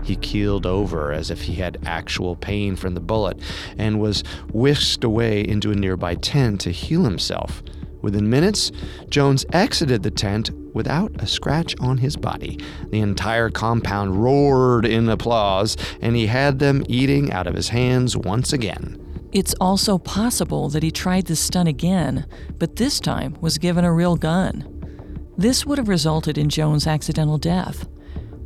He 0.04 0.16
keeled 0.16 0.64
over 0.64 1.12
as 1.12 1.30
if 1.30 1.42
he 1.42 1.56
had 1.56 1.78
actual 1.84 2.34
pain 2.36 2.76
from 2.76 2.94
the 2.94 3.00
bullet 3.00 3.38
and 3.76 4.00
was 4.00 4.22
whisked 4.52 5.04
away 5.04 5.46
into 5.46 5.70
a 5.70 5.74
nearby 5.74 6.14
tent 6.14 6.62
to 6.62 6.70
heal 6.70 7.02
himself. 7.04 7.62
Within 8.03 8.30
minutes, 8.30 8.70
Jones 9.09 9.44
exited 9.53 10.03
the 10.03 10.11
tent 10.11 10.51
without 10.72 11.11
a 11.20 11.26
scratch 11.26 11.74
on 11.80 11.99
his 11.99 12.16
body. 12.16 12.59
The 12.90 13.01
entire 13.01 13.51
compound 13.51 14.22
roared 14.22 14.86
in 14.86 15.09
applause, 15.09 15.76
and 16.01 16.14
he 16.14 16.26
had 16.26 16.59
them 16.59 16.84
eating 16.88 17.32
out 17.32 17.46
of 17.46 17.55
his 17.55 17.70
hands 17.70 18.16
once 18.16 18.53
again. 18.53 19.05
It's 19.32 19.55
also 19.61 19.99
possible 19.99 20.68
that 20.70 20.82
he 20.82 20.90
tried 20.90 21.26
this 21.26 21.40
stunt 21.40 21.68
again, 21.68 22.26
but 22.59 22.76
this 22.76 22.99
time 23.01 23.36
was 23.40 23.59
given 23.59 23.84
a 23.84 23.92
real 23.92 24.16
gun. 24.16 24.74
This 25.36 25.66
would 25.66 25.78
have 25.78 25.88
resulted 25.88 26.38
in 26.38 26.49
Jones' 26.49 26.86
accidental 26.86 27.38
death, 27.38 27.88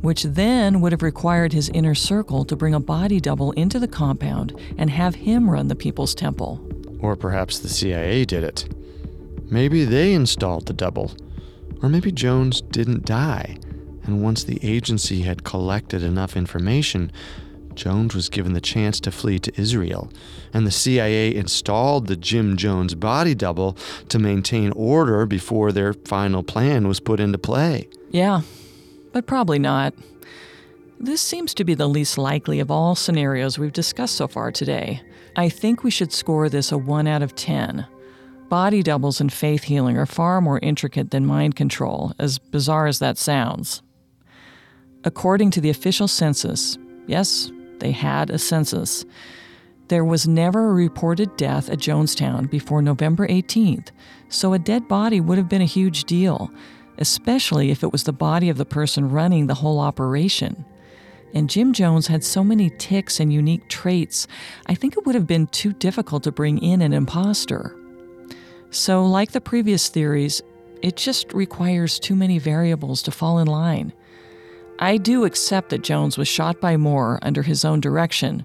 which 0.01 0.23
then 0.23 0.81
would 0.81 0.91
have 0.91 1.01
required 1.01 1.53
his 1.53 1.69
inner 1.69 1.95
circle 1.95 2.43
to 2.45 2.55
bring 2.55 2.73
a 2.73 2.79
body 2.79 3.21
double 3.21 3.51
into 3.53 3.79
the 3.79 3.87
compound 3.87 4.59
and 4.77 4.89
have 4.89 5.15
him 5.15 5.49
run 5.49 5.69
the 5.69 5.75
People's 5.75 6.13
Temple. 6.13 6.61
Or 6.99 7.15
perhaps 7.15 7.59
the 7.59 7.69
CIA 7.69 8.25
did 8.25 8.43
it. 8.43 8.67
Maybe 9.53 9.85
they 9.85 10.13
installed 10.13 10.65
the 10.65 10.73
double. 10.73 11.11
Or 11.83 11.87
maybe 11.87 12.11
Jones 12.11 12.59
didn't 12.59 13.05
die, 13.05 13.57
and 14.03 14.23
once 14.23 14.43
the 14.43 14.59
agency 14.63 15.21
had 15.21 15.43
collected 15.43 16.01
enough 16.01 16.35
information, 16.35 17.11
Jones 17.75 18.15
was 18.15 18.29
given 18.29 18.53
the 18.53 18.61
chance 18.61 18.99
to 19.01 19.11
flee 19.11 19.37
to 19.37 19.61
Israel, 19.61 20.11
and 20.55 20.65
the 20.65 20.71
CIA 20.71 21.35
installed 21.35 22.07
the 22.07 22.15
Jim 22.15 22.57
Jones 22.57 22.95
body 22.95 23.35
double 23.35 23.77
to 24.09 24.17
maintain 24.17 24.71
order 24.71 25.27
before 25.27 25.71
their 25.71 25.93
final 25.93 26.41
plan 26.41 26.87
was 26.87 26.99
put 26.99 27.19
into 27.19 27.37
play. 27.37 27.87
Yeah, 28.09 28.41
but 29.11 29.27
probably 29.27 29.59
not. 29.59 29.93
This 30.99 31.21
seems 31.21 31.53
to 31.53 31.63
be 31.63 31.75
the 31.75 31.87
least 31.87 32.17
likely 32.17 32.59
of 32.59 32.71
all 32.71 32.95
scenarios 32.95 33.59
we've 33.59 33.71
discussed 33.71 34.15
so 34.15 34.27
far 34.27 34.51
today. 34.51 35.03
I 35.35 35.47
think 35.47 35.83
we 35.83 35.91
should 35.91 36.11
score 36.11 36.49
this 36.49 36.71
a 36.71 36.77
1 36.79 37.05
out 37.05 37.21
of 37.21 37.35
10. 37.35 37.85
Body 38.53 38.83
doubles 38.83 39.19
and 39.19 39.33
faith 39.33 39.63
healing 39.63 39.97
are 39.97 40.05
far 40.05 40.39
more 40.39 40.59
intricate 40.59 41.09
than 41.09 41.25
mind 41.25 41.55
control, 41.55 42.13
as 42.19 42.37
bizarre 42.37 42.85
as 42.85 42.99
that 42.99 43.17
sounds. 43.17 43.81
According 45.03 45.49
to 45.49 45.59
the 45.59 45.71
official 45.71 46.07
census, 46.07 46.77
yes, 47.07 47.51
they 47.79 47.89
had 47.89 48.29
a 48.29 48.37
census, 48.37 49.05
there 49.87 50.05
was 50.05 50.27
never 50.27 50.69
a 50.69 50.73
reported 50.73 51.35
death 51.35 51.67
at 51.67 51.79
Jonestown 51.79 52.47
before 52.47 52.83
November 52.83 53.27
18th, 53.27 53.87
so 54.29 54.53
a 54.53 54.59
dead 54.59 54.87
body 54.87 55.19
would 55.19 55.39
have 55.39 55.49
been 55.49 55.63
a 55.63 55.65
huge 55.65 56.03
deal, 56.03 56.51
especially 56.99 57.71
if 57.71 57.81
it 57.81 57.91
was 57.91 58.03
the 58.03 58.13
body 58.13 58.49
of 58.49 58.57
the 58.57 58.65
person 58.65 59.09
running 59.09 59.47
the 59.47 59.55
whole 59.55 59.79
operation. 59.79 60.63
And 61.33 61.49
Jim 61.49 61.73
Jones 61.73 62.05
had 62.05 62.23
so 62.23 62.43
many 62.43 62.69
ticks 62.69 63.19
and 63.19 63.33
unique 63.33 63.67
traits, 63.67 64.27
I 64.67 64.75
think 64.75 64.95
it 64.95 65.07
would 65.07 65.15
have 65.15 65.25
been 65.25 65.47
too 65.47 65.73
difficult 65.73 66.21
to 66.21 66.31
bring 66.31 66.59
in 66.59 66.83
an 66.83 66.93
imposter. 66.93 67.75
So, 68.73 69.05
like 69.05 69.33
the 69.33 69.39
previous 69.39 69.87
theories, 69.87 70.41
it 70.81 70.95
just 70.97 71.31
requires 71.31 71.99
too 71.99 72.15
many 72.15 72.39
variables 72.39 73.03
to 73.03 73.11
fall 73.11 73.37
in 73.37 73.45
line. 73.45 73.93
I 74.79 74.97
do 74.97 75.25
accept 75.25 75.69
that 75.69 75.83
Jones 75.83 76.17
was 76.17 76.27
shot 76.27 76.59
by 76.59 76.75
Moore 76.75 77.19
under 77.21 77.43
his 77.43 77.63
own 77.63 77.79
direction, 77.81 78.43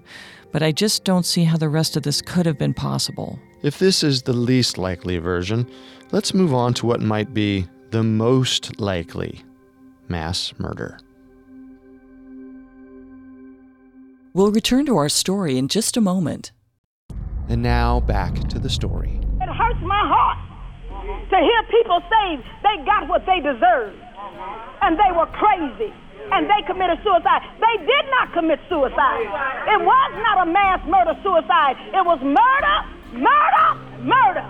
but 0.51 0.61
I 0.61 0.71
just 0.71 1.03
don't 1.03 1.25
see 1.25 1.45
how 1.45 1.57
the 1.57 1.67
rest 1.67 1.97
of 1.97 2.03
this 2.03 2.21
could 2.21 2.45
have 2.45 2.59
been 2.59 2.75
possible. 2.75 3.39
If 3.63 3.79
this 3.79 4.03
is 4.03 4.21
the 4.21 4.33
least 4.33 4.77
likely 4.77 5.17
version, 5.17 5.67
let's 6.11 6.35
move 6.35 6.53
on 6.53 6.75
to 6.75 6.85
what 6.85 7.01
might 7.01 7.33
be 7.33 7.67
the 7.89 8.03
most 8.03 8.79
likely 8.79 9.41
mass 10.09 10.53
murder. 10.59 10.99
We'll 14.35 14.51
return 14.51 14.85
to 14.85 14.95
our 14.97 15.09
story 15.09 15.57
in 15.57 15.69
just 15.69 15.97
a 15.97 16.01
moment. 16.01 16.51
And 17.47 17.63
now 17.63 18.01
back 18.01 18.35
to 18.49 18.59
the 18.59 18.69
story 18.69 19.19
my 19.81 20.03
heart 20.03 20.37
to 21.29 21.37
hear 21.37 21.61
people 21.69 22.01
say 22.09 22.37
they 22.63 22.83
got 22.85 23.07
what 23.07 23.25
they 23.25 23.39
deserved 23.39 23.97
and 24.81 24.97
they 24.97 25.11
were 25.15 25.27
crazy 25.27 25.93
and 26.31 26.49
they 26.49 26.61
committed 26.67 26.99
suicide. 27.03 27.41
They 27.59 27.77
did 27.85 28.05
not 28.11 28.33
commit 28.33 28.59
suicide. 28.69 29.25
It 29.67 29.79
was 29.81 30.11
not 30.21 30.47
a 30.47 30.51
mass 30.51 30.81
murder 30.85 31.17
suicide. 31.23 31.75
It 31.93 32.05
was 32.05 32.19
murder, 32.21 32.77
murder, 33.13 33.67
murder. 34.03 34.45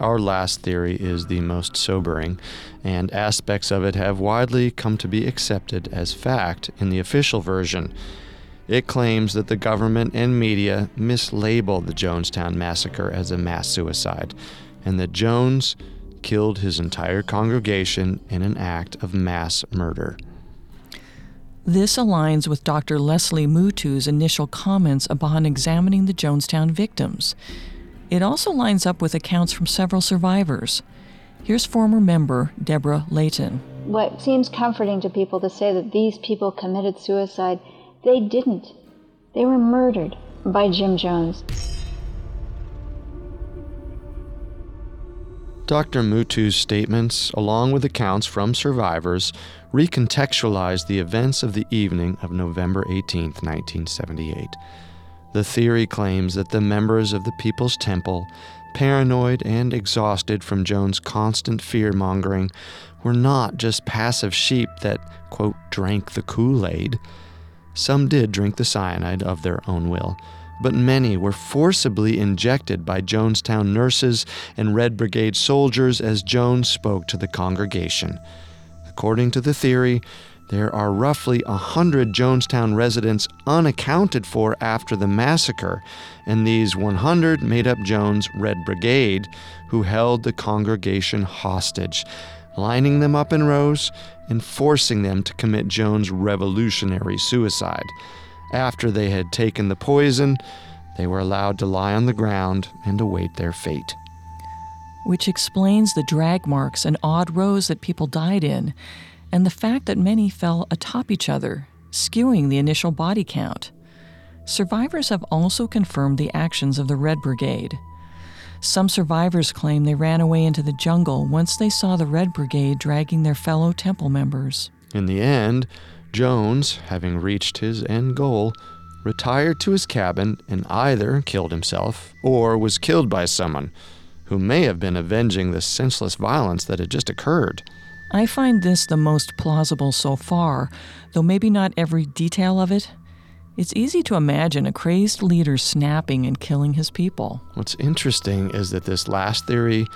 Our 0.00 0.18
last 0.18 0.62
theory 0.62 0.96
is 0.96 1.26
the 1.26 1.40
most 1.40 1.76
sobering, 1.76 2.40
and 2.82 3.12
aspects 3.12 3.70
of 3.70 3.84
it 3.84 3.94
have 3.94 4.18
widely 4.18 4.70
come 4.70 4.96
to 4.98 5.08
be 5.08 5.26
accepted 5.26 5.88
as 5.92 6.12
fact 6.12 6.70
in 6.78 6.88
the 6.90 6.98
official 6.98 7.40
version. 7.40 7.92
It 8.68 8.86
claims 8.86 9.32
that 9.34 9.48
the 9.48 9.56
government 9.56 10.14
and 10.14 10.38
media 10.38 10.88
mislabeled 10.96 11.86
the 11.86 11.92
Jonestown 11.92 12.54
massacre 12.54 13.10
as 13.10 13.30
a 13.30 13.38
mass 13.38 13.68
suicide, 13.68 14.34
and 14.84 14.98
that 15.00 15.12
Jones 15.12 15.76
killed 16.22 16.60
his 16.60 16.78
entire 16.78 17.22
congregation 17.22 18.20
in 18.30 18.42
an 18.42 18.56
act 18.56 18.96
of 19.02 19.12
mass 19.14 19.64
murder. 19.72 20.16
This 21.64 21.96
aligns 21.96 22.48
with 22.48 22.64
Dr. 22.64 22.98
Leslie 22.98 23.46
Mootoo's 23.46 24.08
initial 24.08 24.46
comments 24.46 25.06
upon 25.10 25.46
examining 25.46 26.06
the 26.06 26.14
Jonestown 26.14 26.70
victims. 26.70 27.36
It 28.10 28.22
also 28.22 28.50
lines 28.50 28.84
up 28.84 29.00
with 29.00 29.14
accounts 29.14 29.52
from 29.52 29.66
several 29.66 30.00
survivors. 30.00 30.82
Here's 31.44 31.64
former 31.64 32.00
member 32.00 32.52
Deborah 32.62 33.06
Layton. 33.10 33.60
What 33.84 34.20
seems 34.20 34.48
comforting 34.48 35.00
to 35.00 35.10
people 35.10 35.40
to 35.40 35.50
say 35.50 35.72
that 35.72 35.92
these 35.92 36.18
people 36.18 36.52
committed 36.52 36.98
suicide 36.98 37.60
they 38.04 38.20
didn't. 38.20 38.66
They 39.34 39.44
were 39.44 39.58
murdered 39.58 40.16
by 40.44 40.70
Jim 40.70 40.96
Jones. 40.96 41.44
Dr. 45.66 46.02
Mootoo's 46.02 46.56
statements, 46.56 47.30
along 47.30 47.72
with 47.72 47.84
accounts 47.84 48.26
from 48.26 48.52
survivors, 48.52 49.32
recontextualize 49.72 50.86
the 50.86 50.98
events 50.98 51.42
of 51.42 51.54
the 51.54 51.64
evening 51.70 52.18
of 52.20 52.30
November 52.30 52.84
18, 52.90 53.24
1978. 53.40 54.48
The 55.32 55.44
theory 55.44 55.86
claims 55.86 56.34
that 56.34 56.50
the 56.50 56.60
members 56.60 57.14
of 57.14 57.24
the 57.24 57.32
People's 57.38 57.78
Temple, 57.78 58.26
paranoid 58.74 59.42
and 59.46 59.72
exhausted 59.72 60.44
from 60.44 60.64
Jones' 60.64 61.00
constant 61.00 61.62
fear 61.62 61.92
mongering, 61.92 62.50
were 63.02 63.14
not 63.14 63.56
just 63.56 63.86
passive 63.86 64.34
sheep 64.34 64.68
that, 64.82 64.98
quote, 65.30 65.56
drank 65.70 66.12
the 66.12 66.22
Kool 66.22 66.66
Aid. 66.66 66.98
Some 67.74 68.08
did 68.08 68.32
drink 68.32 68.56
the 68.56 68.64
cyanide 68.64 69.22
of 69.22 69.42
their 69.42 69.60
own 69.68 69.88
will, 69.88 70.16
but 70.62 70.74
many 70.74 71.16
were 71.16 71.32
forcibly 71.32 72.18
injected 72.18 72.84
by 72.84 73.00
Jonestown 73.00 73.72
nurses 73.72 74.26
and 74.56 74.74
Red 74.74 74.96
Brigade 74.96 75.36
soldiers 75.36 76.00
as 76.00 76.22
Jones 76.22 76.68
spoke 76.68 77.06
to 77.08 77.16
the 77.16 77.28
congregation. 77.28 78.20
According 78.88 79.30
to 79.32 79.40
the 79.40 79.54
theory, 79.54 80.02
there 80.50 80.72
are 80.74 80.92
roughly 80.92 81.42
a 81.46 81.56
hundred 81.56 82.12
Jonestown 82.12 82.74
residents 82.76 83.26
unaccounted 83.46 84.26
for 84.26 84.54
after 84.60 84.96
the 84.96 85.08
massacre, 85.08 85.82
and 86.26 86.46
these 86.46 86.76
100 86.76 87.42
made 87.42 87.66
up 87.66 87.78
Jones' 87.86 88.28
Red 88.38 88.58
Brigade, 88.66 89.26
who 89.68 89.82
held 89.82 90.22
the 90.22 90.32
congregation 90.32 91.22
hostage. 91.22 92.04
Lining 92.56 93.00
them 93.00 93.14
up 93.14 93.32
in 93.32 93.44
rows 93.44 93.90
and 94.28 94.42
forcing 94.42 95.02
them 95.02 95.22
to 95.22 95.34
commit 95.34 95.68
Jones' 95.68 96.10
revolutionary 96.10 97.18
suicide. 97.18 97.86
After 98.52 98.90
they 98.90 99.10
had 99.10 99.32
taken 99.32 99.68
the 99.68 99.76
poison, 99.76 100.36
they 100.98 101.06
were 101.06 101.20
allowed 101.20 101.58
to 101.60 101.66
lie 101.66 101.94
on 101.94 102.06
the 102.06 102.12
ground 102.12 102.68
and 102.84 103.00
await 103.00 103.34
their 103.36 103.52
fate. 103.52 103.94
Which 105.06 105.28
explains 105.28 105.94
the 105.94 106.04
drag 106.06 106.46
marks 106.46 106.84
and 106.84 106.96
odd 107.02 107.34
rows 107.34 107.68
that 107.68 107.80
people 107.80 108.06
died 108.06 108.44
in, 108.44 108.74
and 109.32 109.46
the 109.46 109.50
fact 109.50 109.86
that 109.86 109.98
many 109.98 110.28
fell 110.28 110.66
atop 110.70 111.10
each 111.10 111.28
other, 111.28 111.66
skewing 111.90 112.50
the 112.50 112.58
initial 112.58 112.90
body 112.90 113.24
count. 113.24 113.72
Survivors 114.44 115.08
have 115.08 115.24
also 115.30 115.66
confirmed 115.66 116.18
the 116.18 116.32
actions 116.34 116.78
of 116.78 116.88
the 116.88 116.96
Red 116.96 117.18
Brigade. 117.22 117.78
Some 118.62 118.88
survivors 118.88 119.50
claim 119.50 119.82
they 119.82 119.96
ran 119.96 120.20
away 120.20 120.44
into 120.44 120.62
the 120.62 120.72
jungle 120.72 121.26
once 121.26 121.56
they 121.56 121.68
saw 121.68 121.96
the 121.96 122.06
Red 122.06 122.32
Brigade 122.32 122.78
dragging 122.78 123.24
their 123.24 123.34
fellow 123.34 123.72
temple 123.72 124.08
members. 124.08 124.70
In 124.94 125.06
the 125.06 125.20
end, 125.20 125.66
Jones, 126.12 126.76
having 126.86 127.18
reached 127.18 127.58
his 127.58 127.84
end 127.86 128.14
goal, 128.14 128.52
retired 129.04 129.58
to 129.60 129.72
his 129.72 129.84
cabin 129.84 130.40
and 130.48 130.64
either 130.68 131.22
killed 131.22 131.50
himself 131.50 132.14
or 132.22 132.56
was 132.56 132.78
killed 132.78 133.08
by 133.08 133.24
someone 133.24 133.72
who 134.26 134.38
may 134.38 134.62
have 134.62 134.78
been 134.78 134.96
avenging 134.96 135.50
the 135.50 135.60
senseless 135.60 136.14
violence 136.14 136.64
that 136.64 136.78
had 136.78 136.90
just 136.90 137.10
occurred. 137.10 137.64
I 138.12 138.26
find 138.26 138.62
this 138.62 138.86
the 138.86 138.96
most 138.96 139.36
plausible 139.36 139.90
so 139.90 140.14
far, 140.14 140.70
though 141.14 141.22
maybe 141.22 141.50
not 141.50 141.74
every 141.76 142.06
detail 142.06 142.60
of 142.60 142.70
it. 142.70 142.92
It's 143.54 143.74
easy 143.76 144.02
to 144.04 144.14
imagine 144.14 144.64
a 144.64 144.72
crazed 144.72 145.22
leader 145.22 145.58
snapping 145.58 146.24
and 146.24 146.40
killing 146.40 146.72
his 146.72 146.90
people. 146.90 147.42
What's 147.52 147.74
interesting 147.74 148.50
is 148.52 148.70
that 148.70 148.84
this 148.84 149.08
last 149.08 149.46
theory 149.46 149.86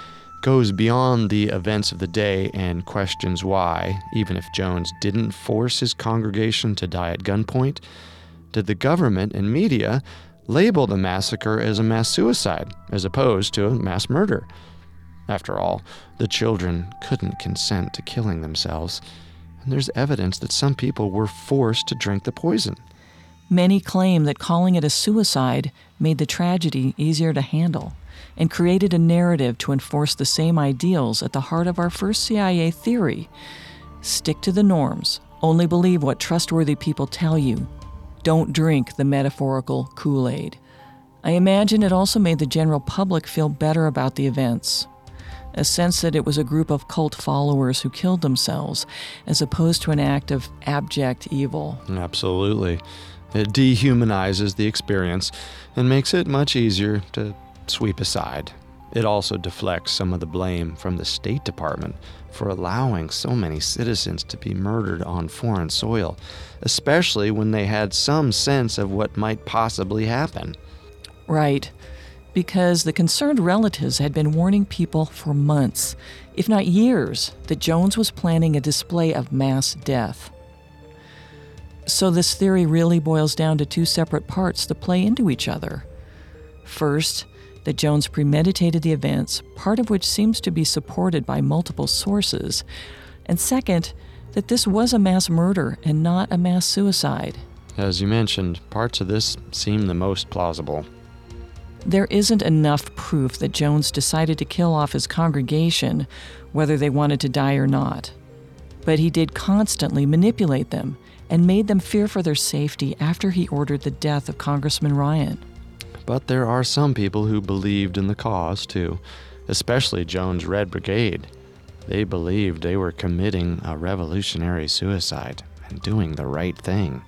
goes 0.43 0.73
beyond 0.73 1.31
the 1.31 1.45
events 1.49 1.91
of 1.91 1.99
the 1.99 2.07
day 2.07 2.51
and 2.53 2.85
questions 2.85 3.43
why, 3.43 3.99
even 4.13 4.37
if 4.37 4.45
Jones 4.55 4.93
didn't 5.01 5.31
force 5.31 5.81
his 5.81 5.95
congregation 5.95 6.75
to 6.75 6.87
die 6.87 7.13
at 7.13 7.23
gunpoint, 7.23 7.81
did 8.53 8.67
the 8.67 8.75
government 8.75 9.33
and 9.33 9.51
media 9.51 10.03
label 10.49 10.87
the 10.87 10.99
massacre 10.99 11.59
as 11.59 11.79
a 11.79 11.83
mass 11.83 12.11
suicide 12.11 12.71
as 12.93 13.07
opposed 13.07 13.55
to 13.55 13.69
a 13.69 13.71
mass 13.71 14.11
murder? 14.11 14.47
After 15.29 15.59
all, 15.59 15.81
the 16.19 16.29
children 16.29 16.93
couldn't 17.09 17.39
consent 17.39 17.95
to 17.95 18.03
killing 18.03 18.43
themselves, 18.43 19.01
and 19.63 19.73
there's 19.73 19.91
evidence 19.95 20.41
that 20.41 20.53
some 20.53 20.75
people 20.75 21.11
were 21.11 21.27
forced 21.27 21.89
to 21.89 21.95
drink 21.95 22.25
the 22.25 22.33
poison. 22.33 22.77
Many 23.49 23.81
claim 23.81 24.25
that 24.25 24.39
calling 24.39 24.75
it 24.75 24.85
a 24.85 24.91
suicide 24.91 25.71
made 26.01 26.19
the 26.19 26.27
tragedy 26.27 26.95
easier 26.97 27.33
to 27.33 27.41
handle 27.41 27.95
and 28.37 28.51
created 28.51 28.93
a 28.93 28.99
narrative 28.99 29.57
to 29.59 29.73
enforce 29.73 30.15
the 30.15 30.25
same 30.25 30.59
ideals 30.59 31.23
at 31.23 31.33
the 31.33 31.43
heart 31.43 31.67
of 31.67 31.79
our 31.79 31.91
first 31.91 32.25
CIA 32.25 32.71
theory 32.71 33.29
stick 34.07 34.41
to 34.41 34.53
the 34.53 34.63
norms, 34.63 35.21
only 35.43 35.67
believe 35.67 36.03
what 36.03 36.21
trustworthy 36.21 36.75
people 36.75 37.07
tell 37.07 37.37
you, 37.37 37.67
don't 38.23 38.53
drink 38.53 38.97
the 38.97 39.05
metaphorical 39.05 39.91
Kool 39.97 40.29
Aid. 40.29 40.59
I 41.25 41.33
imagine 41.33 41.83
it 41.83 41.93
also 41.93 42.19
made 42.19 42.39
the 42.39 42.47
general 42.47 42.81
public 42.81 43.27
feel 43.27 43.49
better 43.49 43.87
about 43.87 44.15
the 44.15 44.27
events. 44.27 44.87
A 45.55 45.65
sense 45.65 46.03
that 46.03 46.15
it 46.15 46.25
was 46.25 46.39
a 46.39 46.45
group 46.45 46.71
of 46.71 46.87
cult 46.87 47.15
followers 47.15 47.81
who 47.81 47.91
killed 47.91 48.21
themselves, 48.21 48.87
as 49.27 49.41
opposed 49.41 49.83
to 49.83 49.91
an 49.91 49.99
act 49.99 50.31
of 50.31 50.49
abject 50.67 51.29
evil. 51.31 51.79
Absolutely. 51.89 52.79
It 53.35 53.49
dehumanizes 53.49 54.57
the 54.57 54.67
experience 54.67 55.33
and 55.75 55.89
makes 55.89 56.15
it 56.15 56.27
much 56.27 56.57
easier 56.57 57.01
to 57.13 57.35
sweep 57.67 58.01
aside. 58.01 58.53
It 58.93 59.05
also 59.05 59.37
deflects 59.37 59.93
some 59.93 60.15
of 60.15 60.21
the 60.21 60.27
blame 60.27 60.77
from 60.77 60.97
the 60.97 61.05
State 61.05 61.45
Department 61.45 61.97
for 62.31 62.49
allowing 62.49 63.11
so 63.11 63.31
many 63.31 63.61
citizens 63.61 64.23
to 64.25 64.37
be 64.37 64.55
murdered 64.55 65.03
on 65.03 65.29
foreign 65.29 65.71
soil, 65.71 66.17
especially 66.63 67.31
when 67.31 67.51
they 67.51 67.67
had 67.67 67.93
some 67.93 68.31
sense 68.33 68.79
of 68.79 68.91
what 68.91 69.17
might 69.17 69.45
possibly 69.45 70.07
happen. 70.07 70.55
Right, 71.27 71.71
because 72.33 72.85
the 72.85 72.93
concerned 72.93 73.41
relatives 73.41 73.99
had 73.99 74.13
been 74.13 74.33
warning 74.33 74.67
people 74.67 75.07
for 75.07 75.35
months, 75.35 75.97
if 76.35 76.49
not 76.49 76.67
years, 76.67 77.33
that 77.49 77.59
Jones 77.59 77.97
was 77.97 78.11
planning 78.11 78.57
a 78.57 78.61
display 78.61 79.13
of 79.13 79.33
mass 79.33 79.75
death. 79.75 80.31
So, 81.87 82.11
this 82.11 82.35
theory 82.35 82.67
really 82.67 82.99
boils 82.99 83.37
down 83.37 83.59
to 83.59 83.67
two 83.67 83.85
separate 83.85 84.27
parts 84.27 84.67
that 84.67 84.81
play 84.81 85.07
into 85.07 85.31
each 85.31 85.47
other. 85.47 85.85
First, 86.65 87.27
that 87.63 87.77
Jones 87.77 88.09
premeditated 88.09 88.83
the 88.83 88.93
events, 88.93 89.43
part 89.55 89.79
of 89.79 89.89
which 89.89 90.07
seems 90.07 90.41
to 90.41 90.51
be 90.51 90.65
supported 90.65 91.25
by 91.25 91.41
multiple 91.41 91.87
sources. 91.87 92.65
And 93.27 93.39
second, 93.39 93.93
that 94.33 94.49
this 94.49 94.67
was 94.67 94.93
a 94.93 94.99
mass 94.99 95.31
murder 95.31 95.79
and 95.85 96.03
not 96.03 96.31
a 96.33 96.39
mass 96.39 96.67
suicide. 96.67 97.39
As 97.77 98.01
you 98.01 98.09
mentioned, 98.09 98.61
parts 98.71 99.01
of 99.01 99.09
this 99.09 99.37
seem 99.53 99.87
the 99.87 99.95
most 99.95 100.29
plausible. 100.29 100.85
There 101.85 102.07
isn't 102.07 102.43
enough 102.43 102.95
proof 102.97 103.39
that 103.39 103.53
Jones 103.53 103.93
decided 103.93 104.39
to 104.39 104.45
kill 104.45 104.75
off 104.75 104.93
his 104.93 105.07
congregation, 105.07 106.09
whether 106.53 106.77
they 106.77 106.91
wanted 106.91 107.21
to 107.21 107.29
die 107.29 107.55
or 107.55 107.69
not. 107.69 108.13
But 108.85 108.99
he 108.99 109.09
did 109.09 109.35
constantly 109.35 110.05
manipulate 110.05 110.71
them 110.71 110.99
and 111.29 111.47
made 111.47 111.67
them 111.67 111.81
fear 111.81 112.09
for 112.09 112.23
their 112.23 112.35
safety 112.35 112.97
after 113.01 113.31
he 113.31 113.49
ordered 113.49 113.83
the 113.83 113.91
death 113.91 114.29
of 114.29 114.39
Congressman 114.39 114.95
Ryan. 114.95 115.39
But 116.05 116.29
there 116.29 116.47
are 116.47 116.63
some 116.63 116.95
people 116.95 117.27
who 117.27 117.41
believed 117.41 117.99
in 117.99 118.07
the 118.07 118.15
cause, 118.15 118.65
too, 118.65 119.01
especially 119.49 120.05
Jones' 120.05 120.47
Red 120.47 120.71
Brigade. 120.71 121.27
They 121.89 122.05
believed 122.05 122.63
they 122.63 122.77
were 122.77 122.93
committing 122.93 123.61
a 123.65 123.77
revolutionary 123.77 124.69
suicide 124.69 125.43
and 125.69 125.83
doing 125.83 126.13
the 126.13 126.27
right 126.27 126.57
thing. 126.57 127.03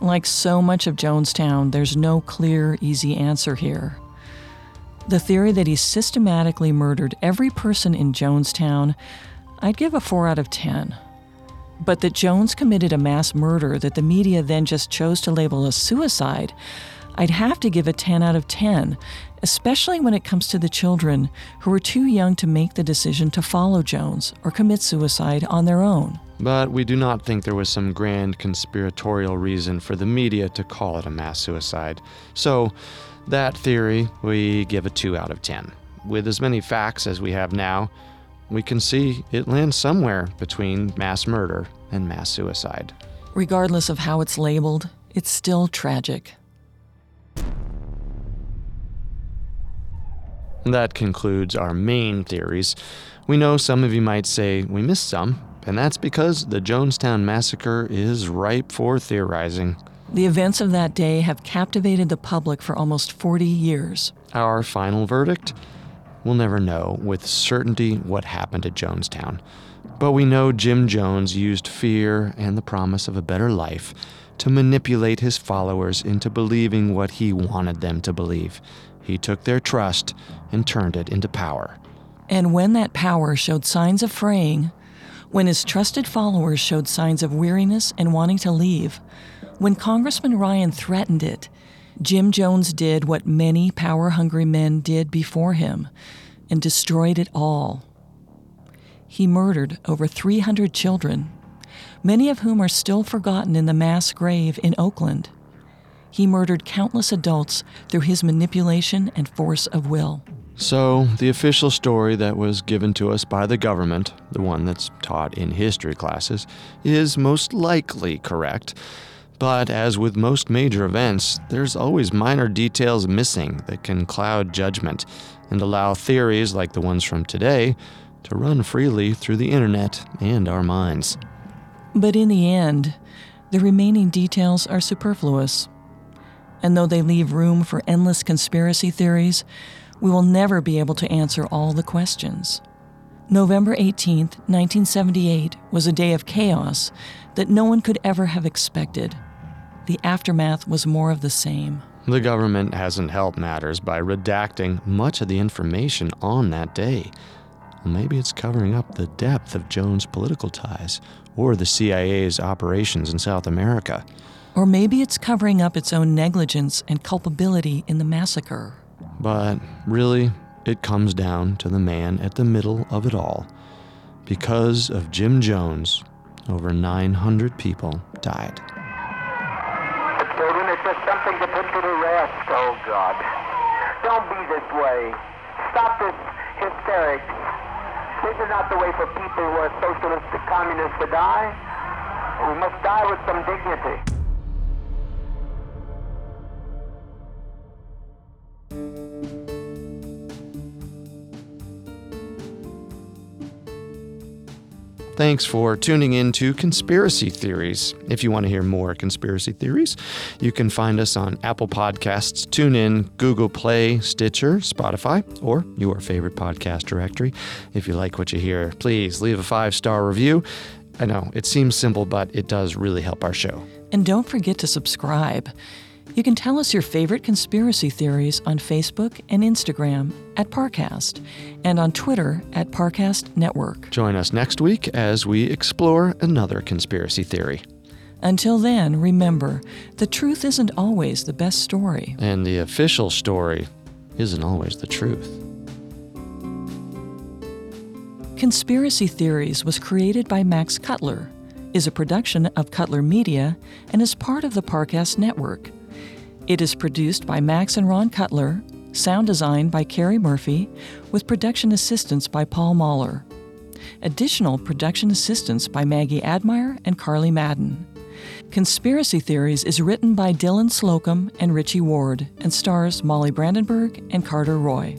Like 0.00 0.26
so 0.26 0.60
much 0.60 0.86
of 0.86 0.96
Jonestown, 0.96 1.72
there's 1.72 1.96
no 1.96 2.20
clear, 2.20 2.76
easy 2.80 3.16
answer 3.16 3.54
here. 3.54 3.96
The 5.08 5.20
theory 5.20 5.52
that 5.52 5.66
he 5.66 5.76
systematically 5.76 6.72
murdered 6.72 7.14
every 7.22 7.50
person 7.50 7.94
in 7.94 8.12
Jonestown, 8.12 8.94
I'd 9.60 9.76
give 9.76 9.94
a 9.94 10.00
4 10.00 10.28
out 10.28 10.38
of 10.38 10.50
10. 10.50 10.94
But 11.84 12.00
that 12.00 12.14
Jones 12.14 12.54
committed 12.54 12.92
a 12.92 12.98
mass 12.98 13.34
murder 13.34 13.78
that 13.78 13.94
the 13.94 14.02
media 14.02 14.42
then 14.42 14.64
just 14.64 14.90
chose 14.90 15.20
to 15.22 15.30
label 15.30 15.66
as 15.66 15.76
suicide, 15.76 16.52
I'd 17.16 17.30
have 17.30 17.60
to 17.60 17.70
give 17.70 17.86
a 17.86 17.92
10 17.92 18.22
out 18.22 18.34
of 18.34 18.48
10, 18.48 18.96
especially 19.42 20.00
when 20.00 20.14
it 20.14 20.24
comes 20.24 20.48
to 20.48 20.58
the 20.58 20.68
children 20.68 21.30
who 21.60 21.70
were 21.70 21.78
too 21.78 22.06
young 22.06 22.34
to 22.36 22.46
make 22.46 22.74
the 22.74 22.82
decision 22.82 23.30
to 23.32 23.42
follow 23.42 23.82
Jones 23.82 24.34
or 24.42 24.50
commit 24.50 24.82
suicide 24.82 25.44
on 25.44 25.64
their 25.64 25.82
own. 25.82 26.18
But 26.40 26.70
we 26.70 26.84
do 26.84 26.96
not 26.96 27.24
think 27.24 27.44
there 27.44 27.54
was 27.54 27.68
some 27.68 27.92
grand 27.92 28.38
conspiratorial 28.38 29.36
reason 29.36 29.78
for 29.78 29.94
the 29.94 30.06
media 30.06 30.48
to 30.50 30.64
call 30.64 30.98
it 30.98 31.06
a 31.06 31.10
mass 31.10 31.38
suicide. 31.38 32.00
So, 32.34 32.72
that 33.28 33.56
theory, 33.56 34.08
we 34.22 34.64
give 34.66 34.84
a 34.84 34.90
2 34.90 35.16
out 35.16 35.30
of 35.30 35.40
10. 35.40 35.72
With 36.04 36.26
as 36.26 36.40
many 36.40 36.60
facts 36.60 37.06
as 37.06 37.20
we 37.20 37.32
have 37.32 37.52
now, 37.52 37.90
we 38.50 38.62
can 38.62 38.80
see 38.80 39.24
it 39.32 39.48
lands 39.48 39.76
somewhere 39.76 40.28
between 40.38 40.92
mass 40.96 41.26
murder 41.26 41.66
and 41.90 42.08
mass 42.08 42.30
suicide. 42.30 42.92
Regardless 43.34 43.88
of 43.88 44.00
how 44.00 44.20
it's 44.20 44.38
labeled, 44.38 44.88
it's 45.14 45.30
still 45.30 45.68
tragic. 45.68 46.34
That 50.64 50.94
concludes 50.94 51.54
our 51.54 51.74
main 51.74 52.24
theories. 52.24 52.74
We 53.26 53.36
know 53.36 53.56
some 53.56 53.84
of 53.84 53.92
you 53.92 54.00
might 54.00 54.26
say 54.26 54.62
we 54.62 54.82
missed 54.82 55.08
some, 55.08 55.40
and 55.66 55.76
that's 55.76 55.96
because 55.96 56.46
the 56.46 56.60
Jonestown 56.60 57.22
Massacre 57.22 57.86
is 57.90 58.28
ripe 58.28 58.72
for 58.72 58.98
theorizing. 58.98 59.76
The 60.12 60.26
events 60.26 60.60
of 60.60 60.70
that 60.72 60.94
day 60.94 61.20
have 61.20 61.42
captivated 61.42 62.08
the 62.08 62.16
public 62.16 62.62
for 62.62 62.76
almost 62.76 63.12
40 63.12 63.44
years. 63.44 64.12
Our 64.32 64.62
final 64.62 65.06
verdict? 65.06 65.54
We'll 66.24 66.34
never 66.34 66.58
know 66.58 66.98
with 67.02 67.26
certainty 67.26 67.96
what 67.96 68.24
happened 68.24 68.64
at 68.64 68.74
Jonestown. 68.74 69.40
But 69.98 70.12
we 70.12 70.24
know 70.24 70.52
Jim 70.52 70.88
Jones 70.88 71.36
used 71.36 71.68
fear 71.68 72.34
and 72.36 72.56
the 72.56 72.62
promise 72.62 73.08
of 73.08 73.16
a 73.16 73.22
better 73.22 73.50
life 73.50 73.94
to 74.38 74.50
manipulate 74.50 75.20
his 75.20 75.36
followers 75.36 76.02
into 76.02 76.30
believing 76.30 76.94
what 76.94 77.12
he 77.12 77.32
wanted 77.32 77.80
them 77.80 78.00
to 78.00 78.12
believe. 78.12 78.60
He 79.02 79.18
took 79.18 79.44
their 79.44 79.60
trust 79.60 80.14
and 80.50 80.66
turned 80.66 80.96
it 80.96 81.10
into 81.10 81.28
power. 81.28 81.78
And 82.28 82.54
when 82.54 82.72
that 82.72 82.94
power 82.94 83.36
showed 83.36 83.64
signs 83.64 84.02
of 84.02 84.10
fraying, 84.10 84.72
when 85.30 85.46
his 85.46 85.64
trusted 85.64 86.06
followers 86.06 86.58
showed 86.58 86.88
signs 86.88 87.22
of 87.22 87.34
weariness 87.34 87.92
and 87.98 88.12
wanting 88.12 88.38
to 88.38 88.50
leave, 88.50 89.00
when 89.58 89.74
Congressman 89.74 90.38
Ryan 90.38 90.72
threatened 90.72 91.22
it, 91.22 91.48
Jim 92.02 92.32
Jones 92.32 92.72
did 92.72 93.04
what 93.04 93.26
many 93.26 93.70
power 93.70 94.10
hungry 94.10 94.44
men 94.44 94.80
did 94.80 95.10
before 95.10 95.52
him 95.52 95.88
and 96.50 96.60
destroyed 96.60 97.18
it 97.18 97.28
all. 97.34 97.84
He 99.06 99.26
murdered 99.26 99.78
over 99.86 100.06
300 100.06 100.72
children, 100.72 101.30
many 102.02 102.28
of 102.28 102.40
whom 102.40 102.60
are 102.60 102.68
still 102.68 103.04
forgotten 103.04 103.54
in 103.54 103.66
the 103.66 103.72
mass 103.72 104.12
grave 104.12 104.58
in 104.62 104.74
Oakland. 104.76 105.30
He 106.10 106.26
murdered 106.26 106.64
countless 106.64 107.12
adults 107.12 107.64
through 107.88 108.00
his 108.00 108.24
manipulation 108.24 109.10
and 109.14 109.28
force 109.28 109.66
of 109.68 109.88
will. 109.88 110.22
So, 110.56 111.06
the 111.18 111.28
official 111.28 111.70
story 111.70 112.14
that 112.16 112.36
was 112.36 112.62
given 112.62 112.94
to 112.94 113.10
us 113.10 113.24
by 113.24 113.46
the 113.46 113.56
government, 113.56 114.14
the 114.30 114.42
one 114.42 114.64
that's 114.64 114.90
taught 115.02 115.36
in 115.36 115.50
history 115.50 115.94
classes, 115.94 116.46
is 116.84 117.18
most 117.18 117.52
likely 117.52 118.18
correct. 118.18 118.74
But 119.38 119.68
as 119.68 119.98
with 119.98 120.16
most 120.16 120.48
major 120.48 120.84
events, 120.84 121.40
there's 121.48 121.76
always 121.76 122.12
minor 122.12 122.48
details 122.48 123.08
missing 123.08 123.62
that 123.66 123.82
can 123.82 124.06
cloud 124.06 124.52
judgment 124.52 125.04
and 125.50 125.60
allow 125.60 125.94
theories 125.94 126.54
like 126.54 126.72
the 126.72 126.80
ones 126.80 127.04
from 127.04 127.24
today 127.24 127.76
to 128.24 128.36
run 128.36 128.62
freely 128.62 129.12
through 129.12 129.36
the 129.36 129.50
internet 129.50 130.06
and 130.20 130.48
our 130.48 130.62
minds. 130.62 131.18
But 131.94 132.16
in 132.16 132.28
the 132.28 132.52
end, 132.52 132.94
the 133.50 133.60
remaining 133.60 134.08
details 134.08 134.66
are 134.66 134.80
superfluous. 134.80 135.68
And 136.62 136.76
though 136.76 136.86
they 136.86 137.02
leave 137.02 137.32
room 137.32 137.62
for 137.62 137.82
endless 137.86 138.22
conspiracy 138.22 138.90
theories, 138.90 139.44
we 140.00 140.10
will 140.10 140.22
never 140.22 140.60
be 140.60 140.78
able 140.78 140.94
to 140.96 141.10
answer 141.10 141.46
all 141.46 141.72
the 141.72 141.82
questions. 141.82 142.60
November 143.30 143.74
18, 143.78 144.18
1978, 144.18 145.56
was 145.70 145.86
a 145.86 145.92
day 145.92 146.12
of 146.12 146.26
chaos 146.26 146.90
that 147.36 147.48
no 147.48 147.64
one 147.64 147.80
could 147.80 147.98
ever 148.04 148.26
have 148.26 148.46
expected. 148.46 149.16
The 149.86 150.00
aftermath 150.02 150.66
was 150.66 150.86
more 150.86 151.10
of 151.10 151.20
the 151.20 151.30
same. 151.30 151.82
The 152.06 152.20
government 152.20 152.74
hasn't 152.74 153.10
helped 153.10 153.38
matters 153.38 153.80
by 153.80 154.00
redacting 154.00 154.86
much 154.86 155.20
of 155.20 155.28
the 155.28 155.38
information 155.38 156.10
on 156.20 156.50
that 156.50 156.74
day. 156.74 157.10
maybe 157.86 158.18
it's 158.18 158.32
covering 158.32 158.74
up 158.74 158.94
the 158.94 159.06
depth 159.08 159.54
of 159.54 159.68
Jones' 159.68 160.06
political 160.06 160.48
ties 160.48 161.02
or 161.36 161.54
the 161.54 161.66
CIA's 161.66 162.40
operations 162.40 163.12
in 163.12 163.18
South 163.18 163.46
America. 163.46 164.04
Or 164.54 164.64
maybe 164.64 165.02
it's 165.02 165.18
covering 165.18 165.60
up 165.60 165.76
its 165.76 165.92
own 165.92 166.14
negligence 166.14 166.82
and 166.88 167.02
culpability 167.02 167.84
in 167.86 167.98
the 167.98 168.04
massacre. 168.04 168.74
But 169.20 169.58
really, 169.86 170.30
it 170.64 170.82
comes 170.82 171.12
down 171.12 171.56
to 171.56 171.68
the 171.68 171.78
man 171.78 172.20
at 172.20 172.36
the 172.36 172.44
middle 172.44 172.86
of 172.90 173.04
it 173.06 173.14
all. 173.14 173.46
Because 174.24 174.88
of 174.88 175.10
Jim 175.10 175.40
Jones, 175.40 176.02
over 176.48 176.72
900 176.72 177.56
people 177.58 178.00
died. 178.20 178.60
The 180.20 180.26
children, 180.36 180.68
it's 180.68 180.84
just 180.84 181.00
something 181.08 181.36
to 181.40 181.46
put 181.48 181.66
to 181.72 181.80
the 181.80 181.96
rest. 182.04 182.46
Oh, 182.52 182.76
God. 182.86 183.16
Don't 184.04 184.28
be 184.28 184.40
this 184.52 184.66
way. 184.76 185.14
Stop 185.72 185.98
this 185.98 186.14
hysterics. 186.60 187.26
This 188.22 188.36
is 188.36 188.48
not 188.48 188.68
the 188.70 188.76
way 188.76 188.92
for 188.96 189.06
people 189.16 189.44
who 189.44 189.56
are 189.64 189.72
socialists 189.80 190.28
and 190.32 190.44
communists 190.48 190.96
to 191.00 191.06
die. 191.08 191.48
We 192.48 192.60
must 192.60 192.76
die 192.82 193.04
with 193.08 193.20
some 193.26 193.40
dignity. 193.44 194.13
Thanks 205.16 205.44
for 205.44 205.76
tuning 205.76 206.14
in 206.14 206.32
to 206.32 206.52
Conspiracy 206.54 207.30
Theories. 207.30 207.94
If 208.08 208.24
you 208.24 208.32
want 208.32 208.46
to 208.46 208.50
hear 208.50 208.64
more 208.64 208.96
conspiracy 208.96 209.52
theories, 209.52 209.96
you 210.40 210.50
can 210.50 210.68
find 210.68 210.98
us 210.98 211.16
on 211.16 211.38
Apple 211.44 211.68
Podcasts, 211.68 212.44
TuneIn, 212.48 213.16
Google 213.16 213.48
Play, 213.48 214.00
Stitcher, 214.00 214.56
Spotify, 214.56 215.22
or 215.40 215.64
your 215.76 216.00
favorite 216.00 216.34
podcast 216.34 216.86
directory. 216.86 217.32
If 217.74 217.86
you 217.86 217.94
like 217.94 218.18
what 218.18 218.32
you 218.32 218.40
hear, 218.40 218.72
please 218.80 219.22
leave 219.22 219.38
a 219.38 219.44
five 219.44 219.72
star 219.72 220.04
review. 220.04 220.42
I 220.98 221.06
know 221.06 221.30
it 221.32 221.46
seems 221.46 221.76
simple, 221.76 222.06
but 222.06 222.34
it 222.34 222.48
does 222.48 222.74
really 222.74 223.02
help 223.02 223.22
our 223.22 223.32
show. 223.32 223.64
And 223.92 224.04
don't 224.04 224.28
forget 224.28 224.58
to 224.58 224.66
subscribe. 224.66 225.48
You 226.14 226.22
can 226.22 226.36
tell 226.36 226.60
us 226.60 226.72
your 226.72 226.82
favorite 226.82 227.24
conspiracy 227.24 227.90
theories 227.90 228.40
on 228.46 228.58
Facebook 228.58 229.20
and 229.30 229.42
Instagram 229.42 230.12
at 230.36 230.48
Parcast 230.48 231.20
and 231.64 231.80
on 231.80 231.90
Twitter 231.90 232.40
at 232.52 232.70
Parcast 232.70 233.36
Network. 233.36 233.90
Join 233.90 234.14
us 234.14 234.32
next 234.32 234.60
week 234.60 234.86
as 234.88 235.26
we 235.26 235.42
explore 235.42 236.14
another 236.20 236.60
conspiracy 236.60 237.24
theory. 237.24 237.62
Until 238.22 238.58
then, 238.58 239.00
remember 239.00 239.60
the 239.96 240.06
truth 240.06 240.44
isn't 240.44 240.70
always 240.76 241.24
the 241.24 241.32
best 241.32 241.62
story. 241.62 242.14
And 242.20 242.46
the 242.46 242.58
official 242.58 243.10
story 243.10 243.66
isn't 244.16 244.42
always 244.44 244.76
the 244.76 244.86
truth. 244.86 245.28
Conspiracy 248.36 249.08
Theories 249.08 249.64
was 249.64 249.80
created 249.80 250.28
by 250.28 250.44
Max 250.44 250.78
Cutler, 250.78 251.28
is 251.72 251.88
a 251.88 251.92
production 251.92 252.46
of 252.54 252.70
Cutler 252.70 253.02
Media, 253.02 253.56
and 253.92 254.00
is 254.00 254.14
part 254.14 254.44
of 254.44 254.54
the 254.54 254.62
Parcast 254.62 255.18
Network. 255.18 255.70
It 256.46 256.60
is 256.60 256.74
produced 256.74 257.26
by 257.26 257.40
Max 257.40 257.78
and 257.78 257.88
Ron 257.88 258.10
Cutler, 258.10 258.62
sound 258.92 259.26
design 259.26 259.70
by 259.70 259.82
Carrie 259.82 260.18
Murphy, 260.18 260.68
with 261.10 261.26
production 261.26 261.72
assistance 261.72 262.28
by 262.28 262.44
Paul 262.44 262.74
Mahler. 262.74 263.24
Additional 264.02 264.58
production 264.58 265.10
assistance 265.10 265.68
by 265.68 265.86
Maggie 265.86 266.22
Admire 266.22 266.76
and 266.84 266.98
Carly 266.98 267.30
Madden. 267.30 267.86
Conspiracy 268.50 269.20
Theories 269.20 269.64
is 269.64 269.80
written 269.80 270.14
by 270.14 270.34
Dylan 270.34 270.70
Slocum 270.70 271.30
and 271.40 271.54
Richie 271.54 271.80
Ward 271.80 272.28
and 272.38 272.52
stars 272.52 273.02
Molly 273.02 273.30
Brandenburg 273.30 274.04
and 274.10 274.24
Carter 274.24 274.58
Roy. 274.58 274.98